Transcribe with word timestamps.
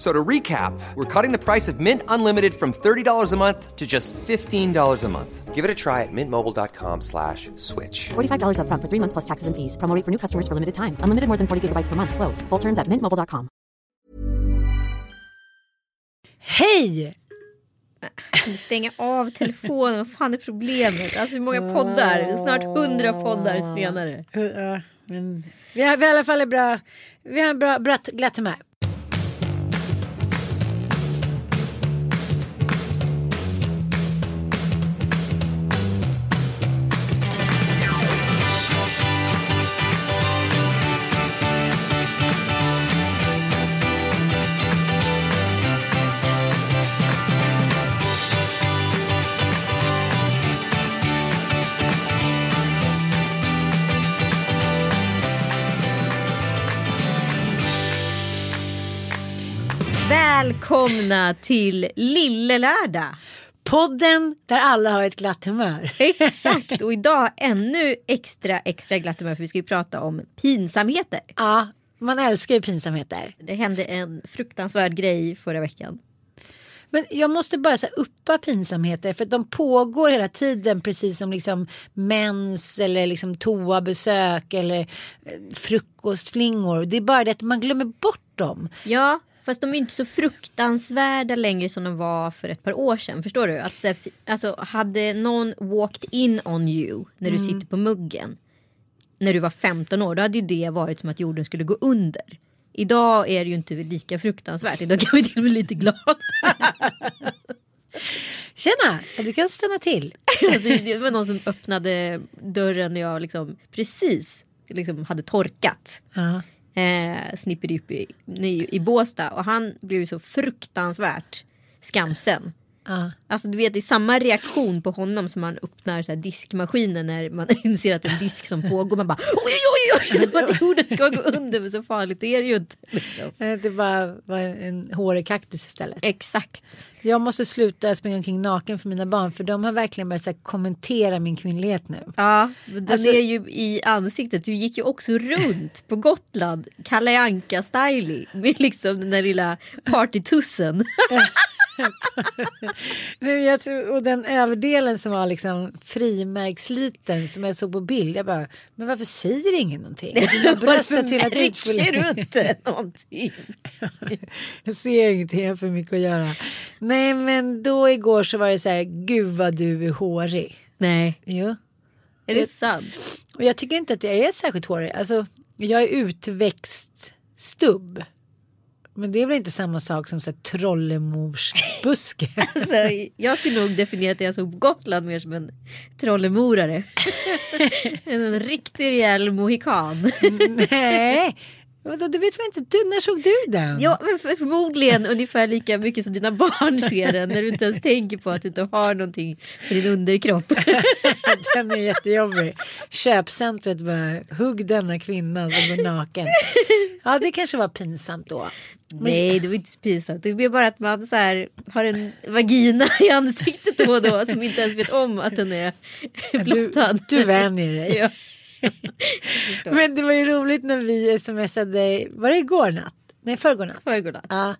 So 0.00 0.14
to 0.14 0.24
recap, 0.24 0.72
we're 0.94 1.04
cutting 1.04 1.30
the 1.30 1.38
price 1.38 1.68
of 1.68 1.78
Mint 1.78 2.02
Unlimited 2.08 2.54
from 2.54 2.72
$30 2.72 3.32
a 3.32 3.36
month 3.36 3.76
to 3.76 3.86
just 3.86 4.14
$15 4.14 5.04
a 5.04 5.08
month. 5.08 5.54
Give 5.54 5.62
it 5.62 5.70
a 5.70 5.74
try 5.74 6.00
at 6.04 6.08
mintmobile.com 6.10 7.02
slash 7.02 7.50
switch. 7.56 8.08
$45 8.08 8.56
upfront 8.60 8.80
for 8.80 8.88
three 8.88 8.98
months 8.98 9.12
plus 9.12 9.26
taxes 9.26 9.46
and 9.46 9.54
fees. 9.54 9.76
Promo 9.76 9.94
rate 9.94 10.04
for 10.06 10.10
new 10.10 10.16
customers 10.16 10.48
for 10.48 10.54
limited 10.54 10.74
time. 10.74 10.96
Unlimited 11.04 11.28
more 11.28 11.36
than 11.36 11.46
40 11.46 11.68
gigabytes 11.68 11.88
per 11.88 11.96
month. 11.96 12.14
Slows. 12.14 12.40
Full 12.48 12.58
terms 12.58 12.78
at 12.78 12.88
mintmobile.com. 12.88 13.48
Hej! 16.38 17.14
Kan 18.30 18.52
du 18.52 18.56
stänga 18.56 18.90
av 18.96 19.30
telefonen? 19.30 19.98
Vad 19.98 20.10
fan 20.10 20.34
är 20.34 20.38
problemet? 20.38 21.16
Alltså 21.16 21.36
hur 21.36 21.40
många 21.40 21.60
poddar? 21.60 22.38
Snart 22.42 22.64
hundra 22.64 23.12
poddar 23.12 23.60
ah. 23.62 23.76
senare. 23.76 24.24
Ja, 24.32 24.80
men 25.04 25.44
vi 25.74 25.82
har, 25.82 25.96
vi 25.96 26.06
har 26.06 26.14
i 26.14 26.16
alla 26.16 26.24
fall 26.24 26.40
ett 26.40 26.48
bra, 26.48 26.78
vi 27.22 27.40
har 27.40 27.50
en 27.50 27.58
bra, 27.58 27.78
bra 27.78 27.98
glatt 28.12 28.36
humör. 28.36 28.56
Välkomna 60.60 61.34
till 61.40 61.88
Lille 61.96 62.58
Lördag. 62.58 63.16
Podden 63.64 64.36
där 64.46 64.60
alla 64.60 64.90
har 64.90 65.04
ett 65.04 65.16
glatt 65.16 65.44
humör. 65.44 65.92
Exakt 65.98 66.82
och 66.82 66.92
idag 66.92 67.30
ännu 67.36 67.96
extra 68.06 68.58
extra 68.58 68.98
glatt 68.98 69.20
humör 69.20 69.34
för 69.34 69.42
vi 69.42 69.48
ska 69.48 69.58
ju 69.58 69.64
prata 69.64 70.00
om 70.00 70.22
pinsamheter. 70.40 71.20
Ja, 71.36 71.68
man 71.98 72.18
älskar 72.18 72.54
ju 72.54 72.60
pinsamheter. 72.60 73.34
Det 73.38 73.54
hände 73.54 73.84
en 73.84 74.22
fruktansvärd 74.24 74.94
grej 74.94 75.36
förra 75.36 75.60
veckan. 75.60 75.98
Men 76.90 77.04
jag 77.10 77.30
måste 77.30 77.58
bara 77.58 77.78
så 77.78 77.86
här, 77.86 77.98
uppa 77.98 78.38
pinsamheter 78.38 79.14
för 79.14 79.24
de 79.24 79.48
pågår 79.48 80.10
hela 80.10 80.28
tiden 80.28 80.80
precis 80.80 81.18
som 81.18 81.30
liksom 81.32 81.66
mens 81.94 82.78
eller 82.78 83.06
liksom 83.06 83.34
toabesök 83.34 84.54
eller 84.54 84.80
eh, 84.80 85.54
frukostflingor. 85.54 86.84
Det 86.84 86.96
är 86.96 87.00
bara 87.00 87.24
det 87.24 87.30
att 87.30 87.42
man 87.42 87.60
glömmer 87.60 87.84
bort 87.84 88.38
dem. 88.38 88.68
Ja, 88.84 89.20
fast 89.50 89.60
de 89.60 89.74
är 89.74 89.78
inte 89.78 89.94
så 89.94 90.04
fruktansvärda 90.04 91.34
längre 91.34 91.68
som 91.68 91.84
de 91.84 91.96
var 91.96 92.30
för 92.30 92.48
ett 92.48 92.62
par 92.62 92.78
år 92.78 92.96
sedan. 92.96 93.22
Förstår 93.22 93.48
du? 93.48 93.58
Att, 93.58 93.82
här, 93.82 93.96
alltså, 94.26 94.54
hade 94.58 95.14
någon 95.14 95.54
walked 95.58 96.08
in 96.10 96.40
on 96.44 96.68
you 96.68 97.04
när 97.18 97.30
du 97.30 97.38
sitter 97.38 97.66
på 97.66 97.76
muggen 97.76 98.36
när 99.18 99.32
du 99.32 99.38
var 99.38 99.50
15 99.50 100.02
år, 100.02 100.14
då 100.14 100.22
hade 100.22 100.38
ju 100.38 100.46
det 100.46 100.70
varit 100.70 101.00
som 101.00 101.08
att 101.08 101.20
jorden 101.20 101.44
skulle 101.44 101.64
gå 101.64 101.76
under. 101.80 102.38
Idag 102.72 103.28
är 103.28 103.44
det 103.44 103.50
ju 103.50 103.56
inte 103.56 103.74
lika 103.74 104.18
fruktansvärt. 104.18 104.80
Idag 104.80 105.00
kan 105.00 105.10
vi 105.12 105.22
till 105.22 105.38
och 105.38 105.42
med 105.42 105.52
bli 105.52 105.62
lite 105.62 105.74
glada. 105.74 105.98
Tjena, 108.54 109.00
du 109.16 109.32
kan 109.32 109.48
stanna 109.48 109.78
till. 109.78 110.14
Alltså, 110.52 110.68
det 110.68 110.98
var 110.98 111.10
någon 111.10 111.26
som 111.26 111.40
öppnade 111.46 112.20
dörren 112.42 112.94
när 112.94 113.00
jag 113.00 113.22
liksom 113.22 113.56
precis 113.70 114.44
liksom 114.68 115.04
hade 115.04 115.22
torkat. 115.22 116.02
Ja. 116.14 116.42
Eh, 116.74 117.36
Snippedippy 117.36 118.06
i, 118.26 118.76
i 118.76 118.80
Båstad 118.80 119.30
och 119.30 119.44
han 119.44 119.74
blev 119.80 120.00
ju 120.00 120.06
så 120.06 120.18
fruktansvärt 120.18 121.44
skamsen. 121.80 122.52
Ja. 122.90 123.10
Alltså 123.26 123.48
du 123.48 123.58
vet 123.58 123.72
det 123.72 123.78
är 123.78 123.82
samma 123.82 124.18
reaktion 124.18 124.82
på 124.82 124.90
honom 124.90 125.28
som 125.28 125.40
man 125.40 125.58
öppnar 125.62 126.02
så 126.02 126.12
här 126.12 126.16
diskmaskinen 126.16 127.06
när 127.06 127.30
man 127.30 127.46
inser 127.64 127.96
att 127.96 128.02
det 128.02 128.08
är 128.08 128.12
en 128.12 128.18
disk 128.18 128.46
som 128.46 128.62
pågår. 128.70 128.96
Man 128.96 129.06
bara 129.06 129.18
oj 129.46 129.52
oj 129.52 130.00
oj 130.00 130.20
oj. 130.20 130.30
Som 130.30 130.44
att 130.44 130.60
jorden 130.60 130.84
ska 130.92 131.08
gå 131.08 131.20
under 131.22 131.60
men 131.60 131.70
så 131.70 131.82
farligt 131.82 132.22
är 132.22 132.42
det 132.42 132.48
ju 132.48 132.56
inte. 132.56 132.76
Liksom. 132.90 133.30
Eh, 133.46 133.58
Det 133.58 133.70
bara 133.70 134.14
var 134.24 134.38
en 134.38 134.92
hårig 134.94 135.26
kaktus 135.26 135.66
istället. 135.66 135.98
Exakt. 136.02 136.64
Jag 137.02 137.20
måste 137.20 137.44
sluta 137.44 137.94
springa 137.94 138.16
omkring 138.16 138.42
naken 138.42 138.78
för 138.78 138.88
mina 138.88 139.06
barn 139.06 139.32
för 139.32 139.44
de 139.44 139.64
har 139.64 139.72
verkligen 139.72 140.08
börjat 140.08 140.26
här, 140.26 140.36
kommentera 140.42 141.20
min 141.20 141.36
kvinnlighet 141.36 141.88
nu. 141.88 141.98
Ja, 142.16 142.50
den 142.66 142.88
Alltså- 142.88 143.08
är 143.08 143.20
ju 143.20 143.36
i 143.48 143.80
ansiktet. 143.84 144.44
Du 144.44 144.54
gick 144.54 144.76
ju 144.76 144.82
också 144.82 145.12
runt 145.18 145.88
på 145.88 145.96
Gotland, 145.96 146.68
Kalle 146.84 147.18
Anka 147.20 147.62
styling 147.62 148.26
med 148.32 148.60
liksom 148.60 149.00
den 149.00 149.10
där 149.10 149.22
lilla 149.22 149.56
partytussen. 149.84 150.84
Nej, 153.18 153.44
jag 153.44 153.60
tror, 153.60 153.92
och 153.94 154.02
den 154.02 154.24
överdelen 154.24 154.98
som 154.98 155.12
var 155.12 155.26
liksom 155.26 155.72
frimärksliten 155.84 157.28
som 157.28 157.44
jag 157.44 157.56
såg 157.56 157.72
på 157.72 157.80
bild. 157.80 158.16
Jag 158.16 158.26
bara, 158.26 158.46
men 158.74 158.86
varför 158.86 159.04
säger 159.04 159.60
ingen 159.60 159.80
någonting? 159.80 160.14
Dina 160.14 160.54
bröst 160.54 160.90
har 160.90 161.02
trillat 161.02 161.32
ut 161.32 161.58
för 161.58 161.74
märker 161.74 161.92
länge. 161.92 162.12
du 162.14 162.20
inte 162.20 162.56
någonting? 162.64 163.32
Jag 164.64 164.74
ser 164.74 165.10
ingenting, 165.10 165.40
jag 165.42 165.48
har 165.48 165.56
för 165.56 165.66
mycket 165.70 165.92
att 165.92 165.98
göra. 165.98 166.34
Nej 166.78 167.14
men 167.14 167.62
då 167.62 167.90
igår 167.90 168.22
så 168.22 168.38
var 168.38 168.48
det 168.48 168.58
så 168.58 168.68
här, 168.68 168.82
gud 168.82 169.28
vad 169.36 169.56
du 169.56 169.86
är 169.86 169.90
hårig. 169.90 170.56
Nej, 170.78 171.20
Jo. 171.24 171.56
är 172.26 172.34
det 172.34 172.50
sant? 172.50 172.94
Och 173.34 173.44
jag 173.44 173.56
tycker 173.56 173.76
inte 173.76 173.94
att 173.94 174.04
jag 174.04 174.14
är 174.14 174.32
särskilt 174.32 174.66
hårig. 174.66 174.90
Alltså, 174.90 175.26
jag 175.56 175.82
är 175.82 175.88
utväxt 175.88 177.12
stubb. 177.36 178.02
Men 179.00 179.12
det 179.12 179.22
är 179.22 179.26
väl 179.26 179.36
inte 179.36 179.50
samma 179.50 179.80
sak 179.80 180.08
som 180.08 180.20
så 180.20 180.30
här, 180.30 180.38
trollemorsbuske. 180.38 182.28
Alltså, 182.54 182.74
jag 183.16 183.38
skulle 183.38 183.60
nog 183.60 183.76
definiera 183.76 184.12
att 184.12 184.20
jag 184.20 184.34
såg 184.34 184.52
på 184.52 184.58
Gotland 184.58 185.06
mer 185.06 185.18
som 185.18 185.32
en 185.32 185.50
trollemorare. 186.00 186.82
en 188.04 188.40
riktig 188.40 188.90
rejäl 188.90 189.32
mohikan. 189.32 190.12
Nej, 190.70 191.36
Vadå, 191.82 192.08
det 192.08 192.18
vet 192.18 192.38
väl 192.38 192.46
inte 192.56 192.60
du? 192.78 192.84
När 192.88 193.00
såg 193.00 193.22
du 193.22 193.34
den? 193.52 193.80
Ja, 193.80 193.98
men 194.02 194.18
för, 194.18 194.36
förmodligen 194.36 195.06
ungefär 195.06 195.46
lika 195.46 195.78
mycket 195.78 196.04
som 196.04 196.12
dina 196.12 196.32
barn 196.32 196.82
ser 196.82 197.12
den 197.12 197.28
när 197.28 197.42
du 197.42 197.48
inte 197.48 197.64
ens 197.64 197.82
tänker 197.82 198.16
på 198.16 198.30
att 198.30 198.42
du 198.42 198.48
inte 198.48 198.68
har 198.72 198.94
någonting 198.94 199.36
för 199.68 199.74
din 199.74 199.86
underkropp. 199.86 200.48
Den 201.54 201.70
är 201.70 201.76
jättejobbig. 201.76 202.56
Köpcentret 202.90 203.78
bara, 203.78 204.36
hugg 204.38 204.66
denna 204.66 204.98
kvinna 204.98 205.50
som 205.50 205.68
går 205.76 205.82
naken. 205.82 206.26
Ja, 207.04 207.18
det 207.18 207.32
kanske 207.32 207.56
var 207.56 207.68
pinsamt 207.68 208.28
då. 208.28 208.50
Nej, 208.92 209.40
det 209.40 209.48
var 209.48 209.54
inte 209.54 209.78
pinsamt. 209.82 210.22
Det 210.22 210.34
blir 210.34 210.48
bara 210.48 210.66
att 210.66 210.78
man 210.78 211.06
så 211.06 211.16
här, 211.16 211.48
har 211.72 211.84
en 211.84 212.12
vagina 212.28 212.86
i 213.00 213.10
ansiktet 213.10 213.78
då 213.78 213.92
och 213.92 214.02
då 214.02 214.26
som 214.26 214.42
inte 214.42 214.60
ens 214.60 214.76
vet 214.76 214.90
om 214.90 215.18
att 215.18 215.36
den 215.36 215.52
är 215.52 215.72
Du, 216.32 216.38
blottad. 216.38 216.98
du 217.08 217.24
vänjer 217.24 217.74
dig. 217.74 217.96
Ja. 217.98 218.08
Men 219.64 219.94
det 219.94 220.02
var 220.02 220.12
ju 220.12 220.24
roligt 220.24 220.64
när 220.64 220.76
vi 220.76 221.18
smsade, 221.18 222.06
var 222.10 222.28
det 222.28 222.36
igår 222.36 222.70
natt? 222.70 222.94
Nej, 223.22 223.36
förrgår 223.36 223.66
natt. 223.66 223.82
Förrgår 223.84 224.12
natt. 224.12 224.26
Ja. 224.28 224.54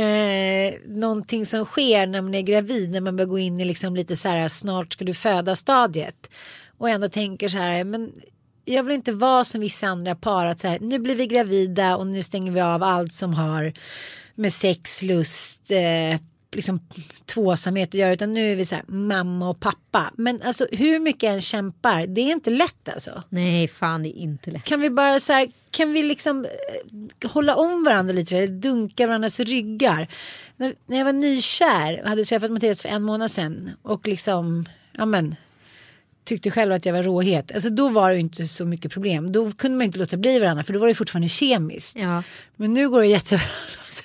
Eh, 0.00 0.74
någonting 0.86 1.46
som 1.46 1.64
sker 1.64 2.06
när 2.06 2.22
man 2.22 2.34
är 2.34 2.42
gravid 2.42 2.90
när 2.90 3.00
man 3.00 3.16
börjar 3.16 3.28
gå 3.28 3.38
in 3.38 3.60
i 3.60 3.64
liksom 3.64 3.96
lite 3.96 4.16
så 4.16 4.28
här 4.28 4.48
snart 4.48 4.92
ska 4.92 5.04
du 5.04 5.14
föda 5.14 5.56
stadiet 5.56 6.30
och 6.78 6.90
ändå 6.90 7.08
tänker 7.08 7.48
så 7.48 7.58
här 7.58 7.84
men 7.84 8.12
jag 8.64 8.82
vill 8.82 8.94
inte 8.94 9.12
vara 9.12 9.44
som 9.44 9.60
vissa 9.60 9.86
andra 9.86 10.14
par 10.14 10.46
att 10.46 10.60
så 10.60 10.68
här 10.68 10.78
nu 10.80 10.98
blir 10.98 11.14
vi 11.14 11.26
gravida 11.26 11.96
och 11.96 12.06
nu 12.06 12.22
stänger 12.22 12.52
vi 12.52 12.60
av 12.60 12.82
allt 12.82 13.12
som 13.12 13.34
har 13.34 13.72
med 14.34 14.52
sex, 14.52 15.02
lust, 15.02 15.70
eh, 15.70 16.20
liksom 16.52 16.80
tvåsamhet 17.26 17.88
att 17.88 17.94
göra 17.94 18.12
utan 18.12 18.32
nu 18.32 18.52
är 18.52 18.56
vi 18.56 18.64
så 18.64 18.74
här 18.74 18.84
mamma 18.86 19.48
och 19.48 19.60
pappa. 19.60 20.12
Men 20.16 20.42
alltså 20.42 20.66
hur 20.72 20.98
mycket 20.98 21.22
jag 21.22 21.34
än 21.34 21.40
kämpar, 21.40 22.06
det 22.06 22.20
är 22.20 22.32
inte 22.32 22.50
lätt 22.50 22.88
alltså. 22.88 23.22
Nej, 23.28 23.68
fan 23.68 24.02
det 24.02 24.08
är 24.08 24.20
inte 24.20 24.50
lätt. 24.50 24.64
Kan 24.64 24.80
vi 24.80 24.90
bara 24.90 25.20
så 25.20 25.32
här, 25.32 25.48
kan 25.70 25.92
vi 25.92 26.02
liksom 26.02 26.44
eh, 26.44 27.30
hålla 27.30 27.56
om 27.56 27.84
varandra 27.84 28.12
lite, 28.12 28.36
eller 28.36 28.46
dunka 28.46 29.06
varandras 29.06 29.40
ryggar. 29.40 30.08
När, 30.56 30.74
när 30.86 30.98
jag 30.98 31.04
var 31.04 31.12
nykär 31.12 32.02
och 32.02 32.08
hade 32.08 32.24
träffat 32.24 32.50
Mattias 32.50 32.82
för 32.82 32.88
en 32.88 33.02
månad 33.02 33.30
sedan 33.30 33.70
och 33.82 34.08
liksom, 34.08 34.66
ja 34.92 35.06
men, 35.06 35.36
tyckte 36.24 36.50
själv 36.50 36.72
att 36.72 36.86
jag 36.86 36.92
var 36.92 37.02
råhet. 37.02 37.52
Alltså 37.52 37.70
då 37.70 37.88
var 37.88 38.10
det 38.10 38.14
ju 38.14 38.20
inte 38.20 38.46
så 38.46 38.64
mycket 38.64 38.92
problem. 38.92 39.32
Då 39.32 39.50
kunde 39.50 39.76
man 39.76 39.84
inte 39.84 39.98
låta 39.98 40.16
bli 40.16 40.38
varandra 40.38 40.64
för 40.64 40.72
då 40.72 40.78
var 40.78 40.88
det 40.88 40.94
fortfarande 40.94 41.28
kemiskt. 41.28 41.96
Ja. 41.98 42.22
Men 42.56 42.74
nu 42.74 42.88
går 42.88 43.00
det 43.00 43.06
jättebra 43.06 43.46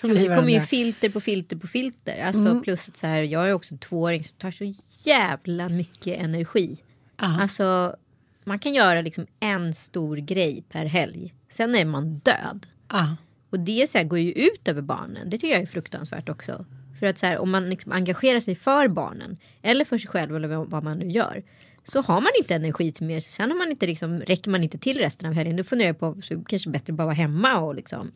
att 0.06 0.10
låta 0.10 0.20
bli 0.20 0.28
Det 0.28 0.36
kommer 0.36 0.54
ju 0.54 0.62
filter 0.62 1.10
på 1.10 1.22
filter 1.22 1.56
på 1.56 1.68
filter. 1.68 2.24
Alltså 2.26 2.42
Mm. 2.42 2.62
plus 2.62 2.88
att 2.90 2.98
så 2.98 3.08
här, 3.08 3.22
jag 3.24 3.48
är 3.50 3.54
också 3.54 3.78
tvååring 3.78 4.24
som 4.24 4.36
tar 4.38 4.52
så 4.52 4.74
jävla 5.04 5.70
mycket 5.70 6.20
energi. 6.20 6.78
Ja. 7.18 7.42
Alltså 7.42 7.96
man 8.44 8.60
kan 8.60 8.74
göra 8.74 9.02
liksom 9.02 9.26
en 9.40 9.74
stor 9.74 10.18
grej 10.18 10.64
per 10.70 10.86
helg. 10.86 11.34
Sen 11.50 11.76
är 11.76 11.86
man 11.86 12.18
död. 12.18 12.68
Ja. 12.90 13.16
Och 13.50 13.60
det 13.60 13.90
så 13.90 13.98
här, 13.98 14.06
går 14.06 14.20
ju 14.20 14.32
ut 14.32 14.68
över 14.68 14.82
barnen. 14.82 15.30
Det 15.30 15.38
tycker 15.38 15.54
jag 15.54 15.62
är 15.62 15.66
fruktansvärt 15.66 16.30
också. 16.30 16.66
För 17.00 17.08
att 17.08 17.18
så 17.18 17.26
här, 17.26 17.38
om 17.38 17.52
man 17.52 17.70
liksom 17.70 17.92
engagerar 17.92 18.40
sig 18.40 18.56
för 18.56 18.88
barnen 18.88 19.38
eller 19.62 19.86
för 19.86 19.98
sig 19.98 20.10
själv 20.10 20.36
eller 20.36 20.48
vad 20.48 20.70
vad 20.70 20.84
man 20.84 20.98
nu 20.98 21.12
gör. 21.12 21.44
Så 21.84 22.02
har 22.02 22.22
man 22.22 22.32
inte 22.38 22.56
energi 22.56 22.92
till 22.92 23.06
mer. 23.06 23.20
Sen 23.20 23.52
har 23.52 23.58
man 23.58 23.72
inte 23.72 23.88
liksom, 23.88 24.18
räcker 24.20 24.52
man 24.52 24.64
inte 24.64 24.78
till 24.78 24.98
resten 24.98 25.30
av 25.30 25.34
helgen. 25.34 25.56
Då 25.56 25.64
funderar 25.64 25.90
jag 25.90 26.00
på 26.00 26.22
så 26.22 26.44
kanske 26.48 26.70
bättre 26.70 26.94
bara 26.94 27.06
vara 27.06 27.16
hemma 27.16 27.60
och 27.60 27.76
liksom 27.76 28.12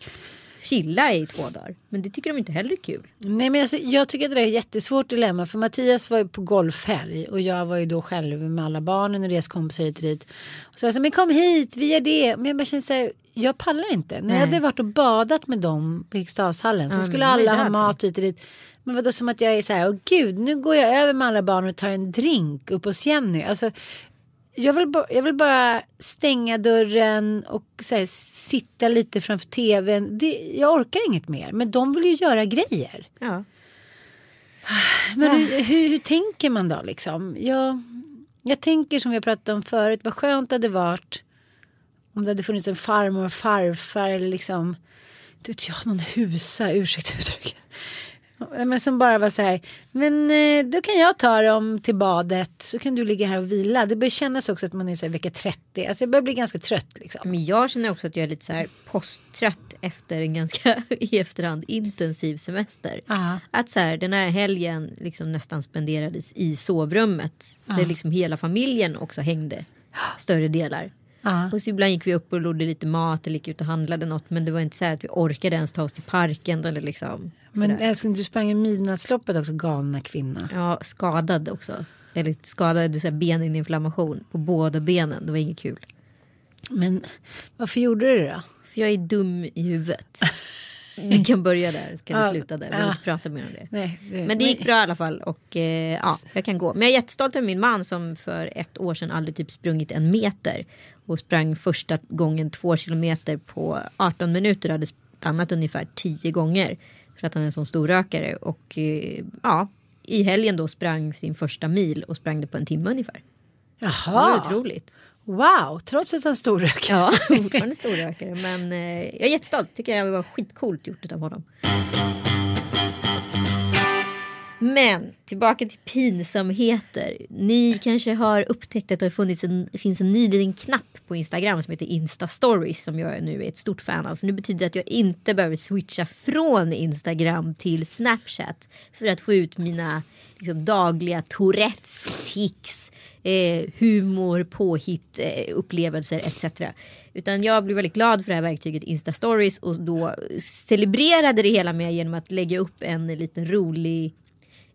chilla 0.61 1.13
i 1.13 1.27
två 1.27 1.50
dagar. 1.50 1.75
Men 1.89 2.01
det 2.01 2.09
tycker 2.09 2.33
de 2.33 2.39
inte 2.39 2.51
heller 2.51 2.71
är 2.71 2.75
kul. 2.75 3.07
Nej, 3.17 3.50
men 3.50 3.61
alltså, 3.61 3.77
jag 3.77 4.07
tycker 4.07 4.25
att 4.25 4.35
det 4.35 4.41
är 4.41 4.47
ett 4.47 4.53
jättesvårt 4.53 5.09
dilemma. 5.09 5.45
För 5.45 5.57
Mattias 5.57 6.09
var 6.09 6.17
ju 6.17 6.27
på 6.27 6.41
golfhelg 6.41 7.27
och 7.27 7.41
jag 7.41 7.65
var 7.65 7.77
ju 7.77 7.85
då 7.85 8.01
själv 8.01 8.39
med 8.39 8.65
alla 8.65 8.81
barnen 8.81 9.23
och 9.23 9.29
deras 9.29 9.47
kompisar 9.47 9.83
hit 9.83 9.97
och 9.97 10.03
dit. 10.03 10.27
Och 10.63 10.79
så 10.79 10.85
jag 10.85 10.94
här, 10.94 11.00
men 11.00 11.11
kom 11.11 11.29
hit, 11.29 11.77
vi 11.77 11.94
gör 11.94 12.00
det. 12.00 12.38
Men 12.38 12.45
jag 12.45 12.57
bara 12.57 12.65
känner 12.65 12.81
så 12.81 12.94
här, 12.94 13.11
jag 13.33 13.57
pallar 13.57 13.94
inte. 13.94 14.21
När 14.21 14.33
jag 14.33 14.41
hade 14.41 14.59
varit 14.59 14.79
och 14.79 14.85
badat 14.85 15.47
med 15.47 15.59
dem 15.59 16.06
på 16.09 16.17
Eriksdalshallen 16.17 16.89
så 16.89 16.97
Ja, 16.97 17.01
skulle 17.03 17.25
alla 17.25 17.55
ha 17.55 17.69
mat 17.69 18.03
hit 18.03 18.17
och 18.17 18.23
dit. 18.23 18.39
Men 18.83 18.95
vadå 18.95 19.12
som 19.12 19.29
att 19.29 19.41
jag 19.41 19.53
är 19.53 19.62
så 19.62 19.73
här, 19.73 19.89
åh 19.89 19.95
gud, 20.05 20.39
nu 20.39 20.55
går 20.55 20.75
jag 20.75 21.01
över 21.01 21.13
med 21.13 21.27
alla 21.27 21.41
barn 21.41 21.67
och 21.67 21.75
tar 21.75 21.88
en 21.88 22.12
drink 22.12 22.71
upp 22.71 22.85
hos 22.85 23.05
Jenny. 23.05 23.44
Alltså, 23.44 23.71
jag 24.59 24.73
vill, 24.73 24.88
bara, 24.88 25.06
jag 25.09 25.21
vill 25.21 25.33
bara 25.33 25.81
stänga 26.00 26.57
dörren 26.57 27.44
och 27.47 27.83
här, 27.91 28.06
sitta 28.06 28.88
lite 28.88 29.21
framför 29.21 29.47
tvn. 29.47 30.17
Det, 30.17 30.53
jag 30.56 30.73
orkar 30.73 31.07
inget 31.07 31.27
mer. 31.27 31.51
Men 31.51 31.71
de 31.71 31.94
vill 31.94 32.03
ju 32.03 32.15
göra 32.15 32.45
grejer. 32.45 33.07
Ja. 33.19 33.44
Men 35.15 35.38
hur, 35.38 35.63
hur, 35.63 35.89
hur 35.89 35.97
tänker 35.97 36.50
man 36.50 36.69
då 36.69 36.81
liksom? 36.81 37.38
Jag, 37.39 37.81
jag 38.41 38.59
tänker 38.59 39.00
som 39.00 39.11
har 39.11 39.19
pratat 39.19 39.50
om 39.50 39.61
förut. 39.61 40.00
Vad 40.03 40.13
skönt 40.13 40.50
det 40.50 40.56
hade 40.56 40.69
varit. 40.69 41.23
Om 42.13 42.23
det 42.23 42.31
hade 42.31 42.44
funnits 42.44 42.67
en 42.67 42.75
farmor 42.75 43.25
och 43.25 43.33
farfar 43.33 44.09
eller 44.09 44.27
liksom. 44.27 44.75
inte 45.38 45.51
vet 45.51 45.67
jag, 45.67 45.77
någon 45.88 46.00
husa, 46.00 46.71
ursäkta 46.71 47.13
uttrycket. 47.19 47.55
Men 48.65 48.80
som 48.80 48.97
bara 48.97 49.18
var 49.18 49.30
så 49.30 49.41
här. 49.41 49.62
Men 49.91 50.31
eh, 50.31 50.71
då 50.71 50.81
kan 50.81 51.00
jag 51.00 51.18
ta 51.18 51.41
dem 51.41 51.81
till 51.81 51.95
badet. 51.95 52.62
Så 52.62 52.80
kan 52.80 52.95
du 52.95 53.06
ligga 53.06 53.27
här 53.27 53.38
och 53.38 53.51
vila. 53.51 53.86
Det 53.86 53.95
börjar 53.95 54.09
kännas 54.09 54.50
också 54.50 54.65
att 54.65 54.74
man 54.74 54.89
är 54.89 54.95
så 54.95 55.06
här 55.06 55.13
vecka 55.13 55.31
30. 55.31 55.86
Alltså 55.86 56.03
jag 56.03 56.09
börjar 56.09 56.24
bli 56.24 56.33
ganska 56.33 56.59
trött 56.59 56.97
liksom. 57.00 57.21
Men 57.24 57.45
jag 57.45 57.69
känner 57.69 57.91
också 57.91 58.07
att 58.07 58.15
jag 58.15 58.24
är 58.24 58.27
lite 58.27 58.45
så 58.45 58.53
här 58.53 58.68
posttrött 58.86 59.74
efter 59.81 60.19
en 60.19 60.33
ganska 60.33 60.83
i 60.89 61.19
efterhand 61.19 61.63
intensiv 61.68 62.38
semester. 62.38 63.01
Ja. 63.06 63.39
Att 63.51 63.69
så 63.69 63.80
här, 63.80 63.97
den 63.97 64.13
här 64.13 64.27
helgen 64.27 64.95
liksom 64.97 65.31
nästan 65.31 65.63
spenderades 65.63 66.33
i 66.33 66.56
sovrummet. 66.56 67.45
Där 67.65 67.86
liksom 67.86 68.12
hela 68.12 68.38
familjen 68.38 68.97
också 68.97 69.21
hängde 69.21 69.65
större 70.19 70.47
delar. 70.47 70.91
Ja. 71.21 71.50
Och 71.54 71.62
så 71.62 71.69
ibland 71.69 71.92
gick 71.92 72.07
vi 72.07 72.13
upp 72.13 72.33
och 72.33 72.42
lodde 72.42 72.66
lite 72.66 72.88
mat 72.88 73.27
eller 73.27 73.33
gick 73.33 73.48
ut 73.48 73.62
och 73.62 73.68
handlade 73.68 74.06
något. 74.06 74.30
Men 74.30 74.45
det 74.45 74.51
var 74.51 74.60
inte 74.60 74.77
så 74.77 74.86
här 74.86 74.94
att 74.94 75.04
vi 75.04 75.07
orkade 75.12 75.56
ens 75.56 75.71
ta 75.71 75.83
oss 75.83 75.94
till 75.94 76.04
parken 76.04 76.66
eller 76.66 76.81
liksom. 76.81 77.31
Men 77.51 77.71
älskling, 77.71 78.13
du 78.13 78.24
sprang 78.24 78.48
ju 78.50 78.56
midnattsloppet 78.56 79.36
också, 79.38 79.54
galna 79.54 80.01
kvinna. 80.01 80.50
Ja, 80.54 80.80
skadad 80.81 81.50
också. 81.50 81.86
Eller 82.13 82.36
skadade 82.44 83.00
så 83.00 83.07
här 83.07 83.12
beninflammation 83.12 84.24
på 84.31 84.38
båda 84.38 84.80
benen. 84.80 85.25
Det 85.25 85.31
var 85.31 85.39
inget 85.39 85.60
kul. 85.60 85.80
Men 86.69 87.04
varför 87.57 87.80
gjorde 87.81 88.06
du 88.06 88.18
det 88.19 88.30
då? 88.31 88.42
För 88.74 88.81
jag 88.81 88.89
är 88.89 88.98
dum 88.98 89.44
i 89.56 89.62
huvudet. 89.62 90.19
Vi 91.01 91.25
kan 91.25 91.44
börja 91.44 91.72
där, 91.72 91.95
så 91.98 92.04
kan 92.04 92.19
det 92.19 92.25
Ja, 92.25 92.31
sluta 92.31 92.57
där. 92.57 92.65
Vi 92.65 92.65
ja. 92.65 92.69
behöver 92.77 92.92
inte 92.92 93.04
prata 93.04 93.30
mer 93.30 93.45
om 93.45 93.54
det. 93.54 93.68
Nej, 93.72 94.00
du- 94.12 94.24
Men 94.24 94.38
det 94.38 94.45
gick 94.45 94.63
bra 94.63 94.74
i 94.80 94.80
alla 94.80 94.95
fall 94.95 95.22
och 95.22 95.56
eh, 95.56 95.94
ja, 96.04 96.15
jag 96.33 96.45
kan 96.45 96.57
gå. 96.57 96.74
Men 96.74 96.81
jag 96.81 96.89
är 96.89 96.94
jättestolt 96.94 97.36
över 97.36 97.45
min 97.48 97.60
man 97.60 97.86
som 97.86 98.15
för 98.15 98.54
ett 98.56 98.77
år 98.77 98.94
sedan 98.94 99.12
aldrig 99.12 99.36
typ 99.36 99.51
sprungit 99.51 99.92
en 99.92 100.12
meter. 100.12 100.65
Och 101.09 101.19
sprang 101.19 101.56
första 101.56 101.97
gången 102.09 102.50
två 102.50 102.77
kilometer 102.77 103.38
på 103.38 103.79
18 103.97 104.31
minuter 104.31 104.69
och 104.69 104.73
hade 104.73 104.85
stannat 105.19 105.51
ungefär 105.51 105.88
10 105.95 106.31
gånger. 106.31 106.77
För 107.19 107.27
att 107.27 107.33
han 107.33 107.44
är 107.44 107.45
en 107.45 107.51
sån 107.51 107.65
storrökare. 107.65 108.35
Och 108.35 108.77
eh, 108.77 109.23
ja, 109.44 109.67
i 110.03 110.23
helgen 110.23 110.56
då 110.57 110.67
sprang 110.67 111.13
sin 111.13 111.35
första 111.35 111.67
mil 111.67 112.03
och 112.03 112.15
sprang 112.17 112.41
det 112.41 112.47
på 112.47 112.57
en 112.57 112.65
timme 112.65 112.89
ungefär. 112.91 113.21
Det 113.79 113.85
var 113.85 113.94
Jaha, 114.11 114.41
otroligt. 114.45 114.91
wow, 115.23 115.79
trots 115.79 116.13
att 116.13 116.23
han 116.23 116.35
storröker. 116.35 116.94
Ja, 116.94 117.12
fortfarande 117.27 117.75
storrökare. 117.75 118.35
Men 118.35 118.71
eh, 118.71 119.05
jag 119.05 119.21
är 119.21 119.31
jättestolt. 119.31 119.75
Tycker 119.75 120.05
det 120.05 120.12
var 120.12 120.23
skitcoolt 120.23 120.88
gjort 120.88 121.12
av 121.12 121.19
honom. 121.19 121.44
Men 124.59 125.11
tillbaka 125.25 125.65
till 125.65 125.77
pinsamheter. 125.85 127.17
Ni 127.29 127.79
kanske 127.83 128.13
har 128.13 128.45
upptäckt 128.51 128.91
att 128.91 129.00
det 129.00 129.06
har 129.06 129.11
funnits 129.11 129.44
en, 129.44 129.69
finns 129.73 130.01
en 130.01 130.11
ny 130.11 130.29
liten 130.29 130.53
knapp 130.53 130.97
på 131.07 131.15
Instagram 131.15 131.63
som 131.63 131.71
heter 131.71 131.85
Insta 131.85 132.27
Stories 132.27 132.83
som 132.83 133.00
jag 133.00 133.23
nu 133.23 133.44
är 133.44 133.47
ett 133.47 133.57
stort 133.57 133.81
fan 133.81 134.06
av. 134.06 134.15
För 134.15 134.27
nu 134.27 134.33
betyder 134.33 134.59
det 134.59 134.65
att 134.65 134.75
jag 134.75 134.88
inte 134.88 135.33
behöver 135.33 135.56
switcha 135.56 136.06
från 136.06 136.73
Instagram 136.73 137.56
till 137.56 137.85
Snapchat 137.85 138.69
för 138.94 139.06
att 139.06 139.21
få 139.21 139.33
ut 139.33 139.57
mina 139.57 140.03
liksom, 140.38 140.65
dagliga 140.65 141.21
Tourettes, 141.21 142.31
tics, 142.33 142.91
eh, 143.23 143.63
humor, 143.77 144.44
påhitt, 144.44 145.19
eh, 145.19 145.55
upplevelser 145.55 146.17
etc. 146.17 146.62
Utan 147.13 147.44
jag 147.44 147.63
blev 147.63 147.75
väldigt 147.75 147.94
glad 147.94 148.25
för 148.25 148.31
det 148.31 148.35
här 148.35 148.41
verktyget 148.41 148.83
Insta 148.83 149.13
Stories 149.13 149.57
och 149.57 149.79
då 149.79 150.15
celebrerade 150.41 151.41
det 151.41 151.50
hela 151.50 151.73
med 151.73 151.94
genom 151.94 152.13
att 152.13 152.31
lägga 152.31 152.59
upp 152.59 152.75
en 152.79 153.07
liten 153.07 153.51
rolig 153.51 154.13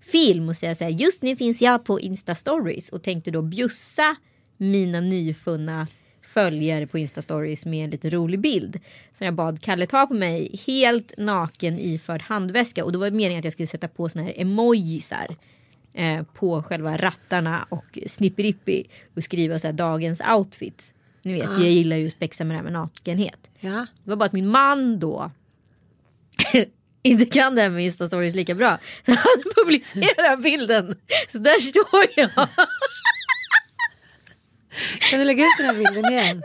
film 0.07 0.49
och 0.49 0.57
säga 0.57 0.75
så 0.75 0.85
här 0.85 0.91
just 0.91 1.23
nu 1.23 1.37
finns 1.37 1.63
jag 1.63 1.85
på 1.85 2.01
Insta 2.01 2.35
Stories 2.35 2.89
och 2.89 3.03
tänkte 3.03 3.31
då 3.31 3.43
bjussa 3.43 4.17
mina 4.57 5.01
nyfunna 5.01 5.87
följare 6.23 6.87
på 6.87 6.99
Insta 6.99 7.23
Stories 7.23 7.67
med 7.67 7.85
en 7.85 7.91
lite 7.91 8.11
rolig 8.11 8.41
bild 8.41 8.81
som 9.13 9.25
jag 9.25 9.35
bad 9.35 9.63
Kalle 9.63 9.87
ta 9.87 10.07
på 10.07 10.15
mig 10.15 10.61
helt 10.67 11.13
naken 11.19 11.79
iförd 11.79 12.23
handväska 12.23 12.85
och 12.85 12.93
då 12.93 12.99
var 12.99 13.11
det 13.11 13.17
meningen 13.17 13.39
att 13.39 13.45
jag 13.45 13.53
skulle 13.53 13.67
sätta 13.67 13.89
på 13.89 14.09
såna 14.09 14.25
här 14.25 14.35
emojisar 14.37 15.37
eh, 15.93 16.23
på 16.23 16.63
själva 16.63 16.97
rattarna 16.97 17.67
och 17.69 17.99
snipperippi 18.07 18.85
och 19.17 19.25
skriva 19.25 19.59
så 19.59 19.67
här 19.67 19.73
dagens 19.73 20.21
outfit. 20.37 20.95
Ni 21.23 21.33
vet, 21.33 21.51
jag 21.51 21.71
gillar 21.71 21.97
ju 21.97 22.07
att 22.07 22.13
spexa 22.13 22.45
med 22.45 22.55
det 22.55 22.59
här 22.59 22.65
med 22.65 22.73
nakenhet. 22.73 23.51
Ja. 23.61 23.87
Det 24.05 24.11
var 24.11 24.17
bara 24.17 24.27
att 24.27 24.33
min 24.33 24.49
man 24.49 24.99
då 24.99 25.31
inte 27.05 27.25
kan 27.25 27.55
det 27.55 27.63
här 27.63 27.71
med 27.71 27.85
Insta-stories 27.85 28.35
lika 28.35 28.55
bra. 28.55 28.79
Så 29.07 29.13
han 29.13 29.43
publicerar 29.57 30.37
bilden. 30.37 30.97
Så 31.33 31.39
där 31.39 31.61
står 31.61 32.07
jag. 32.17 32.31
Kan 35.11 35.19
du 35.19 35.25
lägga 35.25 35.45
ut 35.45 35.55
den 35.59 35.67
här 35.67 35.75
bilden 35.75 36.13
igen? 36.13 36.43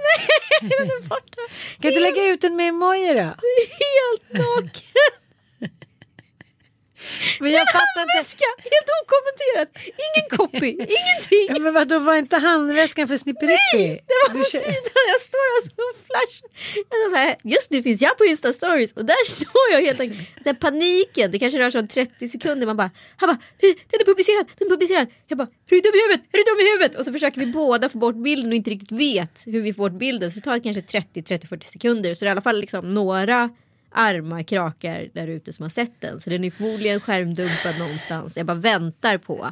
Kan 1.81 1.91
du 1.91 1.99
lägga 1.99 2.25
ut 2.25 2.41
den 2.41 2.55
med 2.55 2.67
emoji 2.69 3.13
då? 3.13 3.19
Helt 3.19 4.33
naken. 4.33 5.18
Men 7.39 7.51
jag 7.51 7.67
fattar 7.72 8.01
inte. 8.01 8.13
Väska, 8.17 8.46
helt 8.74 8.89
okommenterat. 9.01 9.69
Ingen 10.08 10.27
copy, 10.38 10.67
ingenting. 11.00 11.63
Men 11.63 11.74
vadå, 11.74 12.00
var 12.00 12.15
inte 12.15 12.38
handväskan 12.38 13.08
för 13.08 13.17
snipperippi? 13.17 13.84
Det 14.08 14.15
var 14.22 14.34
Du 14.34 14.39
på 14.39 14.46
kö- 14.46 14.60
sidan, 14.60 15.03
jag 15.13 15.22
står 15.29 15.46
alltså 15.55 15.69
och 15.88 15.96
flash. 16.08 16.36
Jag 16.89 16.98
sa 17.01 17.10
så 17.10 17.15
här, 17.15 17.36
just 17.43 17.69
nu 17.72 17.84
finns 17.84 18.01
jag 18.01 18.17
på 18.17 18.25
Insta 18.25 18.53
stories 18.53 18.93
och 18.93 19.05
där 19.05 19.25
står 19.27 19.67
jag 19.72 19.81
helt 19.81 20.00
enkelt. 20.00 20.22
Den 20.43 20.55
paniken, 20.55 21.31
det 21.31 21.39
kanske 21.39 21.60
rör 21.60 21.72
sig 21.72 21.79
om 21.81 21.88
30 21.88 22.29
sekunder. 22.29 22.67
Man 22.67 22.77
bara, 22.77 22.91
han 23.17 23.27
bara, 23.29 23.39
"Det- 23.62 23.77
den 23.91 24.01
är 24.01 24.05
publicerad, 24.05 24.46
den 24.58 24.65
är 24.67 24.69
publicerad. 24.69 25.08
Jag 25.27 25.38
bara, 25.38 25.48
är 25.48 25.75
du 25.75 25.81
dum 25.81 25.93
i 25.96 26.01
huvudet? 26.08 26.22
Är 26.34 26.38
du 26.38 26.43
dum 26.43 26.60
i 26.67 26.72
huvudet? 26.72 26.96
Och 27.00 27.05
så 27.05 27.12
försöker 27.13 27.39
vi 27.39 27.46
båda 27.46 27.89
få 27.89 27.98
bort 27.98 28.15
bilden 28.15 28.51
och 28.51 28.55
inte 28.55 28.69
riktigt 28.69 28.91
vet 28.91 29.43
hur 29.46 29.62
vi 29.62 29.74
får 29.74 29.89
bort 29.89 30.00
bilden. 30.00 30.31
Så 30.31 30.39
det 30.39 30.43
tar 30.43 30.60
kanske 30.60 30.81
30, 30.81 31.24
30, 31.24 31.48
40 31.48 31.67
sekunder. 31.67 32.13
Så 32.13 32.25
det 32.25 32.27
är 32.27 32.29
i 32.29 32.31
alla 32.31 32.41
fall 32.41 32.60
liksom 32.60 32.93
några 32.93 33.50
arma 33.91 34.43
krakar 34.43 35.10
där 35.13 35.27
ute 35.27 35.53
som 35.53 35.63
har 35.63 35.69
sett 35.69 36.01
den. 36.01 36.19
Så 36.19 36.29
den 36.29 36.43
är 36.43 36.51
förmodligen 36.51 37.00
skärmdumpad 37.00 37.79
någonstans. 37.79 38.38
Jag 38.38 38.46
bara 38.46 38.58
väntar 38.58 39.17
på 39.17 39.51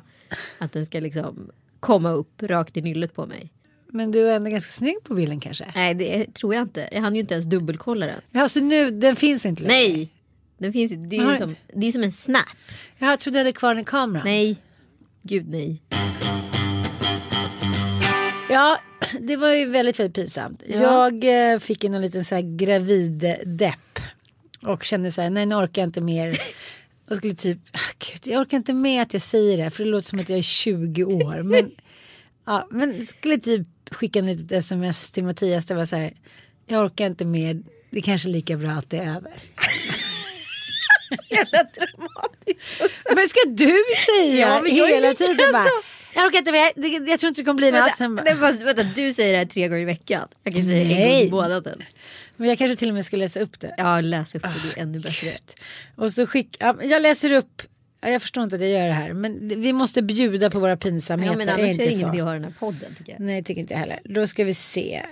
att 0.58 0.74
den 0.74 0.86
ska 0.86 1.00
liksom 1.00 1.52
komma 1.80 2.12
upp 2.12 2.44
rakt 2.44 2.78
i 2.78 2.82
nyllet 2.82 3.16
på 3.16 3.26
mig. 3.26 3.52
Men 3.92 4.12
du 4.12 4.30
är 4.30 4.36
ändå 4.36 4.50
ganska 4.50 4.72
snygg 4.72 5.04
på 5.04 5.14
bilden 5.14 5.40
kanske? 5.40 5.72
Nej 5.76 5.94
det 5.94 6.34
tror 6.34 6.54
jag 6.54 6.62
inte. 6.62 6.90
Jag 6.92 7.02
hann 7.02 7.16
ju 7.16 7.22
inte 7.22 7.34
ens 7.34 7.46
dubbelkolla 7.46 8.06
den. 8.06 8.22
Ja, 8.32 8.50
så 8.50 8.60
nu, 8.60 8.92
den 8.92 9.16
finns 9.16 9.46
inte 9.46 9.64
längre? 9.64 9.76
Nej! 9.76 10.14
Den 10.58 10.74
finns 10.74 10.92
inte. 10.92 11.10
Det 11.10 11.18
är 11.18 11.32
ju 11.32 11.38
som, 11.38 11.56
det 11.74 11.88
är 11.88 11.92
som 11.92 12.04
en 12.04 12.12
snap. 12.12 12.46
Jag 12.98 13.20
trodde 13.20 13.38
du 13.38 13.40
hade 13.40 13.52
kvar 13.52 13.74
den 13.74 13.82
i 13.82 13.86
kameran. 13.86 14.26
Nej. 14.26 14.58
Gud 15.22 15.50
nej. 15.50 15.82
Ja, 18.50 18.80
det 19.20 19.36
var 19.36 19.50
ju 19.54 19.66
väldigt, 19.66 20.00
väldigt 20.00 20.16
pinsamt. 20.16 20.64
Jag 20.68 21.52
eh, 21.54 21.60
fick 21.60 21.84
en 21.84 22.02
liten 22.02 22.26
så 22.26 22.36
här 22.36 22.42
gravid-depp. 22.42 23.80
Och 24.68 24.84
kände 24.84 25.12
så 25.12 25.22
här, 25.22 25.30
nej 25.30 25.46
nu 25.46 25.56
orkar 25.56 25.82
jag 25.82 25.88
inte 25.88 26.02
mer. 26.02 26.42
Och 27.10 27.18
skulle 27.18 27.34
typ, 27.36 27.58
ah, 27.72 27.80
gud, 28.00 28.34
jag 28.34 28.42
orkar 28.42 28.58
inte 28.58 28.74
med 28.74 29.02
att 29.02 29.14
jag 29.14 29.22
säger 29.22 29.58
det. 29.64 29.70
För 29.70 29.84
det 29.84 29.90
låter 29.90 30.08
som 30.10 30.20
att 30.20 30.30
jag 30.30 30.38
är 30.38 30.44
20 30.44 31.04
år. 31.04 31.42
Men 31.44 31.72
Ja, 32.46 32.68
men 32.72 33.08
skulle 33.08 33.38
typ 33.38 33.68
skicka 33.92 34.20
ett 34.20 34.26
litet 34.26 34.52
sms 34.52 35.12
till 35.12 35.24
Mattias. 35.24 35.66
Det 35.66 35.74
var 35.74 35.86
så 35.86 35.96
här. 35.96 36.14
Jag 36.68 36.86
orkar 36.86 37.06
inte 37.06 37.26
mer. 37.26 37.62
Det 37.90 37.98
är 37.98 38.02
kanske 38.02 38.30
är 38.30 38.32
lika 38.32 38.58
bra 38.58 38.72
att 38.72 38.90
det 38.90 38.98
är 38.98 39.16
över. 39.16 39.32
Jävla 41.30 41.64
dramatiskt. 41.64 42.82
Men 43.16 43.28
ska 43.28 43.40
du 43.48 43.76
säga 44.06 44.62
Ja, 44.66 44.86
hela 44.88 45.14
tiden 45.14 45.52
bara. 45.52 45.66
Jag 46.16 46.26
orkar 46.28 46.40
inte 46.40 46.52
mer. 46.52 46.72
Det- 46.76 47.12
Jag 47.12 47.20
tror 47.20 47.28
inte 47.30 47.42
det 47.42 47.46
kommer 47.46 47.58
bli 47.58 47.72
något. 47.72 48.00
Vänta, 48.00 48.36
bara, 48.36 48.52
vänta, 48.52 48.84
du 48.84 49.14
säger 49.14 49.32
det 49.32 49.38
här 49.38 49.46
tre 49.46 49.68
gånger 49.68 49.82
i 49.82 49.86
veckan. 49.86 50.28
Jag 50.44 50.54
kanske 50.54 50.70
säger 50.72 50.86
en 50.86 51.10
gång 51.12 51.20
i 51.28 51.30
månaden. 51.32 51.84
Men 52.38 52.50
jag 52.50 52.58
kanske 52.58 52.76
till 52.78 52.90
och 52.90 52.96
med 52.96 53.06
ska 53.06 53.18
läsa 53.18 53.40
upp 53.40 53.60
det. 53.60 53.76
Ja, 53.78 54.02
läs 54.02 54.36
upp 54.36 54.42
det, 54.42 54.54
det 54.64 54.80
är 54.80 54.84
ännu 54.84 55.00
bättre. 55.00 55.34
Och 55.96 56.14
så 56.14 56.28
skick, 56.28 56.58
ja, 56.60 56.84
jag 56.84 57.02
läser 57.02 57.32
upp. 57.32 57.62
Ja, 58.02 58.10
jag 58.10 58.22
förstår 58.22 58.44
inte 58.44 58.56
att 58.56 58.62
jag 58.62 58.72
gör 58.72 58.88
det 58.88 58.94
här. 58.94 59.14
Men 59.14 59.48
vi 59.48 59.74
måste 59.74 60.02
bjuda 60.02 60.50
på 60.50 60.60
våra 60.60 60.78
pinsamheter. 60.78 61.32
Ja, 61.34 61.38
men 61.38 61.50
annars 61.50 61.62
är 61.62 61.68
inte 61.68 61.84
det 61.84 61.92
ingen 61.92 62.14
idé 62.14 62.22
att 62.22 62.26
ha 62.28 62.34
den 62.34 62.44
här 62.44 62.54
podden 62.60 62.96
tycker 62.98 63.12
jag. 63.12 63.22
Nej, 63.22 63.44
tycker 63.44 63.62
inte 63.62 63.74
jag 63.74 63.80
heller. 63.80 64.00
Då 64.04 64.28
ska 64.28 64.44
vi 64.44 64.54
se. 64.54 65.06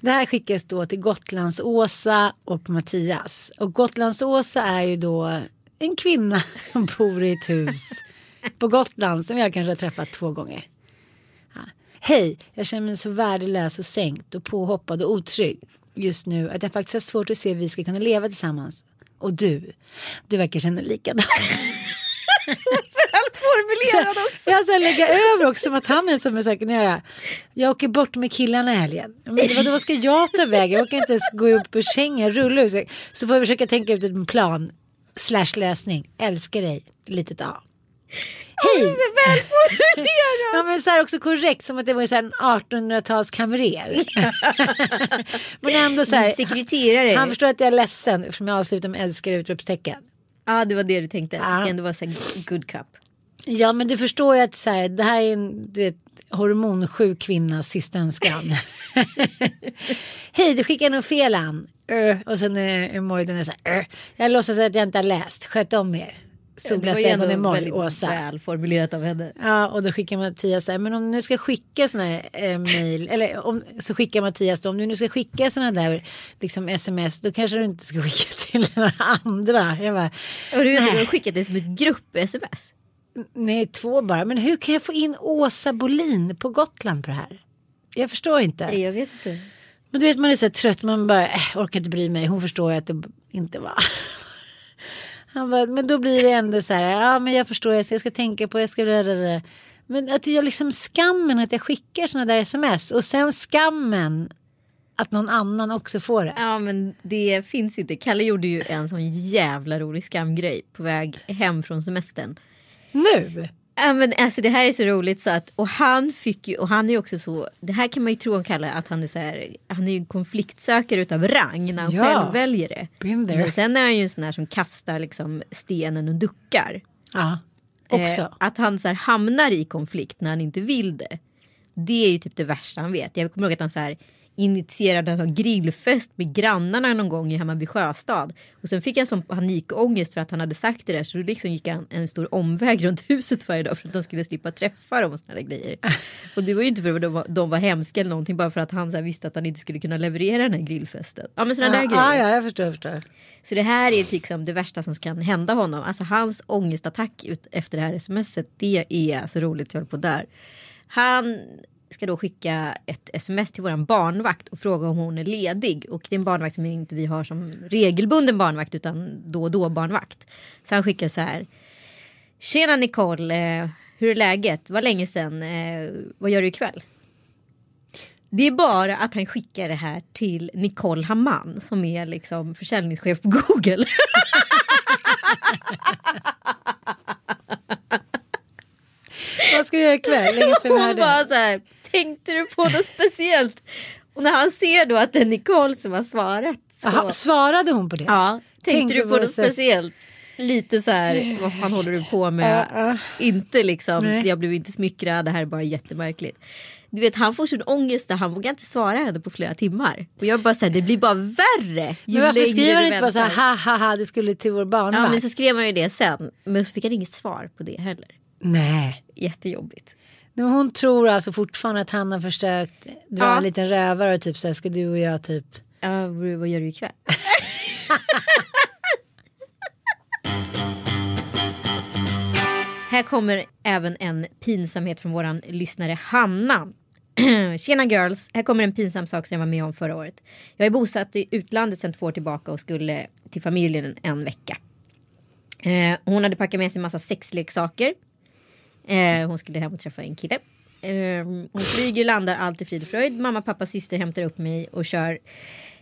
Det 0.00 0.10
här 0.10 0.26
skickas 0.26 0.64
då 0.64 0.86
till 0.86 1.00
Gotlands-Åsa 1.00 2.32
och 2.44 2.70
Mattias. 2.70 3.52
Och 3.58 3.72
Gotlands-Åsa 3.72 4.62
är 4.62 4.82
ju 4.82 4.96
då 4.96 5.40
en 5.78 5.96
kvinna 5.96 6.42
som 6.72 6.88
bor 6.98 7.22
i 7.22 7.32
ett 7.32 7.50
hus 7.50 7.90
på 8.58 8.68
Gotland 8.68 9.26
som 9.26 9.38
jag 9.38 9.54
kanske 9.54 9.70
har 9.70 9.76
träffat 9.76 10.10
två 10.12 10.30
gånger. 10.30 10.66
Ja. 11.54 11.60
Hej, 12.00 12.38
jag 12.54 12.66
känner 12.66 12.86
mig 12.86 12.96
så 12.96 13.10
värdelös 13.10 13.78
och 13.78 13.84
sänkt 13.84 14.34
och 14.34 14.44
påhoppad 14.44 15.02
och 15.02 15.10
otrygg 15.10 15.60
just 15.94 16.26
nu 16.26 16.50
att 16.50 16.62
jag 16.62 16.72
faktiskt 16.72 16.92
har 16.92 17.00
svårt 17.00 17.30
att 17.30 17.38
se 17.38 17.52
hur 17.52 17.60
vi 17.60 17.68
ska 17.68 17.84
kunna 17.84 17.98
leva 17.98 18.28
tillsammans. 18.28 18.84
Och 19.18 19.32
du, 19.32 19.72
du 20.28 20.36
verkar 20.36 20.60
känna 20.60 20.80
likadant. 20.80 21.26
Formulerad 23.34 24.16
Så 24.44 24.50
jag 24.50 24.56
här 24.56 24.80
lägga 24.80 25.08
över 25.08 25.46
också 25.50 25.62
som 25.62 25.74
att 25.74 25.86
han 25.86 26.08
är 26.08 26.18
som 26.18 26.36
en 26.36 26.68
göra. 26.70 27.02
Jag 27.54 27.70
åker 27.70 27.88
bort 27.88 28.16
med 28.16 28.32
killarna 28.32 28.72
i 28.72 28.76
helgen. 28.76 29.14
Men 29.24 29.64
vad, 29.64 29.80
ska 29.80 29.92
jag 29.92 30.32
ta 30.32 30.44
vägen? 30.44 30.78
Jag 30.78 30.82
orkar 30.82 30.96
inte 30.96 31.12
ens 31.12 31.30
gå 31.32 31.48
upp 31.48 31.76
ur 31.76 31.82
sängen, 31.82 32.32
rulla 32.32 32.62
ur 32.62 32.68
sig. 32.68 32.88
Så 33.12 33.26
får 33.26 33.36
jag 33.36 33.42
försöka 33.42 33.66
tänka 33.66 33.92
ut 33.92 34.04
en 34.04 34.26
plan. 34.26 34.72
Slash 35.16 35.56
lösning. 35.56 36.10
Älskar 36.18 36.62
dig. 36.62 36.84
Litet 37.06 37.40
A. 37.40 37.62
Hej! 38.56 38.94
Ja 40.52 40.62
men 40.62 40.80
så 40.82 40.90
här 40.90 41.00
också 41.02 41.18
korrekt 41.18 41.64
som 41.64 41.78
att 41.78 41.86
det 41.86 41.92
var 41.92 42.06
så 42.06 42.14
en 42.14 42.32
1800-tals 42.32 43.30
kamrer. 43.30 44.02
men 45.60 45.74
ändå 45.74 46.04
så 46.04 46.16
här. 46.16 46.32
Sekreterare. 46.32 47.14
Han 47.16 47.28
förstår 47.28 47.46
att 47.46 47.60
jag 47.60 47.66
är 47.66 47.70
ledsen 47.72 48.24
eftersom 48.24 48.48
jag 48.48 48.58
avslutar 48.58 48.88
med 48.88 49.00
älskar 49.02 49.32
utropstecken. 49.32 49.96
Ja, 50.46 50.64
det 50.64 50.74
var 50.74 50.82
det 50.82 51.00
du 51.00 51.08
tänkte. 51.08 51.36
Det 51.36 51.42
Ja. 51.42 51.54
ska 51.60 51.68
ändå 51.70 51.82
vara 51.82 51.94
så 51.94 52.04
här 52.04 52.14
good 52.48 52.66
cup. 52.66 52.86
Ja 53.44 53.72
men 53.72 53.88
du 53.88 53.96
förstår 53.98 54.36
ju 54.36 54.42
att 54.42 54.56
så 54.56 54.70
här, 54.70 54.88
det 54.88 55.02
här 55.02 55.22
är 55.22 55.32
en 55.32 55.72
du 55.72 55.84
vet, 55.84 55.96
hormonsjuk 56.30 57.18
kvinnas 57.22 57.68
sista 57.68 57.98
önskan. 57.98 58.54
Hej 60.32 60.54
du 60.54 60.64
skickar 60.64 60.90
nog 60.90 61.04
fel 61.04 61.34
an. 61.34 61.66
Ö, 61.88 62.16
och 62.26 62.38
sen 62.38 62.56
är 62.56 62.96
emojin 62.96 63.30
är 63.36 63.44
så 63.44 63.52
här. 63.64 63.78
Ö. 63.80 63.84
Jag 64.16 64.32
låtsas 64.32 64.58
att 64.58 64.74
jag 64.74 64.82
inte 64.82 64.98
har 64.98 65.02
läst. 65.02 65.44
Sköt 65.46 65.72
om 65.72 65.94
er. 65.94 66.14
Solglasögon 66.56 67.30
emoji 67.30 67.54
väldigt 67.54 67.74
Åsa. 67.74 68.06
väl 68.06 68.40
formulerat 68.40 68.94
av 68.94 69.02
henne. 69.02 69.32
Ja 69.42 69.68
och 69.68 69.82
då 69.82 69.92
skickar 69.92 70.16
Mattias 70.16 70.64
så 70.64 70.72
här. 70.72 70.78
Men 70.78 70.94
om 70.94 71.10
nu 71.10 71.22
ska 71.22 71.38
skicka 71.38 71.88
såna 71.88 72.04
här 72.04 72.28
eh, 72.32 72.58
mail. 72.58 73.08
Eller 73.08 73.46
om, 73.46 73.62
så 73.80 73.94
skickar 73.94 74.20
Mattias 74.20 74.60
då. 74.60 74.70
Om 74.70 74.78
du 74.78 74.86
nu 74.86 74.96
ska 74.96 75.08
skicka 75.08 75.50
såna 75.50 75.72
där 75.72 76.04
liksom 76.40 76.68
sms. 76.68 77.20
Då 77.20 77.32
kanske 77.32 77.56
du 77.56 77.64
inte 77.64 77.86
ska 77.86 78.02
skicka 78.02 78.34
till 78.50 78.66
några 78.76 78.92
andra. 78.98 79.76
Jag 79.80 79.94
bara. 79.94 80.10
Och 80.58 80.64
du 80.64 80.76
har 80.80 81.04
skickat 81.06 81.34
det 81.34 81.44
som 81.44 81.56
ett 81.56 81.64
grupp-sms. 81.78 82.72
Nej, 83.34 83.66
två 83.66 84.02
bara. 84.02 84.24
Men 84.24 84.36
hur 84.38 84.56
kan 84.56 84.72
jag 84.72 84.82
få 84.82 84.92
in 84.92 85.16
Åsa 85.20 85.72
Bolin 85.72 86.36
på 86.36 86.48
Gotland 86.48 87.04
på 87.04 87.10
det 87.10 87.16
här? 87.16 87.40
Jag 87.94 88.10
förstår 88.10 88.40
inte. 88.40 88.66
Nej, 88.66 88.80
Jag 88.80 88.92
vet 88.92 89.08
inte. 89.12 89.38
Men 89.90 90.00
du 90.00 90.06
vet 90.06 90.18
man 90.18 90.30
är 90.30 90.36
så 90.36 90.44
här 90.46 90.50
trött. 90.50 90.82
Man 90.82 91.06
bara 91.06 91.28
äh, 91.28 91.40
orkar 91.56 91.80
inte 91.80 91.90
bry 91.90 92.08
mig. 92.08 92.26
Hon 92.26 92.40
förstår 92.40 92.72
ju 92.72 92.78
att 92.78 92.86
det 92.86 93.02
inte 93.30 93.58
var. 93.58 93.74
Han 95.32 95.50
bara, 95.50 95.66
men 95.66 95.86
då 95.86 95.98
blir 95.98 96.22
det 96.22 96.32
ändå 96.32 96.62
så 96.62 96.74
här. 96.74 97.00
Ja 97.00 97.18
men 97.18 97.32
jag 97.32 97.48
förstår. 97.48 97.74
Jag 97.74 97.86
ska, 97.86 97.94
jag 97.94 98.00
ska 98.00 98.10
tänka 98.10 98.48
på. 98.48 98.60
Jag 98.60 98.68
ska. 98.68 98.84
Men 99.86 100.08
att 100.08 100.26
jag 100.26 100.44
liksom 100.44 100.72
skammen 100.72 101.38
att 101.38 101.52
jag 101.52 101.60
skickar 101.60 102.06
såna 102.06 102.24
där 102.24 102.36
sms. 102.36 102.90
Och 102.90 103.04
sen 103.04 103.32
skammen. 103.32 104.32
Att 104.96 105.10
någon 105.10 105.28
annan 105.28 105.70
också 105.70 106.00
får 106.00 106.24
det. 106.24 106.34
Ja 106.36 106.58
men 106.58 106.94
det 107.02 107.46
finns 107.46 107.78
inte. 107.78 107.96
Kalle 107.96 108.24
gjorde 108.24 108.46
ju 108.46 108.62
en 108.62 108.88
sån 108.88 109.10
jävla 109.12 109.80
rolig 109.80 110.04
skamgrej 110.04 110.62
på 110.72 110.82
väg 110.82 111.18
hem 111.28 111.62
från 111.62 111.82
semestern. 111.82 112.38
Nu. 112.92 113.48
Ja 113.74 113.92
men 113.92 114.12
alltså 114.18 114.40
det 114.40 114.48
här 114.48 114.64
är 114.64 114.72
så 114.72 114.82
roligt 114.84 115.20
så 115.20 115.30
att 115.30 115.52
och 115.56 115.68
han 115.68 116.12
fick 116.12 116.48
ju 116.48 116.56
och 116.56 116.68
han 116.68 116.86
är 116.88 116.92
ju 116.92 116.98
också 116.98 117.18
så. 117.18 117.48
Det 117.60 117.72
här 117.72 117.88
kan 117.88 118.02
man 118.02 118.12
ju 118.12 118.16
tro 118.16 118.36
om 118.36 118.44
Kalle 118.44 118.70
att 118.72 118.88
han 118.88 119.02
är 119.02 119.06
så 119.06 119.18
här. 119.18 119.56
Han 119.68 119.88
är 119.88 119.92
ju 119.92 120.04
konfliktsökare 120.06 121.00
utav 121.00 121.28
rang 121.28 121.74
när 121.74 121.82
han 121.82 121.92
Ja. 121.92 122.04
själv 122.04 122.32
väljer 122.32 122.68
det. 122.68 122.88
Men 123.36 123.52
sen 123.52 123.76
är 123.76 123.80
han 123.80 123.96
ju 123.96 124.02
en 124.02 124.08
sån 124.10 124.24
här 124.24 124.32
som 124.32 124.46
kastar 124.46 124.98
liksom 124.98 125.42
stenen 125.50 126.08
och 126.08 126.14
duckar. 126.14 126.80
Ja. 127.14 127.38
Också. 127.88 128.20
Eh, 128.22 128.28
att 128.40 128.58
han 128.58 128.78
så 128.78 128.88
här 128.88 128.94
hamnar 128.94 129.50
i 129.50 129.64
konflikt 129.64 130.20
när 130.20 130.30
han 130.30 130.40
inte 130.40 130.60
vill 130.60 130.96
det. 130.96 131.18
Det 131.74 132.04
är 132.06 132.10
ju 132.10 132.18
typ 132.18 132.36
det 132.36 132.44
värsta 132.44 132.80
han 132.80 132.92
vet. 132.92 133.16
Jag 133.16 133.32
kommer 133.34 133.46
ihåg 133.46 133.52
att 133.52 133.60
han 133.60 133.70
så 133.70 133.78
här 133.80 133.96
initierade 134.36 135.12
en 135.12 135.34
grillfest 135.34 136.10
med 136.14 136.34
grannarna 136.34 136.94
någon 136.94 137.08
gång 137.08 137.32
i 137.32 137.36
Hammarby 137.36 137.66
sjöstad. 137.66 138.32
Och 138.62 138.68
sen 138.68 138.82
fick 138.82 138.96
han 138.96 139.06
sån 139.06 139.22
panikångest 139.22 140.14
för 140.14 140.20
att 140.20 140.30
han 140.30 140.40
hade 140.40 140.54
sagt 140.54 140.86
det 140.86 140.92
där 140.92 141.04
så 141.04 141.18
då 141.18 141.24
liksom 141.24 141.50
gick 141.50 141.68
han 141.68 141.86
en 141.90 142.08
stor 142.08 142.34
omväg 142.34 142.84
runt 142.84 143.10
huset 143.10 143.48
varje 143.48 143.62
dag 143.62 143.78
för 143.78 143.88
att 143.88 143.94
han 143.94 144.02
skulle 144.02 144.24
slippa 144.24 144.52
träffa 144.52 145.00
dem 145.00 145.12
och 145.12 145.18
såna 145.18 145.34
där 145.34 145.42
grejer. 145.42 145.76
Och 146.36 146.44
det 146.44 146.54
var 146.54 146.62
ju 146.62 146.68
inte 146.68 146.82
för 146.82 146.94
att 146.94 147.02
de 147.02 147.12
var, 147.12 147.26
de 147.28 147.50
var 147.50 147.58
hemska 147.58 148.00
eller 148.00 148.10
någonting 148.10 148.36
bara 148.36 148.50
för 148.50 148.60
att 148.60 148.70
han 148.70 148.92
så 148.92 149.00
visste 149.00 149.28
att 149.28 149.34
han 149.34 149.46
inte 149.46 149.60
skulle 149.60 149.78
kunna 149.78 149.96
leverera 149.96 150.42
den 150.42 150.52
här 150.52 150.60
grillfesten. 150.60 151.26
Ja 151.34 151.44
men 151.44 151.56
såna 151.56 151.68
där 151.68 151.82
ja, 151.82 151.86
grejer. 151.86 152.02
ja, 152.02 152.16
ja, 152.16 152.34
jag 152.34 152.42
förstår. 152.42 152.66
Jag 152.66 152.74
förstår. 152.74 152.98
Så 153.42 153.54
det 153.54 153.62
här 153.62 153.92
är 153.92 154.12
liksom 154.12 154.44
det 154.44 154.52
värsta 154.52 154.82
som 154.82 154.94
kan 154.94 155.18
hända 155.18 155.54
honom. 155.54 155.82
Alltså 155.82 156.04
hans 156.04 156.42
ångestattack 156.46 157.24
ut 157.24 157.46
efter 157.52 157.78
det 157.78 157.84
här 157.84 157.98
smset. 157.98 158.48
Det 158.56 158.84
är 158.88 159.26
så 159.26 159.40
roligt 159.40 159.74
jag 159.74 159.80
håller 159.80 159.90
på 159.90 159.96
där. 159.96 160.26
Han 160.86 161.38
ska 161.92 162.06
då 162.06 162.16
skicka 162.16 162.78
ett 162.86 163.10
sms 163.12 163.52
till 163.52 163.62
våran 163.62 163.84
barnvakt 163.84 164.48
och 164.48 164.58
fråga 164.58 164.88
om 164.88 164.96
hon 164.96 165.18
är 165.18 165.24
ledig. 165.24 165.86
Och 165.90 166.06
det 166.08 166.14
är 166.14 166.18
en 166.18 166.24
barnvakt 166.24 166.54
som 166.54 166.66
inte 166.66 166.94
vi 166.94 167.06
har 167.06 167.24
som 167.24 167.48
regelbunden 167.68 168.38
barnvakt 168.38 168.74
utan 168.74 169.22
då 169.26 169.42
och 169.42 169.50
då 169.50 169.68
barnvakt. 169.68 170.26
Så 170.68 170.74
han 170.74 170.84
skickar 170.84 171.08
så 171.08 171.20
här. 171.20 171.46
Tjena 172.38 172.76
Nicole, 172.76 173.62
eh, 173.62 173.68
hur 173.98 174.10
är 174.10 174.14
läget? 174.14 174.70
Vad 174.70 174.84
länge 174.84 175.06
sedan, 175.06 175.42
eh, 175.42 175.90
vad 176.18 176.30
gör 176.30 176.42
du 176.42 176.48
ikväll? 176.48 176.82
Det 178.30 178.46
är 178.46 178.50
bara 178.50 178.96
att 178.96 179.14
han 179.14 179.26
skickar 179.26 179.68
det 179.68 179.74
här 179.74 180.02
till 180.12 180.50
Nicole 180.54 181.04
Hamman 181.04 181.60
som 181.68 181.84
är 181.84 182.06
liksom 182.06 182.54
försäljningschef 182.54 183.22
på 183.22 183.28
Google. 183.28 183.84
Vad 189.56 189.66
ska 189.66 189.76
du 189.76 189.82
göra 189.82 189.94
ikväll? 189.94 190.42
Hon 190.62 190.96
bara 190.96 191.24
så 191.28 191.34
här, 191.34 191.60
tänkte 191.92 192.32
du 192.32 192.46
på 192.46 192.64
något 192.64 192.86
speciellt? 192.86 193.62
Och 194.14 194.22
när 194.22 194.30
han 194.32 194.50
ser 194.50 194.86
då 194.86 194.96
att 194.96 195.12
det 195.12 195.18
är 195.20 195.24
Nicole 195.24 195.74
som 195.76 195.92
har 195.92 196.02
svarat. 196.02 196.56
Så, 196.82 196.88
Jaha, 196.88 197.12
svarade 197.12 197.72
hon 197.72 197.88
på 197.88 197.96
det? 197.96 198.04
ja, 198.04 198.40
tänkte, 198.64 198.70
Tänkte 198.70 198.94
du 198.96 199.02
på 199.02 199.16
något 199.16 199.32
sätt. 199.32 199.46
speciellt? 199.52 199.94
Lite 200.38 200.82
så 200.82 200.90
här, 200.90 201.36
vad 201.42 201.58
fan 201.60 201.72
håller 201.72 201.92
du 201.92 202.04
på 202.04 202.30
med? 202.30 202.66
Ja, 202.74 202.86
ja. 202.88 202.98
Inte 203.24 203.62
liksom, 203.62 204.04
Nej. 204.04 204.26
jag 204.28 204.38
blev 204.38 204.52
inte 204.52 204.72
smickrad, 204.72 205.24
det 205.24 205.30
här 205.30 205.42
är 205.42 205.46
bara 205.46 205.62
jättemärkligt. 205.62 206.38
Du 206.90 207.00
vet 207.00 207.14
han 207.16 207.34
får 207.34 207.46
sån 207.46 207.62
ångest 207.62 208.08
där 208.08 208.14
han 208.16 208.34
vågar 208.34 208.50
inte 208.50 208.66
svara 208.66 208.98
henne 208.98 209.20
på 209.20 209.30
flera 209.30 209.54
timmar. 209.54 210.06
Och 210.20 210.26
jag 210.26 210.40
bara 210.40 210.54
säger 210.54 210.72
det 210.74 210.82
blir 210.82 210.98
bara 210.98 211.14
värre. 211.14 211.96
Men 212.04 212.22
varför 212.22 212.44
skriver 212.44 212.74
han 212.74 212.84
inte 212.86 213.00
bara 213.00 213.10
så 213.10 213.18
här 213.18 213.30
ha 213.36 213.56
ha 213.56 213.86
ha 213.88 213.96
det 213.96 214.06
skulle 214.06 214.34
till 214.34 214.52
vår 214.52 214.64
barnvakt? 214.64 215.04
Ja 215.04 215.10
men 215.10 215.20
så 215.20 215.28
skrev 215.28 215.56
han 215.56 215.66
ju 215.66 215.72
det 215.72 215.90
sen. 215.90 216.30
Men 216.44 216.64
så 216.64 216.72
fick 216.72 216.84
han 216.84 216.92
inget 216.92 217.12
svar 217.12 217.50
på 217.56 217.62
det 217.62 217.80
heller. 217.80 218.08
Nej. 218.40 219.04
Jättejobbigt. 219.14 219.94
Hon 220.36 220.70
tror 220.70 221.08
alltså 221.08 221.32
fortfarande 221.32 221.80
att 221.80 221.90
han 221.90 222.12
har 222.12 222.20
försökt 222.20 222.84
dra 223.08 223.24
Ja. 223.24 223.36
en 223.36 223.42
liten 223.42 223.68
rövare 223.68 224.14
och 224.14 224.20
typ 224.20 224.38
så 224.38 224.48
här 224.48 224.54
ska 224.54 224.68
du 224.68 224.88
och 224.88 224.98
jag 224.98 225.22
typ. 225.22 225.44
Ja, 225.80 226.06
vad 226.38 226.48
gör 226.48 226.60
du 226.60 226.68
ikväll? 226.68 226.92
Här 232.90 233.02
kommer 233.02 233.44
även 233.62 233.96
en 234.00 234.26
pinsamhet 234.40 235.00
från 235.00 235.12
våran 235.12 235.42
lyssnare 235.48 235.98
Hanna. 236.02 236.68
Tjena 237.58 237.84
girls, 237.84 238.30
här 238.34 238.42
kommer 238.42 238.64
en 238.64 238.72
pinsam 238.74 239.06
sak 239.06 239.26
som 239.26 239.34
jag 239.34 239.38
var 239.38 239.50
med 239.50 239.64
om 239.64 239.72
förra 239.72 239.96
året. 239.96 240.22
Jag 240.56 240.66
är 240.66 240.70
bosatt 240.70 241.16
i 241.16 241.28
utlandet 241.30 241.80
sedan 241.80 241.92
två 241.92 242.06
år 242.06 242.12
tillbaka 242.12 242.52
och 242.52 242.60
skulle 242.60 243.06
till 243.30 243.42
familjen 243.42 243.96
en, 244.02 244.24
vecka. 244.24 244.56
Eh, 245.58 245.98
hon 246.04 246.22
hade 246.22 246.36
packat 246.36 246.58
med 246.58 246.72
sig 246.72 246.78
en 246.78 246.82
massa 246.82 246.98
sexleksaker. 246.98 247.94
Eh, 248.86 249.28
hon 249.28 249.38
skulle 249.38 249.58
hem 249.58 249.74
och 249.74 249.80
träffa 249.80 250.02
en 250.02 250.14
kille. 250.16 250.38
Eh, 250.82 251.24
hon 251.52 251.60
flyger, 251.60 252.04
landar 252.04 252.36
allt 252.36 252.62
i 252.62 252.64
frid 252.64 252.82
och 252.82 252.88
fröjd. 252.88 253.20
Mamma, 253.20 253.42
pappa, 253.42 253.66
syster 253.66 253.98
hämtar 253.98 254.22
upp 254.22 254.38
mig 254.38 254.66
och 254.72 254.84
kör 254.84 255.18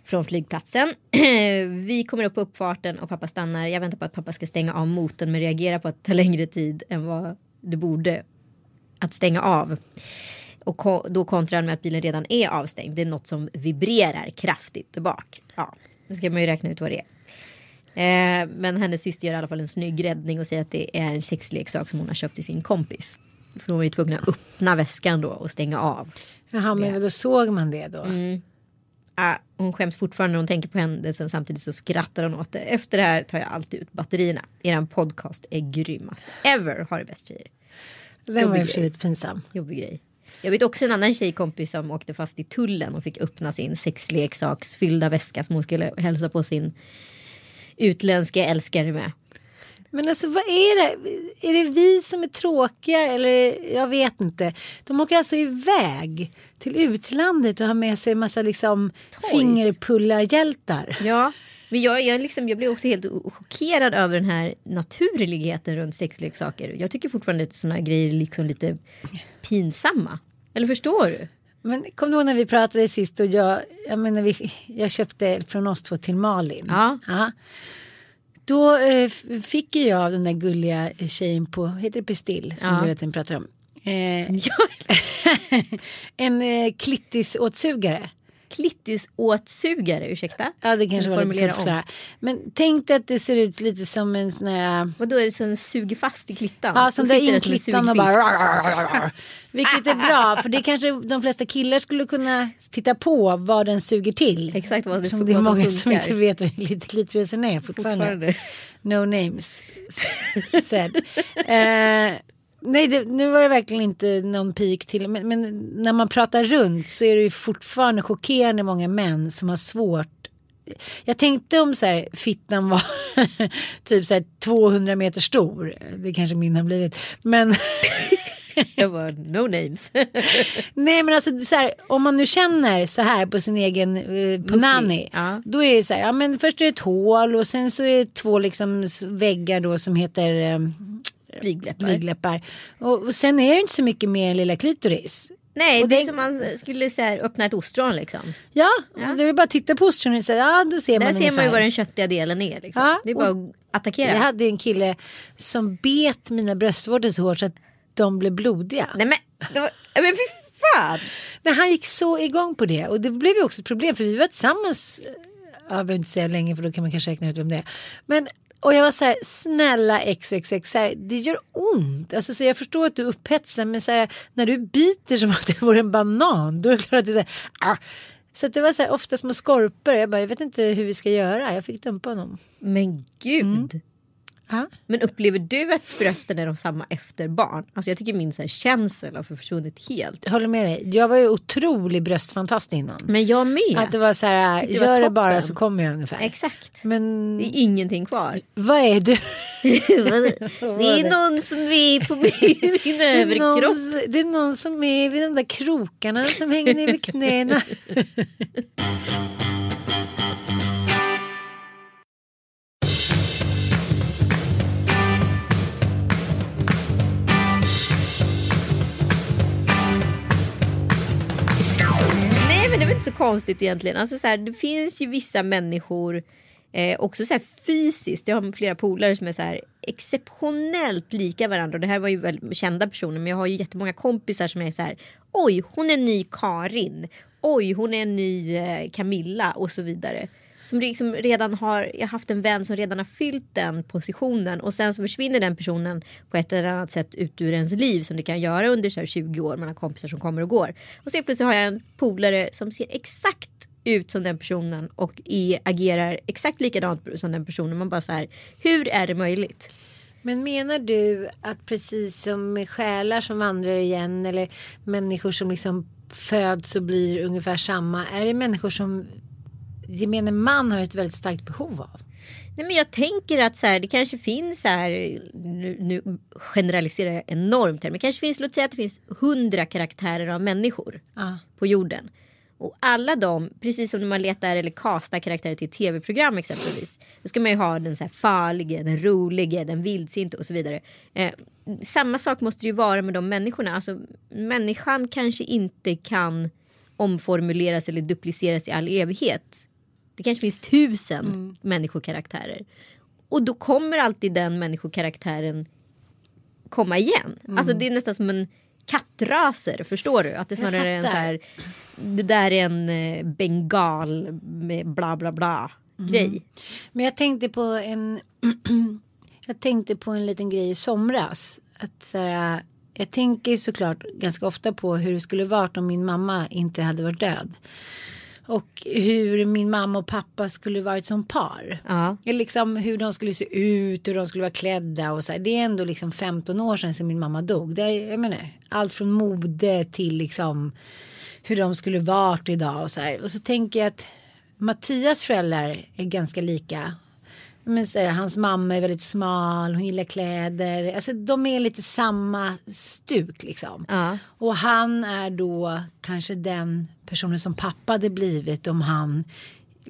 från 0.05 0.25
flygplatsen. 0.25 0.95
Vi 1.87 2.05
kommer 2.09 2.25
upp 2.25 2.35
på 2.35 2.41
uppfarten 2.41 2.99
och 2.99 3.09
pappa 3.09 3.29
stannar. 3.29 3.67
Jag 3.67 3.81
väntar 3.81 3.99
på 3.99 4.05
att 4.05 4.13
pappa 4.13 4.33
ska 4.33 4.47
stänga 4.47 4.75
av 4.75 4.87
motorn 4.89 5.33
men 5.33 5.41
reagerar 5.41 5.79
på 5.79 5.89
att 5.89 5.95
det 6.05 6.07
tar 6.09 6.15
längre 6.15 6.47
tid 6.47 6.83
än 6.89 7.07
vad 7.07 7.37
det 7.61 7.77
borde 7.77 8.23
att 8.99 9.15
stänga 9.15 9.43
av. 9.43 9.77
Och 10.65 10.77
ko- 10.77 11.07
då 11.09 11.25
kontrar 11.25 11.57
han 11.59 11.67
med 11.67 11.73
att 11.75 11.83
bilen 11.83 12.03
redan 12.03 12.27
är 12.29 12.49
avstängd. 12.49 12.95
Det 12.95 13.03
är 13.03 13.07
något 13.07 13.27
som 13.27 13.49
vibrerar 13.53 14.31
kraftigt 14.31 14.93
där 14.93 15.01
bak. 15.01 15.43
Ja, 15.55 15.75
det 16.09 16.17
ska 16.17 16.31
man 16.31 16.41
ju 16.41 16.47
räkna 16.47 16.71
ut 16.71 16.81
vad 16.81 16.91
det 16.91 16.99
är. 16.99 17.05
Eh, 17.95 18.49
men 18.57 18.77
hennes 18.77 19.03
syster 19.03 19.27
gör 19.27 19.35
i 19.35 19.37
alla 19.37 19.49
fall 19.49 19.61
en 19.61 19.69
snygg 19.69 20.05
räddning 20.05 20.41
och 20.41 20.47
säger 20.47 20.63
att 20.63 20.71
det 20.71 20.99
är 20.99 21.07
en 21.07 21.23
sexleksak 21.23 21.91
som 21.91 21.99
hon 21.99 22.09
har 22.09 22.15
köpt 22.15 22.35
till 22.35 22.45
sin 22.45 22.63
kompis. 22.63 23.19
För 23.57 23.71
hon 23.71 23.77
var 23.77 23.85
ju 23.85 23.91
tvungen 23.91 24.19
att 24.19 24.29
öppna 24.29 24.75
väskan 24.75 25.21
då 25.21 25.29
och 25.29 25.51
stänga 25.51 25.81
av. 25.81 26.11
Jaha, 26.51 26.75
men 26.75 27.01
då 27.01 27.11
såg 27.11 27.49
man 27.49 27.71
det 27.71 27.89
då? 27.89 28.07
Ah, 29.15 29.37
hon 29.57 29.73
skäms 29.73 29.97
fortfarande 29.97 30.33
när 30.33 30.39
hon 30.39 30.47
tänker 30.47 30.69
på 30.69 30.79
händelsen 30.79 31.31
samtidigt 31.31 31.63
så 31.63 31.73
skrattar 31.73 32.23
hon 32.23 32.35
åt 32.35 32.53
det. 32.53 32.59
Efter 32.59 32.99
det 32.99 33.05
här 33.05 33.23
tar 33.23 33.39
jag 33.39 33.49
alltid 33.49 33.81
ut 33.81 33.93
batterierna. 33.93 34.45
Eran 34.63 34.87
podcast 34.87 35.47
är 35.51 35.61
grymmast. 35.61 36.23
Ever 36.43 36.87
har 36.91 36.99
det 36.99 37.05
bäst 37.05 37.29
tjejer. 37.29 37.47
Den 38.25 38.51
var 38.51 38.57
i 38.57 38.63
och 38.63 38.67
för 38.67 38.73
sig 38.73 38.83
lite 38.83 38.99
pinsam. 38.99 39.43
Jobbig 39.53 39.79
grej. 39.79 40.01
Jag 40.43 40.51
vet 40.51 40.63
också 40.63 40.85
en 40.85 40.93
annan 40.93 41.15
tjejkompis 41.15 41.71
som 41.71 41.91
åkte 41.91 42.15
fast 42.15 42.39
i 42.39 42.45
tullen 42.45 42.95
och 42.95 43.05
fick 43.05 43.21
öppna 43.21 43.53
sin 43.53 43.77
sexleksaksfyllda 43.77 45.09
väska 45.09 45.45
som 45.45 45.55
hon 45.55 45.63
skulle 45.63 45.93
hälsa 45.97 46.29
på 46.29 46.43
sin 46.43 46.73
utländska 47.81 48.45
älskare 48.45 48.93
med. 48.93 49.13
Men 49.91 50.09
alltså 50.09 50.27
vad 50.27 50.43
är 50.43 50.83
det? 50.83 51.11
Är 51.49 51.65
det 51.65 51.71
vi 51.71 52.01
som 52.01 52.23
är 52.23 52.29
tråkiga 52.29 53.01
eller 53.01 53.65
jag 53.75 53.87
vet 53.87 54.21
inte. 54.21 54.55
De 54.85 55.01
åker 55.01 55.17
alltså 55.17 55.37
iväg 55.37 56.33
till 56.59 56.77
utlandet 56.77 57.61
och 57.61 57.67
har 57.67 57.75
med 57.75 57.99
sig 57.99 58.13
en 58.13 58.19
massa 58.19 58.43
liksom 58.43 58.93
Toys. 59.11 59.31
fingerpullarhjältar. 59.31 60.97
Ja, 61.05 61.33
men 61.71 61.81
jag, 61.83 62.03
jag, 62.03 62.21
liksom, 62.21 62.49
jag 62.49 62.59
blir 62.59 62.69
också 62.69 62.89
helt 62.89 63.05
chockerad 63.25 63.95
över 63.95 64.15
den 64.15 64.31
här 64.31 64.55
naturligheten 64.65 65.77
runt 65.77 65.95
sexleksaker. 65.95 66.75
Jag 66.79 66.91
tycker 66.91 67.09
fortfarande 67.09 67.45
att 67.45 67.55
sådana 67.55 67.81
grejer 67.81 68.09
är 68.09 68.13
liksom 68.13 68.47
lite 68.47 68.79
pinsamma. 69.43 70.19
Eller 70.55 70.67
förstår 70.67 71.07
du? 71.07 71.29
Men 71.63 71.85
kom 71.95 72.11
du 72.11 72.17
ihåg 72.17 72.27
när 72.27 72.35
vi 72.35 72.47
pratade 72.47 72.89
sist 72.89 73.21
och 73.21 73.27
jag, 73.27 73.61
jag, 73.89 73.99
menar, 73.99 74.23
vi, 74.23 74.53
jag 74.67 74.91
köpte 74.91 75.41
från 75.49 75.67
oss 75.67 75.83
två 75.83 75.97
till 75.97 76.17
Malin. 76.17 76.67
Ja. 77.07 77.33
Då 78.45 78.77
eh, 78.77 79.09
fick 79.43 79.77
jag 79.77 80.01
av 80.03 80.11
den 80.13 80.25
där 80.25 80.33
gulliga 80.33 80.91
tjejen 81.09 81.47
på, 81.47 81.67
heter 81.67 82.01
det 82.01 82.07
Pistill 82.07 82.55
som 82.59 82.69
Ja. 82.69 82.81
du 82.83 82.89
vet 82.89 83.01
den 83.01 83.13
pratar 83.13 83.35
om. 83.35 83.47
Eh, 83.83 84.29
en 86.17 86.43
eh, 86.43 86.73
klittisåtsugare. 86.79 88.11
Klittisåtsugare, 88.51 90.09
ursäkta? 90.09 90.53
Ja 90.61 90.77
det 90.77 90.87
kanske 90.87 91.11
var 91.11 91.25
lite 91.25 91.39
svårt 91.39 91.49
att 91.49 91.57
förklara. 91.57 91.85
Men 92.21 92.39
tänk 92.55 92.87
dig 92.87 92.97
att 92.97 93.07
det 93.07 93.19
ser 93.19 93.37
ut 93.37 93.61
lite 93.61 93.87
som 93.87 94.17
en 94.17 94.33
sån 94.33 94.47
här 94.47 94.93
Vadå 94.99 95.17
är 95.17 95.25
det 95.25 95.33
som 95.33 95.57
suger 95.57 95.97
fast 95.97 96.31
i 96.31 96.35
klittan? 96.35 96.73
Ja, 96.77 96.91
som 96.91 97.09
drar 97.09 97.17
in 97.17 97.41
som 97.41 97.41
klittan 97.41 97.89
och 97.89 97.97
bara... 97.97 99.11
Vilket 99.51 99.87
är 99.87 99.95
bra, 99.95 100.43
för 100.43 100.49
det 100.49 100.63
kanske 100.63 100.91
de 100.91 101.23
flesta 101.23 101.47
killar 101.47 101.79
skulle 101.79 102.07
kunna 102.07 102.51
titta 102.71 102.95
på 102.95 103.37
vad 103.37 103.67
den 103.67 103.81
suger 103.81 104.13
till. 104.13 104.57
Exakt 104.57 104.87
vad 104.87 105.03
det, 105.03 105.13
vad 105.13 105.27
det 105.27 105.33
är 105.33 105.35
som 105.35 105.45
många 105.45 105.71
som 105.71 105.79
funkar. 105.79 106.01
inte 106.01 106.13
vet 106.13 106.41
vad 106.41 106.83
klitorisen 106.89 107.45
är 107.45 107.61
fortfarande. 107.61 108.05
Fortfarande. 108.05 108.35
No 108.83 109.05
names 109.05 109.63
said. 110.63 110.97
Eh, 111.37 112.13
nej, 112.61 112.89
det, 112.89 113.05
nu 113.05 113.31
var 113.31 113.41
det 113.41 113.49
verkligen 113.49 113.83
inte 113.83 114.21
någon 114.21 114.53
pik 114.53 114.87
till. 114.87 115.09
Men, 115.09 115.29
men 115.29 115.59
när 115.77 115.93
man 115.93 116.09
pratar 116.09 116.45
runt 116.45 116.89
så 116.89 117.05
är 117.05 117.17
det 117.17 117.23
ju 117.23 117.31
fortfarande 117.31 118.03
chockerande 118.03 118.63
många 118.63 118.89
män 118.89 119.31
som 119.31 119.49
har 119.49 119.57
svårt 119.57 120.21
jag 121.05 121.19
tänkte 121.19 121.61
om 121.61 121.75
så 121.75 121.87
här, 121.87 122.09
fittan 122.13 122.69
var 122.69 122.83
typ 123.85 124.07
så 124.07 124.15
här 124.15 124.25
200 124.39 124.97
meter 124.97 125.21
stor. 125.21 125.75
Det 125.97 126.13
kanske 126.13 126.37
min 126.37 126.57
har 126.57 126.63
blivit. 126.63 126.97
Men 127.23 127.55
Jag 128.75 128.89
var 128.89 129.13
no 129.13 129.41
names. 129.41 129.91
nej 130.75 131.03
men 131.03 131.15
alltså 131.15 131.41
så 131.45 131.57
här, 131.57 131.73
om 131.89 132.03
man 132.03 132.17
nu 132.17 132.27
känner 132.27 132.87
så 132.87 133.03
här 133.03 133.27
på 133.27 133.41
sin 133.41 133.57
egen 133.57 133.97
eh, 133.97 134.41
punani. 134.41 135.09
Ja. 135.13 135.43
Då 135.45 135.65
är 135.65 135.75
det 135.75 135.83
så 135.83 135.95
här, 135.95 136.01
ja 136.01 136.13
men 136.13 136.39
först 136.39 136.61
är 136.61 136.65
det 136.65 136.69
ett 136.69 136.79
hål 136.79 137.37
och 137.37 137.47
sen 137.47 137.71
så 137.71 137.83
är 137.83 137.99
det 137.99 138.15
två 138.15 138.39
liksom 138.39 138.89
väggar 139.03 139.61
då 139.61 139.79
som 139.79 139.97
heter 139.97 140.53
eh, 140.53 140.59
Blygdläppar. 141.41 141.85
blygdläppar. 141.87 142.43
Och, 142.79 143.03
och 143.03 143.15
sen 143.15 143.41
är 143.41 143.55
det 143.55 143.61
inte 143.61 143.73
så 143.73 143.83
mycket 143.83 144.09
mer 144.11 144.31
än 144.31 144.37
lilla 144.37 144.57
klitoris. 144.57 145.33
Nej, 145.55 145.83
Och 145.83 145.89
det 145.89 145.97
är 145.97 146.01
det- 146.01 146.07
som 146.07 146.17
man 146.17 146.45
skulle 146.59 146.91
så 146.91 147.03
här, 147.03 147.25
öppna 147.25 147.45
ett 147.45 147.55
ostron 147.55 147.97
liksom. 147.97 148.21
Ja, 148.53 148.69
och 148.95 149.17
då 149.17 149.23
är 149.23 149.27
det 149.27 149.33
bara 149.33 149.43
att 149.43 149.51
titta 149.51 149.75
på 149.75 149.85
ostronet 149.87 150.19
och 150.19 150.25
säga, 150.25 150.39
ja 150.39 150.65
då 150.65 150.81
ser 150.81 150.99
Där 150.99 151.07
man 151.07 151.15
ser 151.15 151.31
man 151.31 151.45
ju 151.45 151.51
vad 151.51 151.61
den 151.63 151.71
köttiga 151.71 152.07
delen 152.07 152.43
är. 152.43 152.61
Liksom. 152.61 152.83
Ja, 152.83 153.01
det 153.05 153.11
är 153.11 153.15
bara 153.15 153.29
att 153.29 153.53
attackera. 153.71 154.11
Jag 154.13 154.19
hade 154.19 154.45
en 154.45 154.59
kille 154.59 154.97
som 155.37 155.77
bet 155.77 156.31
mina 156.31 156.55
bröstvårtor 156.55 157.09
så 157.11 157.23
hårt 157.23 157.39
så 157.39 157.47
att 157.47 157.55
de 157.95 158.19
blev 158.19 158.33
blodiga. 158.33 158.89
Nej 158.97 159.07
men, 159.07 159.19
var, 159.63 159.71
men 160.03 160.13
fy 160.13 160.19
fan. 160.77 160.99
Nej, 161.43 161.55
han 161.55 161.71
gick 161.71 161.87
så 161.87 162.19
igång 162.19 162.55
på 162.55 162.67
det 162.67 162.87
och 162.89 163.01
det 163.01 163.11
blev 163.11 163.37
ju 163.37 163.43
också 163.45 163.61
ett 163.61 163.67
problem 163.67 163.97
för 163.97 164.05
vi 164.05 164.17
var 164.17 164.27
tillsammans, 164.27 164.99
eh, 165.07 165.13
jag 165.63 165.69
behöver 165.69 165.95
inte 165.95 166.09
säga 166.09 166.27
länge 166.29 166.57
för 166.57 166.63
då 166.63 166.73
kan 166.73 166.85
man 166.85 166.91
kanske 166.91 167.11
räkna 167.11 167.31
ut 167.31 167.39
vem 167.39 167.49
det 167.49 167.57
är. 167.57 167.65
Men 168.07 168.29
och 168.61 168.75
jag 168.75 168.83
var 168.83 168.91
så 168.91 169.05
här, 169.05 169.17
snälla 169.25 170.01
XXX, 170.15 170.71
så 170.71 170.79
här, 170.79 170.95
det 170.97 171.19
gör 171.19 171.39
ont. 171.53 172.15
Alltså, 172.15 172.35
så 172.35 172.45
jag 172.45 172.57
förstår 172.57 172.87
att 172.87 172.97
du 172.97 173.03
är 173.03 173.07
upphetsad 173.07 173.69
men 173.69 173.81
så 173.81 173.93
här, 173.93 174.13
när 174.35 174.47
du 174.47 174.59
biter 174.59 175.17
som 175.17 175.31
att 175.31 175.47
det 175.47 175.63
vore 175.63 175.81
en 175.81 175.91
banan 175.91 176.63
då 176.63 176.71
är 176.71 176.77
det 176.77 176.83
klart 176.83 176.99
att 176.99 177.07
det 177.07 177.13
är 177.13 177.25
så 177.25 177.29
här, 177.61 177.73
ah. 177.73 177.77
Så 178.33 178.49
det 178.49 178.61
var 178.61 178.73
så 178.73 178.83
här, 178.83 178.91
ofta 178.91 179.17
små 179.17 179.35
skorpor. 179.35 179.95
Jag 179.95 180.11
bara, 180.11 180.21
jag 180.21 180.29
vet 180.29 180.41
inte 180.41 180.63
hur 180.63 180.85
vi 180.85 180.95
ska 180.95 181.11
göra. 181.11 181.55
Jag 181.55 181.65
fick 181.65 181.83
dumpa 181.83 182.09
honom. 182.09 182.39
Men 182.59 183.05
gud. 183.19 183.43
Mm. 183.43 183.69
Ja. 184.51 184.67
Men 184.87 185.03
upplever 185.03 185.39
du 185.39 185.73
att 185.73 185.99
brösten 185.99 186.39
är 186.39 186.47
de 186.47 186.57
samma 186.57 186.87
efter 186.91 187.29
barn? 187.29 187.65
Alltså 187.75 187.91
jag 187.91 187.99
tycker 187.99 188.13
min 188.13 188.33
så 188.33 188.43
här, 188.43 188.49
känsel 188.49 189.17
har 189.17 189.23
försvunnit 189.23 189.89
helt. 189.89 190.21
Jag 190.25 190.33
håller 190.33 190.47
med 190.47 190.67
dig. 190.67 190.91
Jag 190.97 191.09
var 191.09 191.17
ju 191.17 191.29
otrolig 191.29 192.03
bröstfantast 192.03 192.73
innan. 192.73 192.99
Men 193.05 193.27
jag 193.27 193.47
med. 193.47 193.77
Att 193.77 193.93
det 193.93 193.99
var 193.99 194.13
så 194.13 194.27
här, 194.27 194.67
det 194.67 194.73
gör 194.73 195.01
det 195.01 195.11
bara 195.11 195.43
så 195.43 195.55
kommer 195.55 195.85
jag 195.85 195.93
ungefär. 195.95 196.19
Exakt. 196.21 196.85
Men 196.85 197.39
Det 197.39 197.45
är 197.45 197.63
ingenting 197.63 198.07
kvar. 198.07 198.41
vad 198.55 198.79
är 198.79 199.01
du? 199.01 199.17
det 199.63 201.01
är 201.01 201.31
någon 201.31 201.43
som 201.43 201.59
är 201.59 202.07
på 202.07 202.15
min, 202.15 202.81
min 202.85 202.99
Det 202.99 203.05
är, 203.05 203.23
överkropp. 203.23 203.63
någon, 203.63 204.03
det 204.09 204.21
är 204.21 204.25
någon 204.25 204.57
som 204.57 204.85
är 204.85 205.11
vid 205.11 205.23
de 205.23 205.35
där 205.35 205.45
krokarna 205.45 206.25
som 206.25 206.51
hänger 206.51 206.75
ner 206.75 206.87
vid 206.87 207.05
knäna. 207.05 207.63
Konstigt 223.21 223.63
egentligen. 223.63 223.97
Alltså, 223.97 224.19
så 224.19 224.27
här, 224.27 224.37
det 224.37 224.53
finns 224.53 225.01
ju 225.01 225.07
vissa 225.07 225.43
människor 225.43 226.23
eh, 226.73 227.01
också 227.01 227.27
så 227.27 227.35
här, 227.35 227.43
fysiskt. 227.67 228.29
Jag 228.29 228.43
har 228.43 228.53
flera 228.53 228.75
polare 228.75 229.17
som 229.17 229.29
är 229.29 229.33
så 229.33 229.43
här, 229.43 229.61
exceptionellt 229.83 231.13
lika 231.13 231.49
varandra. 231.49 231.77
Och 231.77 231.81
det 231.81 231.87
här 231.87 231.99
var 231.99 232.09
ju 232.09 232.17
väl 232.17 232.55
kända 232.55 232.87
personer 232.87 233.19
men 233.19 233.27
jag 233.27 233.37
har 233.37 233.47
ju 233.47 233.57
jättemånga 233.57 233.93
kompisar 233.93 234.49
som 234.49 234.63
är 234.63 234.71
så 234.71 234.83
här. 234.83 234.97
Oj 235.33 235.63
hon 235.75 235.91
är 235.91 235.97
ny 235.97 236.25
Karin. 236.25 237.09
Oj 237.41 237.73
hon 237.73 237.95
är 237.95 238.07
ny 238.07 238.57
eh, 238.57 238.91
Camilla 238.91 239.53
och 239.53 239.73
så 239.73 239.83
vidare. 239.83 240.29
Som 240.71 240.81
liksom 240.81 241.13
redan 241.15 241.55
har, 241.55 241.91
jag 241.95 242.01
har 242.01 242.07
haft 242.07 242.31
en 242.31 242.43
vän 242.43 242.65
som 242.65 242.77
redan 242.77 242.99
har 242.99 243.05
fyllt 243.05 243.55
den 243.55 243.83
positionen 243.83 244.61
och 244.61 244.75
sen 244.75 244.95
så 244.95 245.03
försvinner 245.03 245.41
den 245.41 245.57
personen 245.57 246.03
på 246.31 246.37
ett 246.37 246.53
eller 246.53 246.69
annat 246.69 246.91
sätt 246.91 247.15
ut 247.15 247.41
ur 247.41 247.53
ens 247.53 247.73
liv 247.73 248.03
som 248.03 248.17
det 248.17 248.23
kan 248.23 248.41
göra 248.41 248.69
under 248.69 248.91
så 248.91 249.01
här 249.01 249.07
20 249.07 249.41
år. 249.41 249.57
Man 249.57 249.69
har 249.69 249.75
kompisar 249.75 250.09
som 250.09 250.21
kommer 250.21 250.43
och 250.43 250.49
går. 250.49 250.75
Och 251.05 251.13
sen 251.13 251.25
plötsligt 251.25 251.47
har 251.47 251.55
jag 251.55 251.65
en 251.65 251.83
polare 251.97 252.49
som 252.53 252.71
ser 252.71 252.87
exakt 252.89 253.69
ut 253.85 254.11
som 254.11 254.23
den 254.23 254.39
personen 254.39 254.89
och 254.95 255.23
är, 255.25 255.59
agerar 255.63 256.21
exakt 256.27 256.61
likadant 256.61 257.03
som 257.15 257.33
den 257.33 257.45
personen. 257.45 257.79
Man 257.79 257.89
bara 257.89 258.01
så 258.01 258.13
här, 258.13 258.29
hur 258.59 258.89
är 258.89 259.07
det 259.07 259.15
möjligt? 259.15 259.71
Men 260.23 260.43
menar 260.43 260.79
du 260.79 261.29
att 261.41 261.67
precis 261.67 262.23
som 262.23 262.53
med 262.53 262.69
själar 262.69 263.21
som 263.21 263.39
vandrar 263.39 263.75
igen 263.75 264.27
eller 264.27 264.49
människor 264.85 265.31
som 265.31 265.51
liksom 265.51 265.87
föds 266.09 266.77
och 266.77 266.83
blir 266.83 267.25
ungefär 267.25 267.57
samma. 267.57 268.07
Är 268.07 268.25
det 268.25 268.35
människor 268.35 268.71
som 268.71 269.07
gemene 269.93 270.33
man 270.33 270.73
har 270.73 270.81
ett 270.81 270.95
väldigt 270.95 271.15
starkt 271.17 271.45
behov 271.47 271.81
av? 271.81 272.01
Nej, 272.57 272.67
men 272.67 272.77
jag 272.77 272.91
tänker 272.91 273.39
att 273.39 273.57
så 273.57 273.67
här, 273.67 273.81
det 273.81 273.89
kanske 273.89 274.19
finns 274.19 274.61
så 274.61 274.69
här, 274.69 274.91
nu, 275.35 275.77
nu 275.81 276.19
generaliserar 276.37 277.13
jag 277.13 277.23
enormt 277.27 277.85
här, 277.85 277.91
men 277.91 278.01
kanske 278.01 278.21
finns, 278.21 278.41
låt 278.41 278.55
säga 278.55 278.65
att 278.65 278.71
det 278.71 278.77
finns 278.77 279.01
hundra 279.21 279.67
karaktärer 279.67 280.27
av 280.27 280.41
människor 280.41 281.01
Ja. 281.15 281.39
på 281.59 281.67
jorden. 281.67 282.11
Och 282.59 282.75
alla 282.81 283.17
de, 283.17 283.51
precis 283.61 283.91
som 283.91 284.01
när 284.01 284.07
man 284.07 284.23
letar 284.23 284.57
eller 284.57 284.71
kastar 284.71 285.19
karaktärer 285.19 285.55
till 285.55 285.71
tv-program 285.71 286.39
exempelvis. 286.39 286.99
Då 287.23 287.29
ska 287.29 287.41
man 287.41 287.51
ju 287.51 287.57
ha 287.57 287.79
den 287.79 287.97
så 287.97 288.05
här 288.05 288.09
farlige, 288.09 288.83
den 288.83 288.99
rolige, 289.03 289.65
den 289.65 289.83
vildsinte 289.83 290.37
och 290.37 290.47
så 290.47 290.55
vidare. 290.55 290.81
Eh, 291.15 291.31
samma 291.85 292.19
sak 292.19 292.41
måste 292.41 292.61
det 292.61 292.67
ju 292.67 292.73
vara 292.73 293.03
med 293.03 293.15
de 293.15 293.29
människorna. 293.29 293.75
Alltså, 293.75 293.99
människan 294.29 295.09
kanske 295.09 295.45
inte 295.45 295.97
kan 295.97 296.51
omformuleras 296.97 297.89
eller 297.89 298.03
dupliceras 298.03 298.69
i 298.69 298.71
all 298.71 298.89
evighet. 298.89 299.67
Det 300.21 300.25
kanske 300.25 300.41
finns 300.41 300.59
tusen 300.59 301.57
människokaraktärer. 301.61 302.65
Och 303.29 303.43
då 303.43 303.55
kommer 303.55 303.99
alltid 303.99 304.33
den 304.33 304.59
människokaraktären 304.59 305.67
komma 306.69 306.99
igen. 306.99 307.39
Alltså 307.57 307.75
det 307.77 307.87
är 307.87 307.91
nästan 307.91 308.15
som 308.15 308.31
en 308.31 308.49
kattraser. 308.87 309.85
Förstår 309.85 310.23
du? 310.23 310.35
Att 310.35 310.49
det 310.49 310.57
snarare 310.57 310.89
är 310.89 310.97
en 310.97 311.03
så 311.03 311.09
här. 311.09 311.39
Det 311.97 312.23
där 312.23 312.51
är 312.51 312.65
en 312.65 312.89
eh, 312.89 313.27
bengal 313.27 314.41
med 314.43 314.87
bla 314.87 315.17
bla 315.17 315.33
bla 315.33 315.71
Mm. 315.99 316.13
grej. 316.13 316.43
Men 316.93 317.05
jag 317.05 317.17
tänkte 317.17 317.49
på 317.49 317.63
en. 317.63 318.21
jag 319.47 319.61
tänkte 319.61 319.97
på 319.97 320.11
en 320.11 320.27
liten 320.27 320.51
grej 320.51 320.71
i 320.71 320.75
somras. 320.75 321.61
Att 321.79 322.03
så 322.03 322.19
här, 322.19 322.63
jag 322.95 323.11
tänker 323.11 323.57
såklart 323.57 324.03
ganska 324.15 324.47
ofta 324.47 324.73
på 324.73 324.97
hur 324.97 325.13
det 325.13 325.21
skulle 325.21 325.45
varit 325.45 325.77
om 325.77 325.87
min 325.87 326.05
mamma 326.05 326.47
inte 326.47 326.83
hade 326.83 327.03
varit 327.03 327.21
död. 327.21 327.57
Och 328.51 328.83
hur 328.85 329.45
min 329.45 329.71
mamma 329.71 329.99
och 329.99 330.07
pappa 330.07 330.49
skulle 330.49 330.83
varit 330.83 331.07
som 331.07 331.25
par. 331.25 331.81
Ja. 331.89 332.17
Eller 332.25 332.39
liksom 332.39 332.77
hur 332.77 332.99
de 332.99 333.15
skulle 333.15 333.35
se 333.35 333.59
ut, 333.59 334.09
hur 334.09 334.15
de 334.15 334.27
skulle 334.27 334.43
vara 334.43 334.51
klädda 334.51 335.13
och 335.13 335.25
så 335.25 335.33
här. 335.33 335.39
Det 335.39 335.51
är 335.51 335.65
ändå 335.65 335.85
liksom 335.85 336.13
15 336.13 336.61
år 336.61 336.77
sedan, 336.77 336.95
sedan 336.95 337.07
min 337.07 337.19
mamma 337.19 337.43
dog. 337.43 337.75
Det 337.75 337.83
är, 337.83 338.11
jag 338.11 338.21
menar, 338.21 338.49
allt 338.69 338.93
från 338.93 339.13
mode 339.13 339.85
till 339.85 340.17
liksom 340.17 340.73
hur 341.43 341.57
de 341.57 341.77
skulle 341.77 341.99
varit 341.99 342.49
idag 342.49 342.83
och 342.83 342.91
så 342.91 343.01
här. 343.01 343.23
Och 343.23 343.31
så 343.31 343.39
tänker 343.39 343.81
jag 343.81 343.87
att 343.87 344.07
Mattias 344.57 345.25
föräldrar 345.25 345.87
är 345.97 346.05
ganska 346.05 346.41
lika. 346.41 346.95
Men 347.65 347.87
så 347.87 347.99
här, 347.99 348.11
hans 348.11 348.37
mamma 348.37 348.77
är 348.77 348.81
väldigt 348.81 349.03
smal, 349.03 349.75
hon 349.75 349.85
gillar 349.85 350.05
kläder. 350.05 350.95
Alltså 350.95 351.13
de 351.13 351.47
är 351.47 351.61
lite 351.61 351.83
samma 351.83 352.57
stuk 352.67 353.43
liksom. 353.43 353.87
Ja. 353.89 354.19
Och 354.25 354.57
han 354.57 355.05
är 355.05 355.31
då 355.31 355.81
kanske 356.01 356.35
den 356.35 356.89
personen 357.07 357.41
som 357.41 357.55
pappa 357.55 357.93
hade 357.93 358.11
blivit 358.11 358.67
om 358.67 358.81
han 358.81 359.25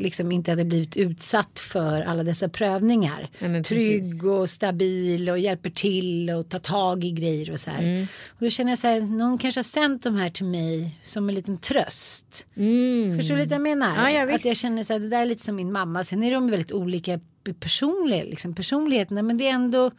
liksom 0.00 0.32
inte 0.32 0.50
hade 0.50 0.64
blivit 0.64 0.96
utsatt 0.96 1.60
för 1.60 2.02
alla 2.02 2.22
dessa 2.22 2.48
prövningar. 2.48 3.30
Ja, 3.38 3.62
Trygg 3.62 4.02
precis. 4.02 4.22
och 4.24 4.50
stabil 4.50 5.30
och 5.30 5.38
hjälper 5.38 5.70
till 5.70 6.30
och 6.30 6.48
tar 6.48 6.58
tag 6.58 7.04
i 7.04 7.10
grejer 7.10 7.50
och 7.50 7.60
så 7.60 7.70
här. 7.70 7.82
Mm. 7.82 8.06
Och 8.28 8.44
då 8.44 8.50
känner 8.50 8.70
jag 8.70 8.78
så 8.78 8.86
här, 8.86 9.00
någon 9.00 9.38
kanske 9.38 9.58
har 9.58 9.62
sänt 9.62 10.02
de 10.02 10.16
här 10.16 10.30
till 10.30 10.44
mig 10.44 10.98
som 11.02 11.28
en 11.28 11.34
liten 11.34 11.58
tröst. 11.58 12.46
Förstår 13.16 13.34
du 13.34 13.42
lite 13.42 13.58
vad 13.58 13.68
jag 13.68 13.78
menar? 13.78 13.92
Mm. 13.92 14.14
Ja, 14.14 14.26
ja, 14.26 14.34
att 14.34 14.44
jag 14.44 14.56
känner 14.56 14.84
så 14.84 14.92
här, 14.92 15.00
det 15.00 15.08
där 15.08 15.22
är 15.22 15.26
lite 15.26 15.42
som 15.42 15.56
min 15.56 15.72
mamma. 15.72 16.04
Sen 16.04 16.22
är 16.22 16.32
de 16.32 16.50
väldigt 16.50 16.72
olika 16.72 17.20
personliga, 17.60 18.24
liksom, 18.24 18.54
personligheterna. 18.54 19.22
Men 19.22 19.36
det 19.36 19.46
är 19.46 19.52
ändå 19.52 19.90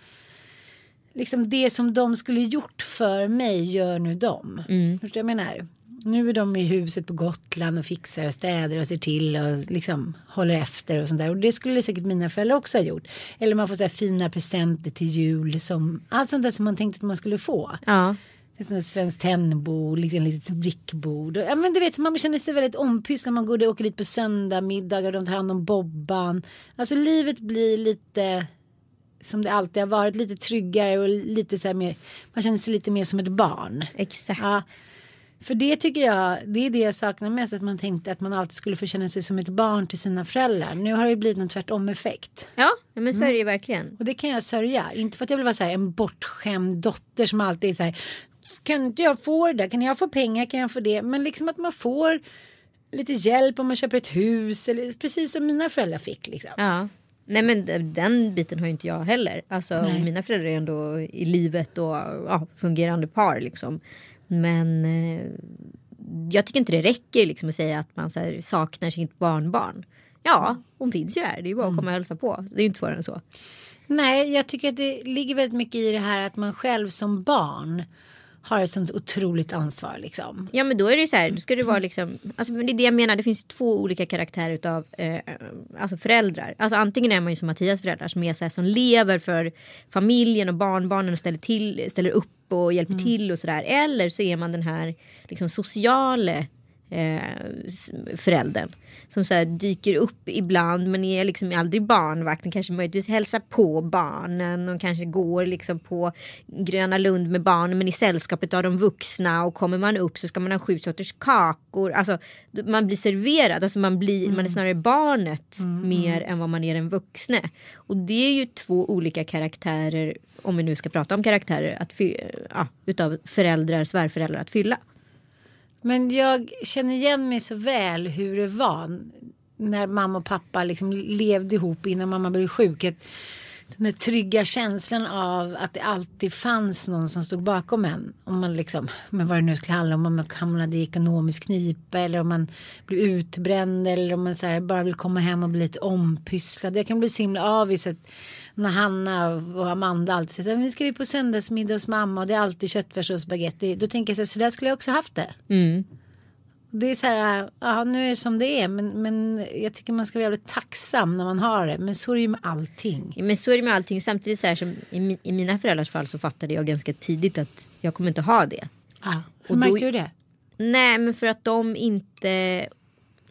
liksom 1.13 1.49
det 1.49 1.69
som 1.69 1.93
de 1.93 2.15
skulle 2.15 2.41
gjort 2.41 2.81
för 2.81 3.27
mig 3.27 3.71
gör 3.71 3.99
nu 3.99 4.15
de. 4.15 4.63
Mm. 4.69 4.99
Förstår 4.99 5.19
du 5.19 5.23
vad 5.23 5.31
jag 5.31 5.37
menar? 5.37 5.67
Nu 6.03 6.29
är 6.29 6.33
de 6.33 6.55
i 6.55 6.63
huset 6.63 7.07
på 7.07 7.13
Gotland 7.13 7.79
och 7.79 7.85
fixar 7.85 8.27
och 8.27 8.33
städar 8.33 8.77
och 8.79 8.87
ser 8.87 8.97
till 8.97 9.35
och 9.35 9.71
liksom 9.71 10.13
håller 10.27 10.55
efter 10.55 11.01
och 11.01 11.07
sånt 11.07 11.19
där. 11.19 11.29
Och 11.29 11.37
det 11.37 11.51
skulle 11.51 11.81
säkert 11.81 12.05
mina 12.05 12.29
föräldrar 12.29 12.57
också 12.57 12.77
ha 12.77 12.85
gjort. 12.85 13.07
Eller 13.39 13.55
man 13.55 13.67
får 13.67 13.75
så 13.75 13.83
här 13.83 13.89
fina 13.89 14.29
presenter 14.29 14.91
till 14.91 15.07
jul 15.07 15.59
som 15.59 16.03
allt 16.09 16.29
sånt 16.29 16.43
där 16.43 16.51
som 16.51 16.65
man 16.65 16.75
tänkte 16.75 16.97
att 16.97 17.01
man 17.01 17.17
skulle 17.17 17.37
få. 17.37 17.71
Ja. 17.85 18.15
Svenskt 18.83 19.21
tennbord, 19.21 19.99
liksom 19.99 20.23
litet 20.23 20.55
brickbord. 20.55 21.37
Ja, 21.37 21.55
men 21.55 21.73
du 21.73 21.79
vet, 21.79 21.97
man 21.97 22.17
känner 22.17 22.39
sig 22.39 22.53
väldigt 22.53 22.75
ompysslad 22.75 23.33
man 23.33 23.45
går 23.45 23.63
och 23.63 23.69
åker 23.69 23.83
dit 23.83 23.97
på 23.97 24.03
söndag 24.03 24.61
middagar 24.61 25.07
och 25.07 25.13
de 25.13 25.25
tar 25.25 25.33
hand 25.33 25.51
om 25.51 25.65
Bobban. 25.65 26.41
Alltså 26.75 26.95
livet 26.95 27.39
blir 27.39 27.77
lite 27.77 28.47
som 29.21 29.41
det 29.41 29.51
alltid 29.51 29.81
har 29.81 29.87
varit, 29.87 30.15
lite 30.15 30.35
tryggare 30.35 30.99
och 30.99 31.09
lite 31.09 31.59
så 31.59 31.67
här 31.67 31.75
mer, 31.75 31.95
man 32.33 32.43
känner 32.43 32.57
sig 32.57 32.73
lite 32.73 32.91
mer 32.91 33.05
som 33.05 33.19
ett 33.19 33.27
barn. 33.27 33.85
Exakt. 33.95 34.39
Ja, 34.43 34.63
för 35.41 35.55
det 35.55 35.75
tycker 35.75 36.01
jag, 36.01 36.37
det 36.47 36.65
är 36.65 36.69
det 36.69 36.79
jag 36.79 36.95
saknar 36.95 37.29
mest, 37.29 37.53
att 37.53 37.61
man 37.61 37.77
tänkte 37.77 38.11
att 38.11 38.19
man 38.19 38.33
alltid 38.33 38.55
skulle 38.55 38.75
få 38.75 38.85
känna 38.85 39.09
sig 39.09 39.23
som 39.23 39.39
ett 39.39 39.49
barn 39.49 39.87
till 39.87 39.99
sina 39.99 40.25
föräldrar. 40.25 40.75
Nu 40.75 40.93
har 40.93 41.05
det 41.05 41.15
blivit 41.15 41.37
någon 41.37 41.49
tvärtom 41.49 41.89
effekt. 41.89 42.47
Ja, 42.55 42.69
men 42.93 43.03
Mm. 43.03 43.13
så 43.13 43.23
är 43.23 43.31
det 43.31 43.37
ju 43.37 43.43
verkligen. 43.43 43.95
Och 43.99 44.05
det 44.05 44.13
kan 44.13 44.29
jag 44.29 44.43
sörja. 44.43 44.85
Inte 44.93 45.17
för 45.17 45.23
att 45.23 45.29
jag 45.29 45.37
vill 45.37 45.43
vara 45.43 45.53
så 45.53 45.63
här, 45.63 45.71
en 45.73 45.91
bortskämd 45.91 46.77
dotter 46.77 47.25
som 47.25 47.41
alltid 47.41 47.69
är 47.69 47.73
så 47.73 47.83
här. 47.83 47.97
Kan 48.63 48.85
inte 48.85 49.01
jag 49.01 49.23
få 49.23 49.47
det 49.47 49.53
där? 49.53 49.67
Kan 49.69 49.81
jag 49.81 49.97
få 49.99 50.07
pengar? 50.07 50.45
Kan 50.45 50.59
jag 50.59 50.71
få 50.71 50.79
det? 50.79 51.01
Men 51.01 51.23
liksom 51.23 51.49
att 51.49 51.57
man 51.57 51.71
får 51.71 52.19
lite 52.91 53.13
hjälp 53.13 53.59
om 53.59 53.67
man 53.67 53.75
köper 53.75 53.97
ett 53.97 54.15
hus. 54.15 54.69
Eller 54.69 54.99
precis 54.99 55.31
som 55.31 55.45
mina 55.45 55.69
föräldrar 55.69 55.97
fick. 55.97 56.27
Liksom. 56.27 56.51
Ja. 56.57 56.87
Nej 57.25 57.41
men 57.41 57.65
den 57.93 58.35
biten 58.35 58.59
har 58.59 58.65
ju 58.65 58.71
inte 58.71 58.87
jag 58.87 58.99
heller. 59.03 59.41
Alltså 59.47 59.83
mina 60.03 60.23
föräldrar 60.23 60.49
är 60.49 60.57
ändå 60.57 60.99
i 60.99 61.25
livet 61.25 61.77
och 61.77 61.95
ja, 61.95 62.47
fungerande 62.57 63.07
par 63.07 63.39
liksom. 63.39 63.79
Men 64.33 64.85
eh, 64.85 65.25
jag 66.31 66.45
tycker 66.45 66.59
inte 66.59 66.71
det 66.71 66.81
räcker 66.81 67.25
liksom 67.25 67.49
att 67.49 67.55
säga 67.55 67.79
att 67.79 67.95
man 67.95 68.11
här, 68.15 68.41
saknar 68.41 68.89
sitt 68.89 69.19
barnbarn. 69.19 69.85
Ja, 70.23 70.57
hon 70.77 70.91
finns 70.91 71.17
ju 71.17 71.21
här. 71.21 71.35
Det 71.35 71.47
är 71.47 71.49
ju 71.49 71.55
bara 71.55 71.67
att 71.67 71.75
komma 71.75 71.91
och 71.91 71.93
hälsa 71.93 72.15
på. 72.15 72.45
Det 72.49 72.55
är 72.55 72.59
ju 72.59 72.65
inte 72.65 72.79
svårare 72.79 72.95
än 72.95 73.03
så. 73.03 73.21
Nej, 73.87 74.33
jag 74.33 74.47
tycker 74.47 74.69
att 74.69 74.77
det 74.77 75.03
ligger 75.03 75.35
väldigt 75.35 75.57
mycket 75.57 75.75
i 75.75 75.91
det 75.91 75.99
här 75.99 76.27
att 76.27 76.35
man 76.35 76.53
själv 76.53 76.89
som 76.89 77.23
barn 77.23 77.83
har 78.41 78.63
ett 78.63 78.71
sånt 78.71 78.91
otroligt 78.91 79.53
ansvar. 79.53 79.97
Liksom. 79.99 80.49
Ja 80.51 80.63
men 80.63 80.77
då 80.77 80.87
är 80.87 80.95
det 80.95 81.01
ju 81.01 81.07
så 81.07 81.15
här, 81.15 81.31
då 81.31 81.37
ska 81.37 81.55
det 81.55 81.63
vara 81.63 81.79
liksom, 81.79 82.17
alltså 82.35 82.53
men 82.53 82.65
det 82.65 82.71
är 82.71 82.77
det 82.77 82.83
jag 82.83 82.93
menar, 82.93 83.15
det 83.15 83.23
finns 83.23 83.43
två 83.43 83.79
olika 83.79 84.05
karaktärer 84.05 84.53
utav 84.53 84.85
eh, 84.91 85.19
alltså 85.79 85.97
föräldrar. 85.97 86.55
Alltså 86.57 86.75
antingen 86.75 87.11
är 87.11 87.21
man 87.21 87.31
ju 87.31 87.35
som 87.35 87.47
Mattias 87.47 87.81
föräldrar 87.81 88.07
som 88.07 88.23
är 88.23 88.33
så 88.33 88.45
här, 88.45 88.49
som 88.49 88.65
lever 88.65 89.19
för 89.19 89.51
familjen 89.89 90.49
och 90.49 90.55
barnbarnen 90.55 91.13
och 91.13 91.19
ställer, 91.19 91.37
till, 91.37 91.91
ställer 91.91 92.11
upp 92.11 92.53
och 92.53 92.73
hjälper 92.73 92.93
till 92.93 93.31
och 93.31 93.39
sådär. 93.39 93.63
Eller 93.63 94.09
så 94.09 94.21
är 94.21 94.35
man 94.35 94.51
den 94.51 94.61
här 94.61 94.95
liksom 95.29 95.49
sociale 95.49 96.47
eh, 96.91 97.21
föräldern. 98.15 98.69
Som 99.07 99.25
så 99.25 99.43
dyker 99.43 99.95
upp 99.95 100.29
ibland 100.29 100.87
men 100.87 101.03
är 101.03 101.23
liksom 101.23 101.53
aldrig 101.55 101.83
barnvakten. 101.83 102.51
Kanske 102.51 102.73
möjligtvis 102.73 103.07
hälsar 103.07 103.39
på 103.39 103.81
barnen 103.81 104.69
och 104.69 104.81
kanske 104.81 105.05
går 105.05 105.45
liksom 105.45 105.79
på 105.79 106.11
Gröna 106.47 106.97
Lund 106.97 107.29
med 107.29 107.41
barnen 107.41 107.77
men 107.77 107.87
i 107.87 107.91
sällskapet 107.91 108.53
av 108.53 108.63
de 108.63 108.77
vuxna 108.77 109.43
och 109.43 109.53
kommer 109.53 109.77
man 109.77 109.97
upp 109.97 110.17
så 110.17 110.27
ska 110.27 110.39
man 110.39 110.51
ha 110.51 110.59
sju 110.59 110.79
sorters 110.79 111.11
kakor. 111.17 111.91
Alltså 111.91 112.17
man 112.65 112.87
blir 112.87 112.97
serverad, 112.97 113.63
alltså 113.63 113.79
man, 113.79 113.99
blir, 113.99 114.31
man 114.31 114.45
är 114.45 114.49
snarare 114.49 114.75
barnet 114.75 115.57
mer 115.83 116.21
än 116.21 116.39
vad 116.39 116.49
man 116.49 116.63
är 116.63 116.73
den 116.73 116.89
vuxne. 116.89 117.41
Och 117.75 117.97
det 117.97 118.13
är 118.27 118.33
ju 118.33 118.45
två 118.45 118.85
olika 118.89 119.23
karaktärer, 119.23 120.17
om 120.41 120.57
vi 120.57 120.63
nu 120.63 120.75
ska 120.75 120.89
prata 120.89 121.15
om 121.15 121.23
karaktärer, 121.23 121.77
att 121.81 121.93
ja, 122.49 122.67
utav 122.85 123.17
föräldrar, 123.25 123.83
svärföräldrar 123.83 124.41
att 124.41 124.49
fylla. 124.49 124.77
Men 125.81 126.09
jag 126.09 126.51
känner 126.63 126.93
igen 126.93 127.29
mig 127.29 127.39
så 127.39 127.55
väl 127.55 128.07
hur 128.07 128.37
det 128.37 128.47
var 128.47 128.99
när 129.57 129.87
mamma 129.87 130.17
och 130.17 130.25
pappa 130.25 130.63
liksom 130.63 130.91
levde 130.91 131.55
ihop 131.55 131.85
innan 131.85 132.09
mamma 132.09 132.29
blev 132.29 132.47
sjuk. 132.47 132.81
Den 133.77 133.85
där 133.85 133.91
trygga 133.91 134.45
känslan 134.45 135.05
av 135.05 135.55
att 135.59 135.73
det 135.73 135.79
alltid 135.79 136.33
fanns 136.33 136.87
någon 136.87 137.09
som 137.09 137.23
stod 137.23 137.43
bakom 137.43 137.85
en. 137.85 138.13
Om 138.23 138.39
man 138.39 138.55
liksom, 138.55 138.87
men 139.09 139.27
vad 139.27 139.37
det 139.37 139.41
nu 139.41 139.55
skulle 139.55 139.77
handla 139.77 139.95
om, 139.95 140.05
om 140.05 140.15
man 140.15 140.25
hamnade 140.33 140.77
i 140.77 140.83
ekonomisk 140.83 141.45
knipa 141.45 141.99
eller 141.99 142.19
om 142.19 142.29
man 142.29 142.47
blev 142.85 142.99
utbränd 142.99 143.87
eller 143.87 144.13
om 144.13 144.23
man 144.23 144.35
så 144.35 144.45
här 144.45 144.61
bara 144.61 144.83
vill 144.83 144.93
komma 144.93 145.19
hem 145.19 145.43
och 145.43 145.49
bli 145.49 145.59
lite 145.59 145.79
ompysslad. 145.79 146.77
Jag 146.77 146.87
kan 146.87 146.99
bli 146.99 147.09
så 147.09 147.23
himla 147.23 147.43
avis 147.43 147.87
att 147.87 148.07
när 148.55 148.69
Hanna 148.69 149.27
och 149.35 149.69
Amanda 149.71 150.13
alltid 150.13 150.35
säger 150.35 150.43
så 150.43 150.49
här, 150.49 150.57
"Men 150.57 150.71
ska 150.71 150.83
vi 150.83 150.93
på 150.93 151.05
söndagsmiddag 151.05 151.73
hos 151.75 151.87
mamma 151.87 152.21
och 152.21 152.27
det 152.27 152.33
är 152.33 152.39
alltid 152.39 152.69
köttfärs 152.69 153.09
och 153.11 153.19
spagetti. 153.21 153.75
Då 153.75 153.87
tänker 153.87 154.11
jag 154.11 154.15
så 154.17 154.21
här, 154.21 154.25
så 154.25 154.39
där 154.39 154.49
skulle 154.49 154.69
jag 154.69 154.75
också 154.75 154.91
haft 154.91 155.15
det. 155.15 155.33
Det 156.73 156.87
är 156.87 156.95
så 156.95 157.07
här, 157.07 157.49
ja 157.59 157.83
nu 157.83 158.05
är 158.05 158.09
det 158.09 158.15
som 158.15 158.39
det 158.39 158.45
är 158.61 158.67
men, 158.67 159.01
men 159.01 159.45
jag 159.55 159.73
tycker 159.73 159.93
man 159.93 160.05
ska 160.05 160.19
vara 160.19 160.23
jävligt 160.23 160.47
tacksam 160.47 161.17
när 161.17 161.23
man 161.25 161.39
har 161.39 161.67
det. 161.67 161.77
Men 161.77 161.95
så 161.95 162.11
är 162.11 162.15
det 162.15 162.21
ju 162.21 162.27
med 162.27 162.39
allting. 162.43 163.13
Men 163.17 163.37
så 163.37 163.51
är 163.51 163.57
det 163.57 163.63
med 163.63 163.73
allting. 163.73 164.01
Samtidigt 164.01 164.39
så 164.39 164.47
här 164.47 164.55
som 164.55 164.75
i, 164.89 165.17
i 165.23 165.31
mina 165.31 165.59
föräldrars 165.59 165.89
fall 165.89 166.07
så 166.07 166.19
fattade 166.19 166.53
jag 166.53 166.65
ganska 166.67 166.93
tidigt 166.93 167.37
att 167.37 167.67
jag 167.81 167.93
kommer 167.93 168.07
inte 168.09 168.21
ha 168.21 168.45
det. 168.45 168.67
Ja, 169.03 169.11
hur 169.11 169.21
Och 169.41 169.47
då- 169.47 169.55
märkte 169.55 169.85
du 169.85 169.91
det? 169.91 170.11
Nej 170.57 170.97
men 170.97 171.13
för 171.13 171.27
att 171.27 171.43
de 171.43 171.75
inte 171.75 172.67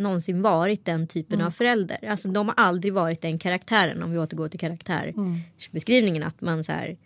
någonsin 0.00 0.42
varit 0.42 0.84
den 0.84 1.06
typen 1.06 1.40
av 1.40 1.50
förälder. 1.50 2.04
Alltså 2.08 2.28
de 2.28 2.48
har 2.48 2.54
aldrig 2.56 2.92
varit 2.92 3.22
den 3.22 3.38
karaktären 3.38 4.02
om 4.02 4.10
vi 4.10 4.18
återgår 4.18 4.48
till 4.48 4.60
karaktärsbeskrivningen. 4.60 6.22
Att 6.22 6.40
man 6.40 6.64
så 6.64 6.72
här. 6.72 6.96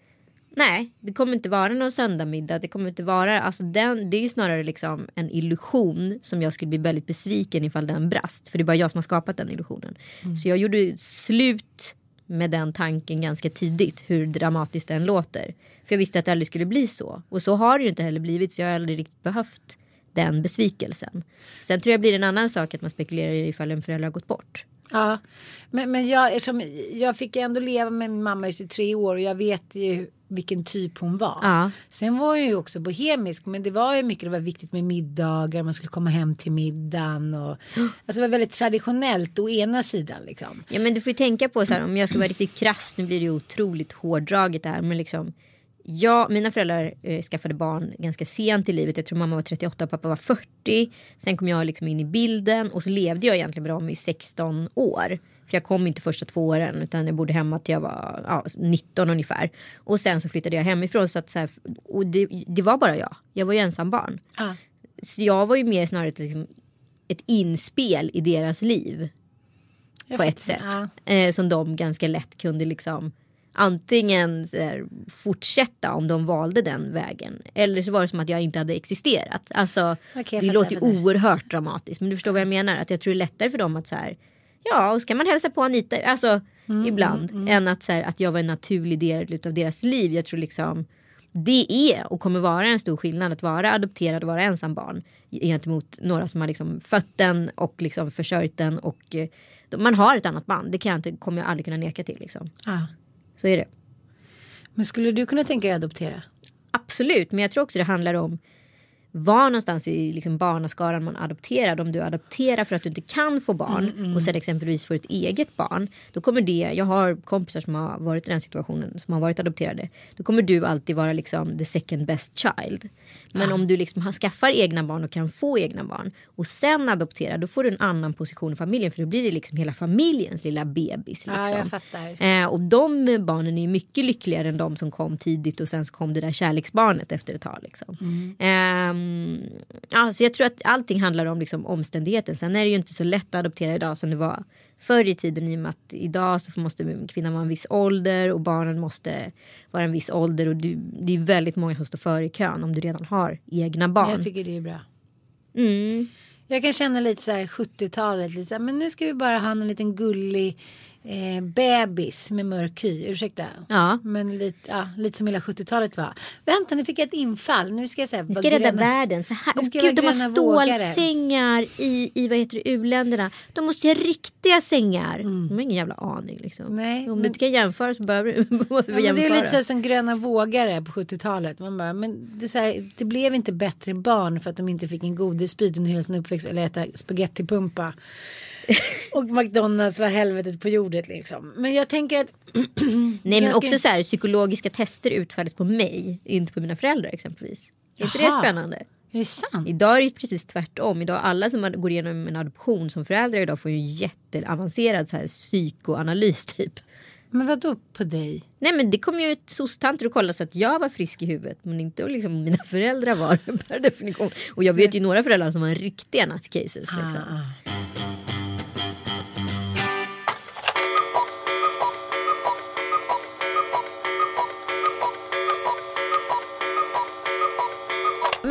Nej, 0.57 0.91
det 1.01 1.13
kommer 1.13 1.33
inte 1.33 1.49
vara 1.49 1.73
någon 1.73 1.93
söndagmiddag. 1.93 2.59
Det 2.59 2.69
kommer 2.69 2.89
inte 2.89 3.03
vara, 3.03 3.43
alltså 3.43 3.63
den, 3.63 4.11
det 4.11 4.17
är 4.17 4.21
ju 4.21 4.29
snarare 4.29 4.63
liksom 4.63 5.09
en 5.15 5.31
illusion 5.31 6.19
som 6.23 6.43
jag 6.43 6.53
skulle 6.55 6.69
bli 6.69 6.79
väldigt 6.79 7.07
besviken 7.07 7.65
ifall 7.65 7.87
den 7.87 8.09
brast. 8.09 8.49
För 8.49 8.59
det 8.59 8.63
är 8.63 8.67
bara 8.67 8.77
jag 8.77 8.91
som 8.91 8.99
har 8.99 9.03
skapat 9.03 9.37
den 9.37 9.51
illusionen. 9.51 9.95
Så 10.43 10.49
jag 10.49 10.59
gjorde 10.59 10.99
slut 10.99 11.95
med 12.27 12.51
den 12.51 12.73
tanken 12.73 13.21
ganska 13.21 13.51
tidigt, 13.51 14.03
hur 14.07 14.27
dramatiskt 14.27 14.89
den 14.89 15.05
låter. 15.05 15.55
För 15.85 15.95
jag 15.95 15.99
visste 15.99 16.19
att 16.19 16.25
det 16.25 16.33
aldrig 16.33 16.47
skulle 16.47 16.67
bli 16.67 16.87
så. 16.87 17.23
Och 17.29 17.43
så 17.43 17.57
har 17.57 17.79
det 17.79 17.83
ju 17.83 17.91
inte 17.91 18.03
heller 18.03 18.21
blivit, 18.21 18.53
så 18.53 18.63
jag 18.63 18.69
har 18.69 18.75
aldrig 18.75 18.99
riktigt 18.99 19.23
behövt 19.23 19.79
den 20.15 20.43
besvikelsen. 20.43 21.25
Sen 21.63 21.81
tror 21.81 21.91
jag 21.91 22.01
blir 22.01 22.15
en 22.15 22.25
annan 22.25 22.51
sak 22.51 22.75
att 22.75 22.81
man 22.81 22.91
spekulerar 22.91 23.33
i 23.33 23.49
ifall 23.49 23.71
en 23.71 23.83
förälder 23.83 24.05
har 24.07 24.13
gått 24.13 24.27
bort. 24.27 24.65
Ja, 24.91 25.19
men, 25.71 25.91
men 25.91 26.07
jag, 26.07 26.41
jag 26.93 27.17
fick 27.17 27.37
ändå 27.37 27.61
leva 27.61 27.91
med 27.91 28.11
min 28.11 28.23
mamma 28.23 28.49
i 28.49 28.53
23 28.53 28.95
år 28.95 29.15
och 29.15 29.21
jag 29.21 29.35
vet 29.35 29.75
ju 29.75 30.07
vilken 30.29 30.65
typ 30.65 30.99
hon 30.99 31.19
var. 31.19 31.39
Ja. 31.43 31.71
Sen 31.89 32.19
var 32.19 32.37
jag 32.37 32.47
ju 32.47 32.55
också 32.55 32.81
bohemisk 32.81 33.47
men 33.47 33.63
det 33.63 33.71
var 33.71 33.97
ju 33.97 34.03
mycket, 34.03 34.27
det 34.27 34.31
var 34.31 34.41
viktigt 34.41 34.73
med 34.73 34.85
middagar, 34.85 35.63
man 35.63 35.75
skulle 35.75 35.89
komma 35.89 36.11
hem 36.11 36.35
till 36.35 36.53
middagen 36.53 37.35
och 37.35 37.51
alltså 38.07 38.15
det 38.15 38.21
var 38.21 38.29
väldigt 38.29 38.53
traditionellt 38.53 39.39
å 39.39 39.49
ena 39.49 39.83
sidan 39.83 40.23
liksom. 40.27 40.65
Ja 40.69 40.81
men 40.81 40.95
du 40.95 41.01
får 41.01 41.11
ju 41.11 41.15
tänka 41.15 41.49
på 41.49 41.67
så 41.67 41.75
här 41.75 41.85
om 41.85 41.97
jag 41.97 42.09
ska 42.09 42.19
vara 42.19 42.29
riktigt 42.29 42.55
krass, 42.55 42.95
nu 42.97 43.07
blir 43.07 43.19
det 43.19 43.25
ju 43.25 43.31
otroligt 43.31 43.93
hårdraget 43.93 44.63
det 44.63 44.69
här 44.69 44.83
men 44.83 44.99
liksom 44.99 45.33
Ja, 45.87 46.27
mina 46.31 46.51
föräldrar 46.51 46.95
eh, 47.03 47.23
skaffade 47.23 47.55
barn 47.55 47.93
ganska 47.99 48.25
sent 48.25 48.69
i 48.69 48.73
livet. 48.73 48.97
Jag 48.97 49.07
tror 49.07 49.19
mamma 49.19 49.35
var 49.35 49.43
38 49.43 49.85
och 49.85 49.91
pappa 49.91 50.09
var 50.09 50.17
40. 50.17 50.93
Sen 51.19 51.37
kom 51.37 51.49
jag 51.49 51.67
liksom 51.67 51.89
in 51.89 52.01
i 52.01 52.05
bilden 52.05 52.71
och 52.71 52.83
så 52.83 52.91
levde 52.91 53.27
jag 53.27 53.37
egentligen 53.37 53.63
med 53.63 53.71
dem 53.71 53.91
i 53.91 53.97
16 53.97 54.69
år. 54.75 55.19
För 55.47 55.57
jag 55.57 55.65
kom 55.65 55.87
inte 55.87 56.01
första 56.01 56.27
två 56.27 56.47
åren 56.47 56.83
utan 56.83 57.07
jag 57.07 57.15
bodde 57.15 57.33
hemma 57.33 57.59
till 57.59 57.73
jag 57.73 57.81
var 57.81 58.25
ja, 58.27 58.45
19 58.57 59.11
ungefär. 59.11 59.51
Och 59.77 60.01
sen 60.01 60.21
så 60.21 60.29
flyttade 60.29 60.57
jag 60.57 60.65
hemifrån. 60.65 61.09
Så 61.09 61.19
att, 61.19 61.31
så 61.31 61.39
här, 61.39 61.51
och 61.85 62.07
det, 62.07 62.45
det 62.47 62.63
var 62.63 62.79
bara 62.79 62.97
jag. 62.97 63.17
Jag 63.33 63.47
var 63.47 63.53
ju 63.53 63.59
ensam 63.59 63.91
barn. 63.91 64.21
Ja. 64.37 64.57
Så 65.03 65.23
jag 65.23 65.47
var 65.47 65.57
ju 65.57 65.65
mer 65.65 65.87
snarare 65.87 66.09
ett, 66.09 66.19
liksom, 66.19 66.47
ett 67.09 67.23
inspel 67.27 68.11
i 68.15 68.21
deras 68.21 68.63
liv. 68.63 69.09
Jag 70.07 70.19
på 70.19 70.23
ett 70.23 70.39
sätt. 70.39 70.61
Ja. 70.63 71.13
Eh, 71.15 71.33
som 71.33 71.49
de 71.49 71.77
ganska 71.77 72.09
lätt 72.09 72.39
kunde 72.39 72.65
liksom 72.65 73.13
antingen 73.55 74.49
så 74.49 74.57
här, 74.57 74.85
fortsätta 75.09 75.95
om 75.95 76.09
de 76.09 76.27
valde 76.27 76.63
den 76.63 76.93
vägen. 76.93 77.43
Eller 77.55 77.83
så 77.83 77.91
var 77.91 78.01
det 78.03 78.09
som 78.09 78.21
att 78.21 78.29
jag 78.29 78.43
inte 78.43 78.59
hade 78.59 78.75
existerat. 78.75 79.51
Alltså, 79.55 79.97
jag 80.15 80.25
det 80.31 80.43
låter 80.43 80.75
fattar. 80.75 80.87
oerhört 80.87 81.51
dramatiskt. 81.51 82.01
Men 82.01 82.11
du 82.11 82.17
förstår 82.17 82.33
vad 82.33 82.41
jag 82.41 82.49
menar. 82.49 82.77
Att 82.77 82.91
jag 82.91 83.01
tror 83.01 83.13
det 83.13 83.17
är 83.17 83.19
lättare 83.19 83.51
för 83.51 83.59
dem 83.59 83.77
att 83.77 83.87
så 83.87 83.95
här. 83.95 84.17
Ja, 84.65 84.93
och 84.93 85.03
ska 85.03 85.15
man 85.15 85.27
hälsa 85.27 85.51
på 85.51 85.63
Anita. 85.63 85.97
Alltså 85.97 86.41
Mm, 86.67 86.87
ibland. 86.87 87.49
Än 87.49 87.69
att, 87.69 87.83
så 87.83 87.93
här, 87.93 88.03
att 88.03 88.21
jag 88.21 88.33
var 88.33 88.41
en 88.41 88.47
naturlig 88.47 88.99
del 88.99 89.39
av 89.47 89.55
deras 89.55 89.83
liv. 89.83 90.13
Jag 90.13 90.25
tror 90.25 90.41
liksom. 90.41 90.85
Det 91.33 91.67
är 91.73 92.13
och 92.13 92.21
kommer 92.21 92.41
vara 92.41 92.67
en 92.67 92.79
stor 92.79 92.97
skillnad 92.97 93.33
att 93.33 93.43
vara 93.43 93.73
adopterad 93.73 94.23
och 94.23 94.29
vara 94.29 94.43
ensam 94.43 94.75
barn. 94.75 95.03
Gentemot 95.31 95.99
några 96.01 96.29
som 96.29 96.41
har 96.41 96.49
liksom 96.49 96.81
fött 96.81 97.09
den 97.17 97.51
och 97.55 97.83
liksom 97.83 98.11
försörjt 98.11 98.57
den. 98.57 98.79
Och 98.79 99.15
eh, 99.15 99.29
man 99.77 99.95
har 99.95 100.17
ett 100.17 100.27
annat 100.27 100.47
band. 100.47 100.73
Det 100.73 100.79
kan 100.79 100.91
jag 100.91 100.99
inte, 100.99 101.13
kommer 101.13 101.43
jag 101.43 101.51
aldrig 101.51 101.65
kunna 101.65 101.77
neka 101.77 102.05
till. 102.05 102.17
Liksom. 102.21 102.51
Ja. 102.67 102.87
Så 103.37 103.49
är 103.49 103.57
det. 103.57 103.69
Men 104.75 104.85
skulle 104.85 105.13
du 105.13 105.27
kunna 105.27 105.45
tänka 105.45 105.69
dig 105.69 105.73
att 105.73 105.85
adoptera? 105.85 106.23
Absolut, 106.71 107.33
men 107.33 107.43
jag 107.43 107.51
tror 107.51 107.63
också 107.65 107.79
det 107.79 107.85
handlar 107.85 108.15
om 108.15 108.39
var 109.17 109.51
någonstans 109.51 109.89
i 109.89 110.13
liksom 110.13 110.37
barnaskaran 110.37 111.05
man 111.05 111.17
adopterar. 111.17 111.81
Om 111.81 111.93
du 111.93 112.01
adopterar 112.01 112.65
för 112.65 112.77
att 112.77 112.83
du 112.83 112.89
inte 112.89 113.01
kan 113.01 113.41
få 113.41 113.55
barn 113.55 114.15
och 114.17 114.23
sen 114.23 114.35
exempelvis 114.37 114.87
får 114.87 114.95
ett 114.95 115.11
eget 115.11 115.57
barn. 115.57 115.89
Då 116.13 116.21
kommer 116.21 116.41
det, 116.41 116.71
jag 116.75 116.85
har 116.85 117.17
kompisar 117.17 117.61
som 117.61 117.75
har 117.75 117.99
varit 117.99 118.29
i 118.29 118.31
den 118.31 118.41
situationen 118.41 118.99
som 118.99 119.15
har 119.15 119.21
varit 119.21 119.41
adopterade. 119.41 119.89
Då 120.17 120.25
kommer 120.25 120.43
du 120.43 120.67
alltid 120.67 120.97
vara 120.97 121.13
liksom 121.13 121.59
the 121.59 121.65
second 121.65 122.07
best 122.07 122.39
child. 122.39 122.89
Men 123.33 123.53
om 123.53 123.67
du 123.67 123.77
liksom 123.77 124.13
skaffar 124.13 124.51
egna 124.51 124.85
barn 124.85 125.05
och 125.05 125.11
kan 125.11 125.29
få 125.29 125.59
egna 125.59 125.85
barn 125.85 126.11
och 126.25 126.47
sen 126.47 126.89
adopterar 126.89 127.39
då 127.39 127.47
får 127.47 127.63
du 127.63 127.69
en 127.69 127.81
annan 127.81 128.13
position 128.13 128.53
i 128.53 128.57
familjen 128.57 128.91
för 128.91 129.03
då 129.03 129.09
blir 129.09 129.23
det 129.23 129.31
liksom 129.31 129.59
hela 129.59 129.75
familjens 129.75 130.45
lilla 130.45 130.65
bebis. 130.65 131.07
Liksom. 131.07 131.35
Ja, 131.35 131.59
jag 131.59 131.67
fattar. 131.67 132.25
Eh, 132.25 132.47
och 132.47 132.61
de 132.61 133.19
barnen 133.25 133.59
är 133.59 133.69
mycket 133.69 134.05
lyckligare 134.05 134.49
än 134.49 134.57
de 134.57 134.77
som 134.77 134.91
kom 134.91 135.19
tidigt 135.19 135.61
och 135.61 135.69
sen 135.69 135.85
så 135.85 135.93
kom 135.93 136.15
det 136.15 136.21
där 136.21 136.33
kärleksbarnet 136.33 137.13
efter 137.13 137.35
ett 137.35 137.43
tag. 137.43 137.59
Liksom. 137.63 137.97
Ehm, 139.05 139.41
alltså 139.93 140.23
jag 140.23 140.35
tror 140.35 140.47
att 140.47 140.61
allting 140.65 141.01
handlar 141.01 141.27
om 141.27 141.41
liksom, 141.41 141.67
omständigheten. 141.67 142.37
Sen 142.37 142.57
är 142.57 142.65
det 142.65 142.71
ju 142.71 142.77
inte 142.77 142.95
så 142.95 143.05
lätt 143.05 143.35
att 143.35 143.39
adoptera 143.39 143.75
idag 143.75 143.99
som 143.99 144.11
det 144.11 144.17
var 144.17 144.45
förr 144.79 145.09
i 145.09 145.15
tiden 145.15 145.49
i 145.49 145.57
och 145.57 145.61
med 145.61 145.71
att 145.71 145.95
idag 145.95 146.41
så 146.41 146.61
måste 146.61 147.07
kvinnan 147.09 147.33
vara 147.33 147.43
en 147.43 147.49
viss 147.49 147.67
ålder 147.71 148.33
och 148.33 148.41
barnen 148.41 148.81
måste 148.81 149.33
vara 149.71 149.85
en 149.85 149.93
viss 149.93 150.11
ålder 150.11 150.49
och 150.49 150.57
du, 150.57 150.75
det 151.01 151.15
är 151.15 151.19
väldigt 151.19 151.57
många 151.57 151.77
som 151.77 151.87
står 151.87 151.99
före 151.99 152.25
i 152.25 152.31
kön 152.31 152.65
om 152.65 152.75
du 152.75 152.81
redan 152.81 153.05
har 153.05 153.39
egna 153.51 153.89
barn. 153.89 154.11
Jag 154.11 154.23
tycker 154.23 154.45
det 154.45 154.57
är 154.57 154.61
bra. 154.61 154.81
Mm. 155.55 156.09
Jag 156.47 156.63
kan 156.63 156.73
känna 156.73 157.01
lite 157.01 157.23
så 157.23 157.31
här 157.31 157.47
70-talet, 157.47 158.31
lite 158.31 158.45
så 158.45 158.55
här, 158.55 158.59
men 158.59 158.79
nu 158.79 158.91
ska 158.91 159.07
vi 159.07 159.15
bara 159.15 159.39
ha 159.39 159.51
en 159.51 159.69
liten 159.69 159.97
gullig 159.97 160.59
eh, 161.05 161.41
bebis 161.45 162.31
med 162.31 162.47
mörk 162.47 162.85
hy. 162.85 163.05
Ursäkta. 163.07 163.45
Ja. 163.69 163.99
Men 164.03 164.39
lite, 164.39 164.59
ja, 164.71 164.89
lite 164.99 165.19
som 165.19 165.27
hela 165.27 165.39
70-talet 165.39 165.97
var. 165.97 166.13
Vänta, 166.45 166.75
nu 166.75 166.85
fick 166.85 166.99
jag 166.99 167.07
ett 167.09 167.13
infall. 167.15 167.73
Nu 167.73 167.89
ska 167.89 168.03
jag 168.03 168.09
säga. 168.09 168.23
Vi 168.23 168.35
ska 168.35 168.51
rädda 168.51 168.73
världen. 168.73 169.25
Så 169.25 169.35
här. 169.35 169.53
Nu 169.57 169.63
ska 169.63 169.79
gud, 169.81 169.95
de 169.97 170.03
har 170.07 170.13
gröna 170.13 170.33
stålsängar 170.33 171.65
i, 171.79 172.11
i 172.15 172.29
vad 172.29 172.39
heter 172.39 172.57
det, 172.65 172.69
u-länderna. 172.71 173.31
De 173.53 173.67
måste 173.67 173.89
ha 173.89 173.95
riktiga 173.95 174.61
sängar. 174.61 175.19
De 175.19 175.51
har 175.51 175.61
ingen 175.61 175.77
jävla 175.77 175.95
aning. 175.95 176.39
Liksom. 176.43 176.65
Mm. 176.67 176.77
Nej, 176.77 177.03
Om 177.05 177.11
men- 177.11 177.23
du 177.23 177.27
inte 177.27 177.39
kan 177.39 177.51
jämföra 177.53 177.95
så 177.95 178.03
behöver 178.03 178.33
du 178.33 178.47
måste 178.71 178.75
Ja, 178.75 178.83
men 178.83 178.87
det 178.87 179.01
är 179.03 179.05
jämföra. 179.05 179.35
lite 179.35 179.49
så 179.51 179.57
här 179.57 179.63
som 179.63 179.83
gröna 179.83 180.17
vågare 180.17 180.83
på 180.83 180.93
70-talet. 180.93 181.59
Man 181.59 181.79
bara, 181.79 181.93
men 181.93 182.31
det, 182.41 182.55
här, 182.55 182.91
det 182.97 183.05
blev 183.05 183.35
inte 183.35 183.53
bättre 183.53 183.95
barn 183.95 184.41
för 184.41 184.51
att 184.51 184.57
de 184.57 184.69
inte 184.69 184.89
fick 184.89 185.03
en 185.05 185.15
godisbit 185.15 185.77
under 185.79 185.91
hela 185.91 186.03
sin 186.03 186.15
uppväxt 186.15 186.47
eller 186.49 186.65
äta 186.67 186.87
spagettipumpa. 186.95 187.93
Och 189.13 189.25
McDonalds 189.25 189.99
var 189.99 190.09
helvetet 190.09 190.61
på 190.61 190.69
jordet 190.69 191.09
liksom. 191.09 191.53
Men 191.57 191.75
jag 191.75 191.89
tänker 191.89 192.21
att 192.21 192.33
Nej 193.23 193.41
men 193.41 193.55
också 193.55 193.79
så 193.79 193.89
här 193.89 194.03
psykologiska 194.03 194.71
tester 194.71 195.11
utfärdas 195.11 195.55
på 195.55 195.65
mig. 195.65 196.21
Inte 196.25 196.53
på 196.53 196.61
mina 196.61 196.77
föräldrar 196.77 197.11
exempelvis. 197.13 197.73
Är 197.97 198.05
inte 198.05 198.19
det 198.19 198.33
spännande? 198.41 198.83
är 199.15 199.19
det 199.19 199.25
sant? 199.25 199.69
Idag 199.69 199.97
är 199.97 200.03
det 200.03 200.11
precis 200.11 200.45
tvärtom. 200.45 201.03
Idag 201.03 201.21
alla 201.23 201.51
som 201.51 201.73
går 201.77 201.91
igenom 201.91 202.29
en 202.29 202.37
adoption 202.37 202.91
som 202.91 203.05
föräldrar 203.05 203.41
idag 203.41 203.61
får 203.61 203.71
ju 203.71 203.77
en 203.77 203.87
jätteavancerad 203.87 205.09
så 205.09 205.17
här 205.17 205.27
psykoanalys 205.27 206.47
typ. 206.57 206.81
Men 207.31 207.47
vad 207.47 207.61
då 207.61 207.77
på 207.93 208.05
dig? 208.05 208.43
Nej 208.59 208.73
men 208.73 208.91
det 208.91 208.99
kom 208.99 209.21
ju 209.21 209.33
ett 209.33 209.51
soc-tanter 209.51 210.07
och 210.07 210.13
kollade 210.13 210.35
så 210.35 210.43
att 210.43 210.55
jag 210.55 210.79
var 210.79 210.89
frisk 210.89 211.23
i 211.23 211.27
huvudet 211.27 211.59
men 211.63 211.81
inte 211.81 212.09
liksom 212.09 212.45
mina 212.45 212.65
föräldrar 212.67 213.15
var 213.15 213.37
per 213.69 213.79
definition. 213.79 214.31
Och 214.51 214.65
jag 214.65 214.75
vet 214.75 214.95
ju 214.95 215.01
några 215.01 215.23
föräldrar 215.23 215.51
som 215.51 215.63
har 215.63 215.75
riktiga 215.75 216.27
nutcases. 216.27 216.75
Liksom. 216.75 217.21
Ah, 217.29 217.71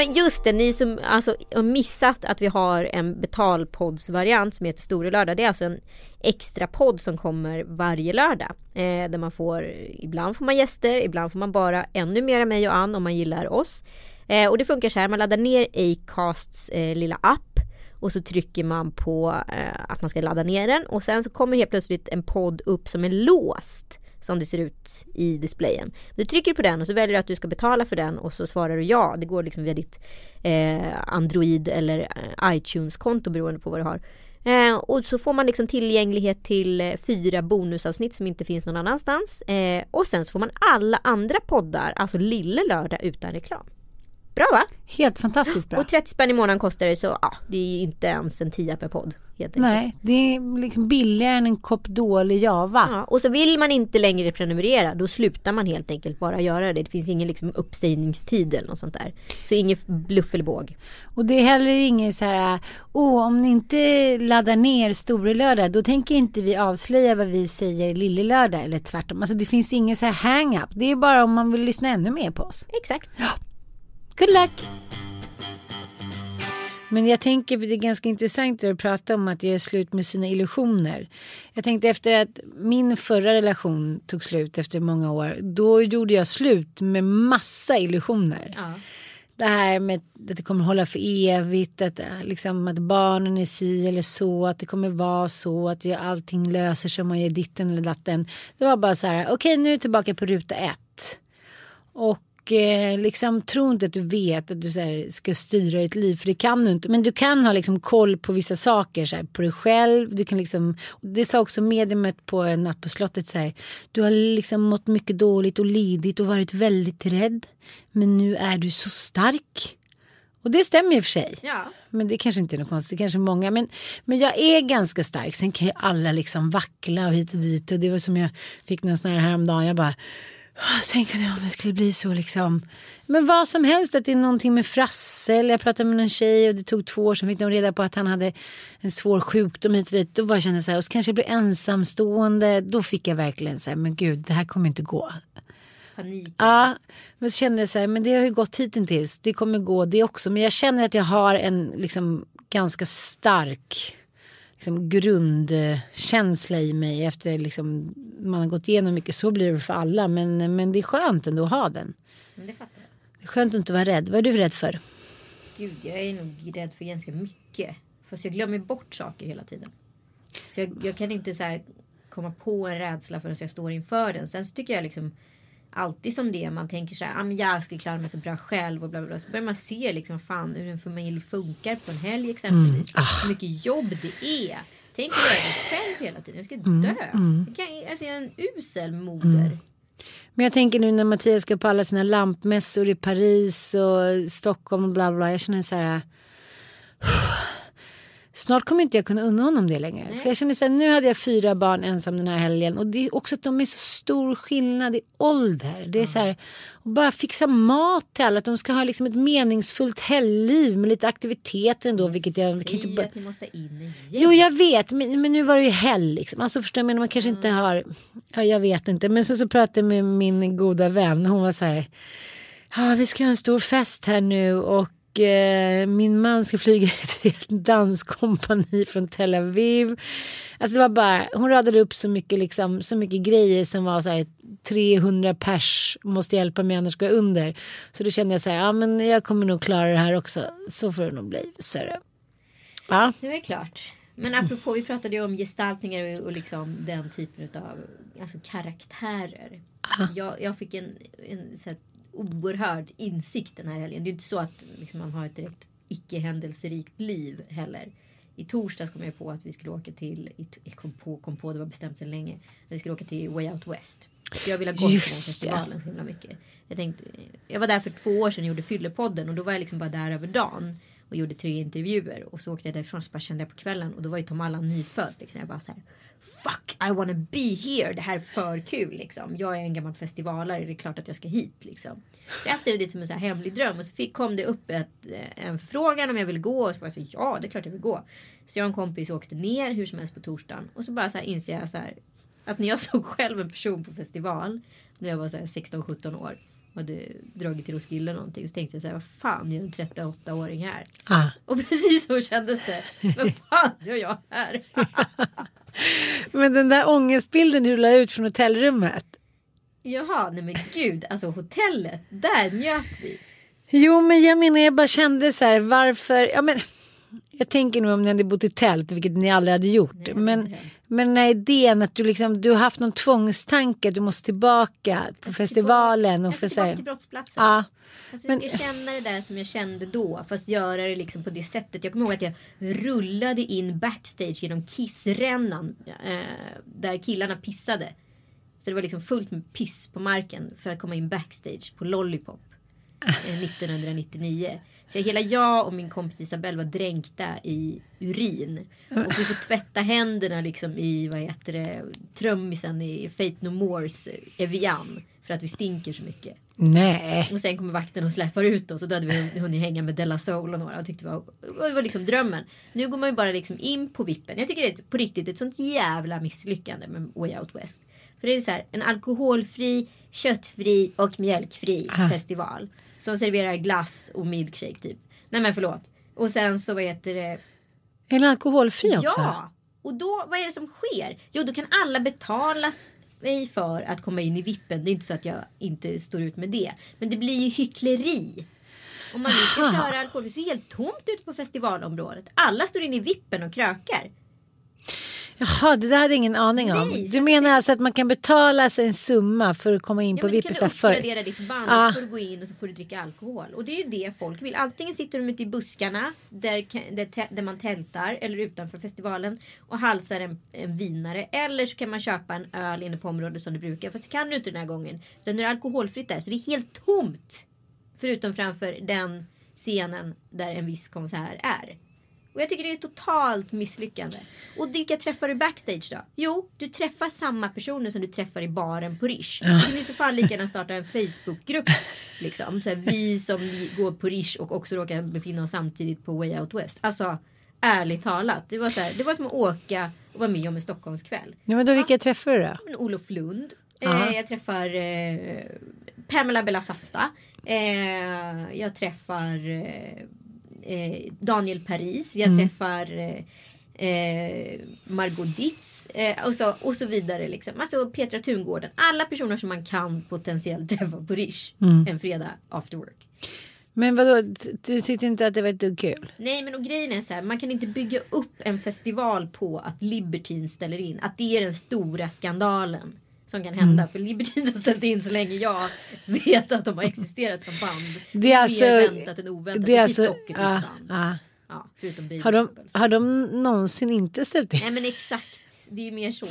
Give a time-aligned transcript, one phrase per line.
[0.05, 4.81] Men just det, ni som alltså, har missat att vi har en betalpoddsvariant som heter
[4.81, 5.37] Store lördag.
[5.37, 5.79] Det är alltså en
[6.19, 8.51] extra podd som kommer varje lördag.
[8.73, 12.47] Eh, där man får, ibland får man gäster, ibland får man bara ännu mer av
[12.47, 13.83] mig och Ann om man gillar oss.
[14.27, 17.59] Eh, och det funkar så här, man laddar ner Acasts eh, lilla app
[17.99, 21.29] och så trycker man på eh, att man ska ladda ner den och sen så
[21.29, 25.91] kommer helt plötsligt en podd upp som är låst som det ser ut i displayen.
[26.15, 28.33] Du trycker på den och så väljer du att du ska betala för den och
[28.33, 29.15] så svarar du ja.
[29.17, 29.99] Det går liksom via ditt
[30.43, 34.01] eh, Android eller eh, iTunes-konto beroende på vad du har.
[34.45, 38.77] Eh, och så får man liksom tillgänglighet till eh, fyra bonusavsnitt som inte finns någon
[38.77, 39.41] annanstans.
[39.41, 43.65] Eh, och sen så får man alla andra poddar, alltså Lille Lördag utan reklam.
[44.35, 44.63] Bra va?
[44.85, 45.79] Helt fantastiskt bra.
[45.79, 48.77] Och 30 spänn i månaden kostar det så ja, det är inte ens en tia
[48.77, 49.13] per podd.
[49.37, 49.73] Helt enkelt.
[49.73, 52.87] Nej, det är liksom billigare än en kopp dålig java.
[52.91, 56.73] Ja, och så vill man inte längre prenumerera då slutar man helt enkelt bara göra
[56.73, 56.83] det.
[56.83, 59.13] Det finns ingen liksom uppsägningstid eller något sånt där.
[59.43, 60.77] Så inget bluff eller båg.
[61.15, 62.59] Och det är heller inget så här,
[62.93, 67.95] åh om ni inte laddar ner Storelördag då tänker inte vi avslöja vad vi säger
[67.95, 69.21] Lillelördag eller tvärtom.
[69.21, 70.69] Alltså det finns ingen så här hang-up.
[70.75, 72.65] Det är bara om man vill lyssna ännu mer på oss.
[72.81, 73.09] Exakt.
[74.17, 74.51] Good luck!
[76.89, 80.05] Men jag tänker, det är ganska intressant det du pratar om att göra slut med
[80.05, 81.09] sina illusioner.
[81.53, 86.27] Jag tänkte efter att min förra relation tog slut efter många år, då gjorde jag
[86.27, 88.53] slut med massa illusioner.
[88.57, 88.73] Ja.
[89.35, 90.03] Det här med att
[90.37, 90.99] det kommer hålla för
[91.29, 95.85] evigt, att, liksom, att barnen är si eller så, att det kommer vara så, att
[95.85, 98.27] jag- allting löser sig om man gör ditten eller datten.
[98.57, 101.19] Det var bara så här, okej nu är jag tillbaka på ruta ett.
[101.93, 105.79] Och Och eh, liksom tro inte att du vet att du så här, ska styra
[105.79, 106.89] ditt liv för det kan du inte.
[106.89, 110.15] Men du kan ha liksom koll på vissa saker så här, på dig själv.
[110.15, 113.53] Du kan liksom, det sa också mediumet på en natt på slottet så här.
[113.91, 117.45] Du har liksom mått mycket dåligt och lidit och varit väldigt rädd.
[117.91, 119.77] Men nu är du så stark.
[120.43, 121.35] Och det stämmer i och för sig.
[121.41, 121.71] Ja.
[121.89, 123.51] Men det kanske inte är något konstigt, kanske många.
[123.51, 123.67] Men,
[124.05, 125.35] men jag är ganska stark.
[125.35, 127.71] Sen kan ju alla liksom vackla och hit och dit.
[127.71, 128.29] Och det var som jag
[128.65, 129.65] fick någon sån här häromdagen.
[129.65, 129.93] Jag bara, "Åh,
[130.91, 132.61] tänk om det skulle bli så liksom.
[133.05, 135.33] Men vad som helst, att det är någonting med Frasse.
[135.33, 137.73] Eller jag pratade med någon tjej och det tog två år sedan fick de reda
[137.73, 138.33] på att han hade
[138.79, 140.15] en svår sjukdom hit och dit.
[140.15, 142.61] Då bara kände jag så här, och så kanske jag blir ensamstående.
[142.61, 145.13] Då fick jag verkligen så här, men gud, det här kommer inte gå.
[145.95, 146.35] Panik.
[146.37, 146.77] Ja,
[147.19, 149.19] men så kände jag så här, men det har ju gått hittills.
[149.19, 150.29] Det kommer gå det också.
[150.29, 153.95] Men jag känner att jag har en liksom ganska stark
[154.53, 159.15] liksom, grundkänsla i mig efter liksom, man har gått igenom mycket.
[159.15, 160.07] Så blir det för alla.
[160.07, 161.93] Men, men det är skönt ändå att ha den.
[162.35, 162.83] Men det fattar jag.
[163.19, 164.09] Det är skönt att inte vara rädd.
[164.09, 164.79] Vad är du rädd för?
[165.57, 167.75] Gud, jag är nog rädd för ganska mycket.
[168.09, 169.71] Fast jag glömmer bort saker hela tiden.
[170.51, 171.59] Så jag, jag kan inte så
[172.09, 174.27] komma på en rädsla förrän jag står inför den.
[174.27, 175.11] Sen så tycker jag liksom
[175.69, 178.37] alltid som det man tänker så här, ah, men jag ska klara mig så bra
[178.37, 179.19] själv och bla bla bla.
[179.19, 182.93] Så börjar man se liksom fan hur en familj funkar på en helg exempelvis.
[183.23, 184.59] Hur mycket jobb det är.
[184.95, 186.37] Tänk göra det själv hela tiden.
[186.37, 186.95] Jag ska dö.
[187.47, 189.57] Jag, kan, alltså, jag är en usel moder.
[190.33, 194.83] Men jag tänker nu när Mattias ska på alla sina lampmässor i Paris och Stockholm
[194.83, 195.31] och bla bla.
[195.31, 196.01] Jag känner så här.
[198.35, 200.17] Snart kommer inte jag kunna unna honom det längre.
[200.17, 202.77] För jag känner så här, nu hade jag fyra barn ensam den här helgen.
[202.77, 205.85] Och det är också att de är så stor skillnad i ålder.
[205.87, 206.35] Det är så här,
[206.83, 208.37] bara fixa mat till alla.
[208.37, 212.07] Att de ska ha liksom ett meningsfullt helgliv med lite aktiviteter ändå.
[212.07, 213.05] Vilket jag kan inte bara...
[213.05, 213.93] att ni måste in igen.
[214.11, 216.41] Jo jag vet men, men nu var det ju helg liksom.
[216.41, 217.83] Alltså förstår jag men man kanske inte har.
[218.35, 219.09] Ja jag vet inte.
[219.09, 221.25] Men sen så pratade jag med min goda vän.
[221.25, 221.85] Hon var så här.
[222.75, 226.87] Ja vi ska ha en stor fest här nu och eh, min man ska flyga
[227.21, 229.99] till ett danskompani från Tel Aviv.
[230.57, 234.01] Alltså det var bara, hon radade upp så mycket liksom, så mycket grejer som var
[234.01, 234.25] så här
[234.63, 237.57] 300 pers måste hjälpa mig annars går jag under.
[237.91, 240.45] Så då kände jag så här, ja men jag kommer nog klara det här också.
[240.69, 241.51] Så får det nog bli.
[241.59, 241.99] Så det.
[242.89, 243.13] Ja.
[243.19, 243.93] Det är klart.
[244.15, 247.79] Men apropå, vi pratade ju om gestaltningar och, och liksom den typen av
[248.21, 249.61] alltså, karaktärer.
[250.15, 250.97] Jag, jag fick en,
[251.29, 251.77] en så här,
[252.13, 254.03] oerhörd insikt den här helgen.
[254.03, 257.91] Det är inte så att liksom, man har ett direkt icke händelserikt liv heller.
[258.35, 260.29] I torsdags kom jag på att vi skulle åka till,
[260.63, 262.39] jag kom på, kom på, det var bestämt sedan länge.
[262.67, 264.07] Vi skulle åka till Way Out West.
[264.47, 265.15] Jag ville ha gått på Just det.
[265.15, 266.37] festivalen så himla mycket.
[266.67, 267.03] Jag, tänkte,
[267.47, 269.79] jag var där för två år sedan och gjorde Fyllepodden och då var jag liksom
[269.79, 270.79] bara där över dagen.
[271.09, 273.93] Och gjorde tre intervjuer och så åkte jag därifrån så bara kände jag på kvällen
[273.93, 275.13] och då var ju Tom Allan nyfödd.
[275.19, 275.39] Liksom.
[275.39, 275.81] Jag bara så här,
[276.43, 277.93] Fuck I wanna be here.
[277.93, 279.35] Det här är för kul liksom.
[279.37, 280.65] Jag är en gammal festivalare.
[280.65, 282.01] Det är klart att jag ska hit liksom.
[282.27, 283.79] Så jag haft det lite som en så hemlig dröm.
[283.79, 286.69] Och så fick, kom det upp ett, eh, en förfrågan om jag ville gå.
[286.69, 288.03] Och så var jag så ja det är klart jag vill gå.
[288.45, 290.69] Så jag och en kompis åkte ner hur som helst på torsdagen.
[290.73, 291.93] Och så bara så här inser jag så här.
[292.45, 294.61] Att när jag såg själv en person på festival.
[294.97, 296.37] När jag var så här 16-17 år.
[296.73, 296.99] Och hade
[297.33, 298.47] dragit till Roskilde eller någonting.
[298.47, 298.95] Så tänkte jag så här.
[298.95, 300.83] Vad fan gör en 38-åring här?
[301.03, 301.27] Ah.
[301.45, 302.83] Och precis så kändes det.
[303.17, 304.61] Vad fan gör jag här?
[306.31, 309.05] Men den där ångestbilden du la ut från hotellrummet.
[309.83, 311.05] Jaha, nej men gud.
[311.09, 313.19] Alltså hotellet, där njöt vi.
[313.69, 316.27] Jo men jag menar jag bara kände så här varför.
[316.33, 316.59] Ja, men,
[317.31, 319.95] jag tänker nu om ni hade bott i tält vilket ni aldrig hade gjort.
[320.05, 320.55] Nej, men.
[320.87, 325.03] Men den här idén att du liksom du har haft någon tvångstanke du måste tillbaka
[325.21, 326.25] på festivalen.
[326.25, 327.43] Och Jag för ska tillbaka här, till brottsplatsen.
[327.43, 327.63] ja,
[328.11, 330.25] Alltså, jag Men- ska känna det där som jag kände då.
[330.29, 331.83] Fast göra det liksom på det sättet.
[331.83, 332.33] Jag kommer ihåg att jag
[332.85, 335.75] rullade in backstage genom kissrännan.
[336.05, 336.19] Eh,
[336.65, 337.89] där killarna pissade.
[338.59, 341.85] Så det var liksom fullt med piss på marken för att komma in backstage på
[341.85, 342.39] Lollipop.
[343.05, 344.59] Eh, 1999.
[344.93, 348.67] Så hela jag och min kompis Isabelle var dränkta i urin.
[348.89, 354.07] Och vi får tvätta händerna liksom i vad heter det, trummisen i Fate No Mores
[354.07, 355.03] eh, Evian.
[355.23, 356.37] För att vi stinker så mycket.
[356.55, 357.29] nej.
[357.31, 359.95] Och sen kommer vakten och släpper ut oss och då hade vi hunnit hänga med
[359.95, 361.23] Della Soul och några och tyckte det var,
[361.67, 362.43] det var liksom drömmen.
[362.73, 364.39] Nu går man ju bara liksom in på vippen.
[364.39, 367.83] Jag tycker det är på riktigt ett sånt jävla misslyckande med Way Out West.
[368.19, 372.69] För det är så här en alkoholfri, köttfri och mjölkfri festival.
[372.99, 374.97] Som serverar glass och milkshake typ.
[375.29, 375.81] Nej men förlåt.
[376.15, 377.39] Och sen så vad heter det.
[378.09, 379.13] Är den alkoholfri också?
[379.17, 379.53] Ja!
[379.81, 381.17] Och då, vad är det som sker?
[381.31, 382.89] Jo, då kan alla betalas
[383.19, 384.83] mig för att komma in i vippen.
[384.83, 386.73] Det är inte så att jag inte står ut med det.
[386.99, 388.45] Men det blir ju hyckleri.
[389.13, 390.23] Om man nu ska köra alkohol.
[390.23, 392.25] Det ser helt tomt ut på festivalområdet.
[392.33, 394.11] Alla står inne i vippen och krökar.
[395.37, 396.89] Jaha, det där hade jag ingen aning om.
[396.89, 400.15] Nej, du menar alltså att man kan betala sig en summa för att komma in
[400.17, 400.89] Ja, på men du kan för...
[400.89, 401.87] uppgradera ditt band Ja.
[401.87, 403.45] och så får du gå in och så får du dricka alkohol.
[403.55, 404.55] Och det är ju det folk vill.
[404.55, 406.65] Antingen sitter de ute i buskarna där,
[406.95, 411.23] där, där man tältar eller utanför festivalen och halsar en, en vinare.
[411.23, 413.89] Eller så kan man köpa en öl inne på området som du brukar.
[413.89, 415.01] Fast det kan du inte den här gången.
[415.21, 417.45] Utan nu är det alkoholfritt där så det är helt tomt.
[417.99, 419.25] Förutom framför den
[419.57, 421.77] scenen där en viss konsert är.
[422.33, 424.17] Och jag tycker det är totalt misslyckande.
[424.57, 425.97] Och vilka träffar du backstage då?
[426.15, 429.39] Jo, du träffar samma personer som du träffar i baren på Rish.
[429.41, 431.65] Du kan för fan lika gärna starta en Facebookgrupp.
[432.21, 432.61] Liksom.
[432.61, 436.39] Så här, vi som går på Rish och också råkar befinna oss samtidigt på Way
[436.39, 436.77] Out West.
[436.81, 437.17] Alltså,
[437.61, 438.49] ärligt talat.
[438.49, 441.35] Det var, så här, det var som att åka och vara med om en Stockholmskväll.
[441.45, 442.57] Ja, men då, vilka träffar du då?
[442.65, 443.53] Men Olof Lund.
[443.79, 444.09] Ja.
[444.09, 445.45] Eh, jag träffar eh,
[446.07, 447.09] Pamela Bella Fasta.
[447.45, 449.37] Eh, jag träffar
[450.65, 452.15] eh, Daniel Paris.
[452.15, 455.87] Jag träffar eh, eh, Margot Ditz.
[455.93, 457.27] Eh, och, så, och så vidare.
[457.27, 457.53] Liksom.
[457.57, 458.69] Alltså Petra Tungården.
[458.75, 461.53] Alla personer som man kan potentiellt träffa på Rish
[461.87, 463.07] en fredag after work.
[463.73, 464.21] Men vadå,
[464.65, 466.11] du tyckte inte att det var ett dugg kul?
[466.17, 469.59] Nej men och grejen är så här, man kan inte bygga upp en festival på
[469.59, 470.99] att Libertine ställer in.
[471.01, 472.93] Att det är den stora skandalen
[473.33, 473.87] som kan hända.
[473.87, 475.69] För Libertines har ställt in så länge jag
[476.05, 478.01] vet att de har existerat som band.
[478.11, 478.65] Det är alltså...
[478.65, 479.65] Mer väntat än oväntat.
[479.65, 480.05] Det är alltså...
[480.05, 480.37] dock ett
[481.49, 484.59] Ja, förutom Baby Har, de, har de någonsin inte ställt in?
[484.63, 485.39] Nej men exakt.
[485.69, 486.25] Det är mer så.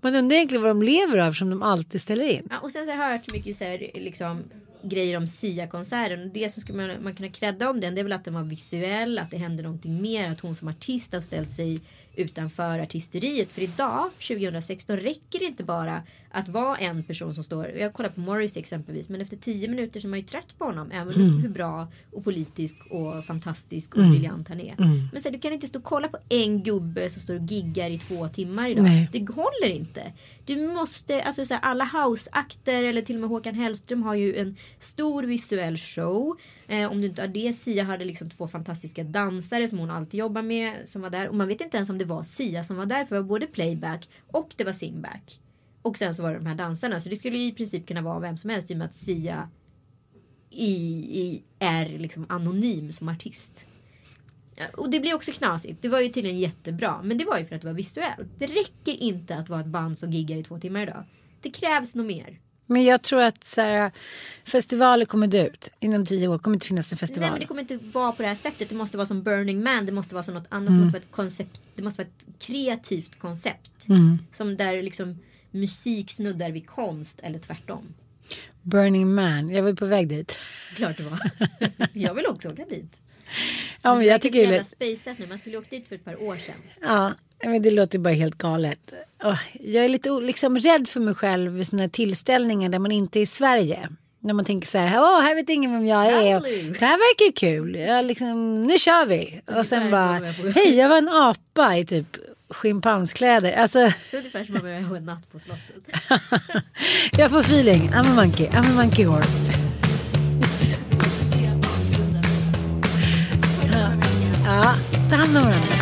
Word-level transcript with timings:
Man 0.00 0.14
undrar 0.14 0.36
egentligen 0.36 0.62
vad 0.62 0.70
de 0.70 0.82
lever 0.82 1.18
av 1.18 1.32
som 1.32 1.50
de 1.50 1.62
alltid 1.62 2.00
ställer 2.00 2.24
in. 2.24 2.46
Ja, 2.50 2.58
och 2.58 2.70
sen 2.70 2.86
så 2.86 2.92
har 2.92 3.02
jag 3.02 3.12
hört 3.12 3.26
så 3.30 3.36
mycket 3.36 3.56
så 3.56 3.64
här, 3.64 3.90
liksom, 3.94 4.44
grejer 4.82 5.16
om 5.16 5.26
Sia-konserten. 5.26 6.30
Det 6.34 6.52
som 6.52 6.62
skulle 6.62 6.86
man, 6.86 7.02
man 7.02 7.14
kunna 7.14 7.28
credda 7.28 7.70
om 7.70 7.80
den 7.80 7.94
det 7.94 8.00
är 8.00 8.02
väl 8.02 8.12
att 8.12 8.24
den 8.24 8.34
var 8.34 8.42
visuell, 8.42 9.18
att 9.18 9.30
det 9.30 9.36
hände 9.36 9.62
någonting 9.62 10.02
mer, 10.02 10.30
att 10.30 10.40
hon 10.40 10.54
som 10.54 10.68
artist 10.68 11.12
har 11.12 11.20
ställt 11.20 11.52
sig 11.52 11.80
utanför 12.16 12.78
artisteriet. 12.78 13.52
För 13.52 13.62
idag, 13.62 14.10
2016, 14.28 14.96
räcker 14.96 15.38
det 15.38 15.44
inte 15.44 15.64
bara 15.64 16.02
att 16.30 16.48
vara 16.48 16.76
en 16.76 17.02
person 17.02 17.34
som 17.34 17.44
står. 17.44 17.66
Jag 17.66 17.92
kollar 17.92 18.10
på 18.10 18.20
Morris 18.20 18.56
exempelvis, 18.56 19.08
men 19.08 19.20
efter 19.20 19.36
tio 19.36 19.68
minuter 19.68 20.00
så 20.00 20.06
är 20.06 20.10
man 20.10 20.18
ju 20.18 20.24
trött 20.24 20.58
på 20.58 20.64
honom. 20.64 20.90
Även 20.90 21.14
hur 21.14 21.48
bra 21.48 21.88
och 22.12 22.24
politisk 22.24 22.76
och 22.90 23.24
fantastisk 23.24 23.94
och 23.94 24.04
briljant 24.04 24.48
han 24.48 24.60
är. 24.60 24.74
Men 25.12 25.22
så 25.22 25.30
du 25.30 25.38
kan 25.38 25.52
inte 25.52 25.66
stå 25.66 25.78
och 25.78 25.84
kolla 25.84 26.08
på 26.08 26.18
en 26.28 26.62
gubbe 26.62 27.10
som 27.10 27.22
står 27.22 27.34
och 27.34 27.42
giggar 27.42 27.90
i 27.90 27.98
två 27.98 28.28
timmar 28.28 28.68
idag. 28.68 28.84
Nej. 28.84 29.08
Det 29.12 29.28
håller 29.28 29.68
inte. 29.68 30.12
Du 30.44 30.68
måste, 30.68 31.22
alltså 31.22 31.44
så 31.44 31.54
här, 31.54 31.60
alla 31.60 31.84
houseakter 31.84 32.84
eller 32.84 33.02
till 33.02 33.16
och 33.16 33.20
med 33.20 33.30
Håkan 33.30 33.54
Hellström 33.54 34.02
har 34.02 34.14
ju 34.14 34.36
en 34.36 34.56
stor 34.78 35.22
visuell 35.22 35.78
show. 35.78 36.36
Eh, 36.66 36.90
om 36.92 37.00
du 37.00 37.06
inte 37.06 37.22
har 37.22 37.28
det, 37.28 37.52
Sia 37.52 37.84
hade 37.84 38.04
liksom 38.04 38.30
två 38.30 38.48
fantastiska 38.48 39.04
dansare 39.04 39.68
som 39.68 39.78
hon 39.78 39.90
alltid 39.90 40.20
jobbar 40.20 40.42
med 40.42 40.88
som 40.88 41.02
var 41.02 41.10
där. 41.10 41.28
Och 41.28 41.34
man 41.34 41.48
vet 41.48 41.60
inte 41.60 41.76
ens 41.76 41.90
om 41.90 41.98
det 41.98 42.04
var 42.04 42.24
Sia 42.24 42.64
som 42.64 42.76
var 42.76 42.86
där 42.86 43.04
för 43.04 43.16
det 43.16 43.22
var 43.22 43.28
både 43.28 43.46
playback 43.46 44.08
och 44.26 44.54
det 44.56 44.64
var 44.64 44.72
singback. 44.72 45.40
Och 45.82 45.98
sen 45.98 46.14
så 46.14 46.22
var 46.22 46.30
det 46.30 46.38
de 46.38 46.46
här 46.46 46.54
dansarna. 46.54 47.00
Så 47.00 47.08
det 47.08 47.16
skulle 47.16 47.38
ju 47.38 47.46
i 47.46 47.52
princip 47.52 47.86
kunna 47.88 48.02
vara 48.02 48.20
vem 48.20 48.38
som 48.38 48.50
helst 48.50 48.70
i 48.70 48.74
och 48.74 48.78
med 48.78 48.84
att 48.84 48.94
Sia 48.94 49.48
i, 50.50 50.74
i, 51.20 51.42
är 51.58 51.98
liksom 51.98 52.26
anonym 52.28 52.92
som 52.92 53.08
artist. 53.08 53.66
Och 54.76 54.90
det 54.90 55.00
blir 55.00 55.14
också 55.14 55.32
knasigt. 55.32 55.82
Det 55.82 55.88
var 55.88 56.00
ju 56.00 56.08
tydligen 56.08 56.38
jättebra. 56.38 57.00
Men 57.02 57.18
det 57.18 57.24
var 57.24 57.38
ju 57.38 57.44
för 57.44 57.54
att 57.54 57.62
det 57.62 57.68
var 57.68 57.74
visuellt. 57.74 58.28
Det 58.38 58.46
räcker 58.46 58.92
inte 58.92 59.36
att 59.36 59.48
vara 59.48 59.60
ett 59.60 59.66
band 59.66 59.98
som 59.98 60.12
giggar 60.12 60.36
i 60.36 60.44
två 60.44 60.58
timmar 60.58 60.82
idag. 60.82 61.04
Det 61.40 61.50
krävs 61.50 61.94
nog 61.94 62.06
mer. 62.06 62.38
Men 62.66 62.84
jag 62.84 63.02
tror 63.02 63.22
att 63.22 63.44
så 63.44 63.60
här, 63.60 63.90
festivaler 64.44 65.04
kommer 65.04 65.26
dö 65.26 65.46
ut. 65.46 65.70
Inom 65.80 66.06
tio 66.06 66.28
år 66.28 66.38
kommer 66.38 66.56
inte 66.56 66.66
finnas 66.66 66.92
en 66.92 66.98
festival. 66.98 67.20
Nej 67.20 67.30
men 67.30 67.40
det 67.40 67.46
kommer 67.46 67.60
inte 67.60 67.78
vara 67.92 68.12
på 68.12 68.22
det 68.22 68.28
här 68.28 68.34
sättet. 68.34 68.68
Det 68.68 68.74
måste 68.74 68.96
vara 68.96 69.06
som 69.06 69.22
Burning 69.22 69.62
Man. 69.62 69.86
Det 69.86 69.92
måste 69.92 70.14
vara 70.14 70.22
som 70.22 70.34
något 70.34 70.46
annat. 70.48 70.68
Mm. 70.68 70.80
Det 70.80 70.84
måste 70.84 70.98
vara 70.98 71.02
ett 71.02 71.12
koncept. 71.12 71.60
Det 71.74 71.82
måste 71.82 72.02
vara 72.02 72.08
ett 72.08 72.42
kreativt 72.46 73.18
koncept. 73.18 73.88
Mm. 73.88 74.18
Som 74.32 74.56
där 74.56 74.82
liksom 74.82 75.18
musik 75.50 76.10
snuddar 76.10 76.50
vid 76.50 76.66
konst 76.66 77.20
eller 77.22 77.38
tvärtom. 77.38 77.94
Burning 78.62 79.14
Man, 79.14 79.50
jag 79.50 79.62
var 79.62 79.72
på 79.72 79.86
väg 79.86 80.08
dit. 80.08 80.38
Klart 80.76 80.96
det 80.96 81.02
var. 81.02 81.20
jag 81.92 82.14
vill 82.14 82.26
också 82.26 82.52
åka 82.52 82.64
dit. 82.64 83.01
Ja, 83.82 83.94
men 83.94 84.06
jag 84.06 84.20
tycker 84.22 84.46
det 84.46 84.56
är 84.56 84.64
spacet 84.94 85.18
nu. 85.18 85.26
Man 85.26 85.38
skulle 85.38 85.56
åkt 85.58 85.70
dit 85.70 85.88
för 85.88 85.94
ett 85.94 86.04
par 86.04 86.22
år 86.22 86.36
sedan. 86.36 86.54
ja, 86.82 87.14
men 87.44 87.62
det 87.62 87.70
låter 87.70 87.98
bara 87.98 88.14
helt 88.14 88.38
galet. 88.38 88.92
Jag 89.60 89.84
är 89.84 89.88
lite 89.88 90.10
liksom 90.10 90.58
rädd 90.58 90.88
för 90.88 91.00
mig 91.00 91.14
själv 91.14 91.52
vid 91.52 91.66
sådana 91.66 91.82
här 91.82 91.88
tillställningar 91.88 92.68
där 92.68 92.78
man 92.78 92.92
inte 92.92 93.18
är 93.18 93.22
i 93.22 93.26
Sverige. 93.26 93.88
När 94.20 94.34
man 94.34 94.44
tänker 94.44 94.68
så 94.68 94.78
här, 94.78 95.00
Åh, 95.00 95.20
här 95.20 95.34
vet 95.34 95.48
ingen 95.48 95.72
vem 95.72 95.86
jag 95.86 96.06
är. 96.06 96.34
Hallå. 96.34 96.46
Det 96.78 96.84
här 96.86 96.98
verkar 96.98 97.24
ju 97.24 97.32
kul. 97.32 97.74
Jag 97.74 98.04
liksom, 98.04 98.62
nu 98.66 98.78
kör 98.78 99.06
vi. 99.06 99.40
Och 99.46 99.66
sen 99.66 99.90
bara, 99.90 100.20
jag 100.44 100.52
hej 100.52 100.74
jag 100.74 100.88
var 100.88 100.98
en 100.98 101.08
apa 101.08 101.76
i 101.76 101.86
typ 101.86 102.16
schimpanskläder. 102.48 103.52
Alltså, 103.52 103.78
Det 103.78 104.16
är 104.16 104.18
ungefär 104.18 104.44
som 104.44 104.56
att 104.56 104.62
vara 104.62 104.72
en 104.72 105.04
natt 105.04 105.32
på 105.32 105.38
slottet. 105.38 105.94
jag 107.18 107.30
får 107.30 107.40
feeling. 107.40 107.90
I'm 107.90 108.10
a 108.12 108.14
monkey. 108.14 108.46
I'm 108.46 108.70
a 108.70 108.74
monkey 108.74 109.04
whore. 109.04 109.41
Ja, 114.52 114.74
ta 115.08 115.81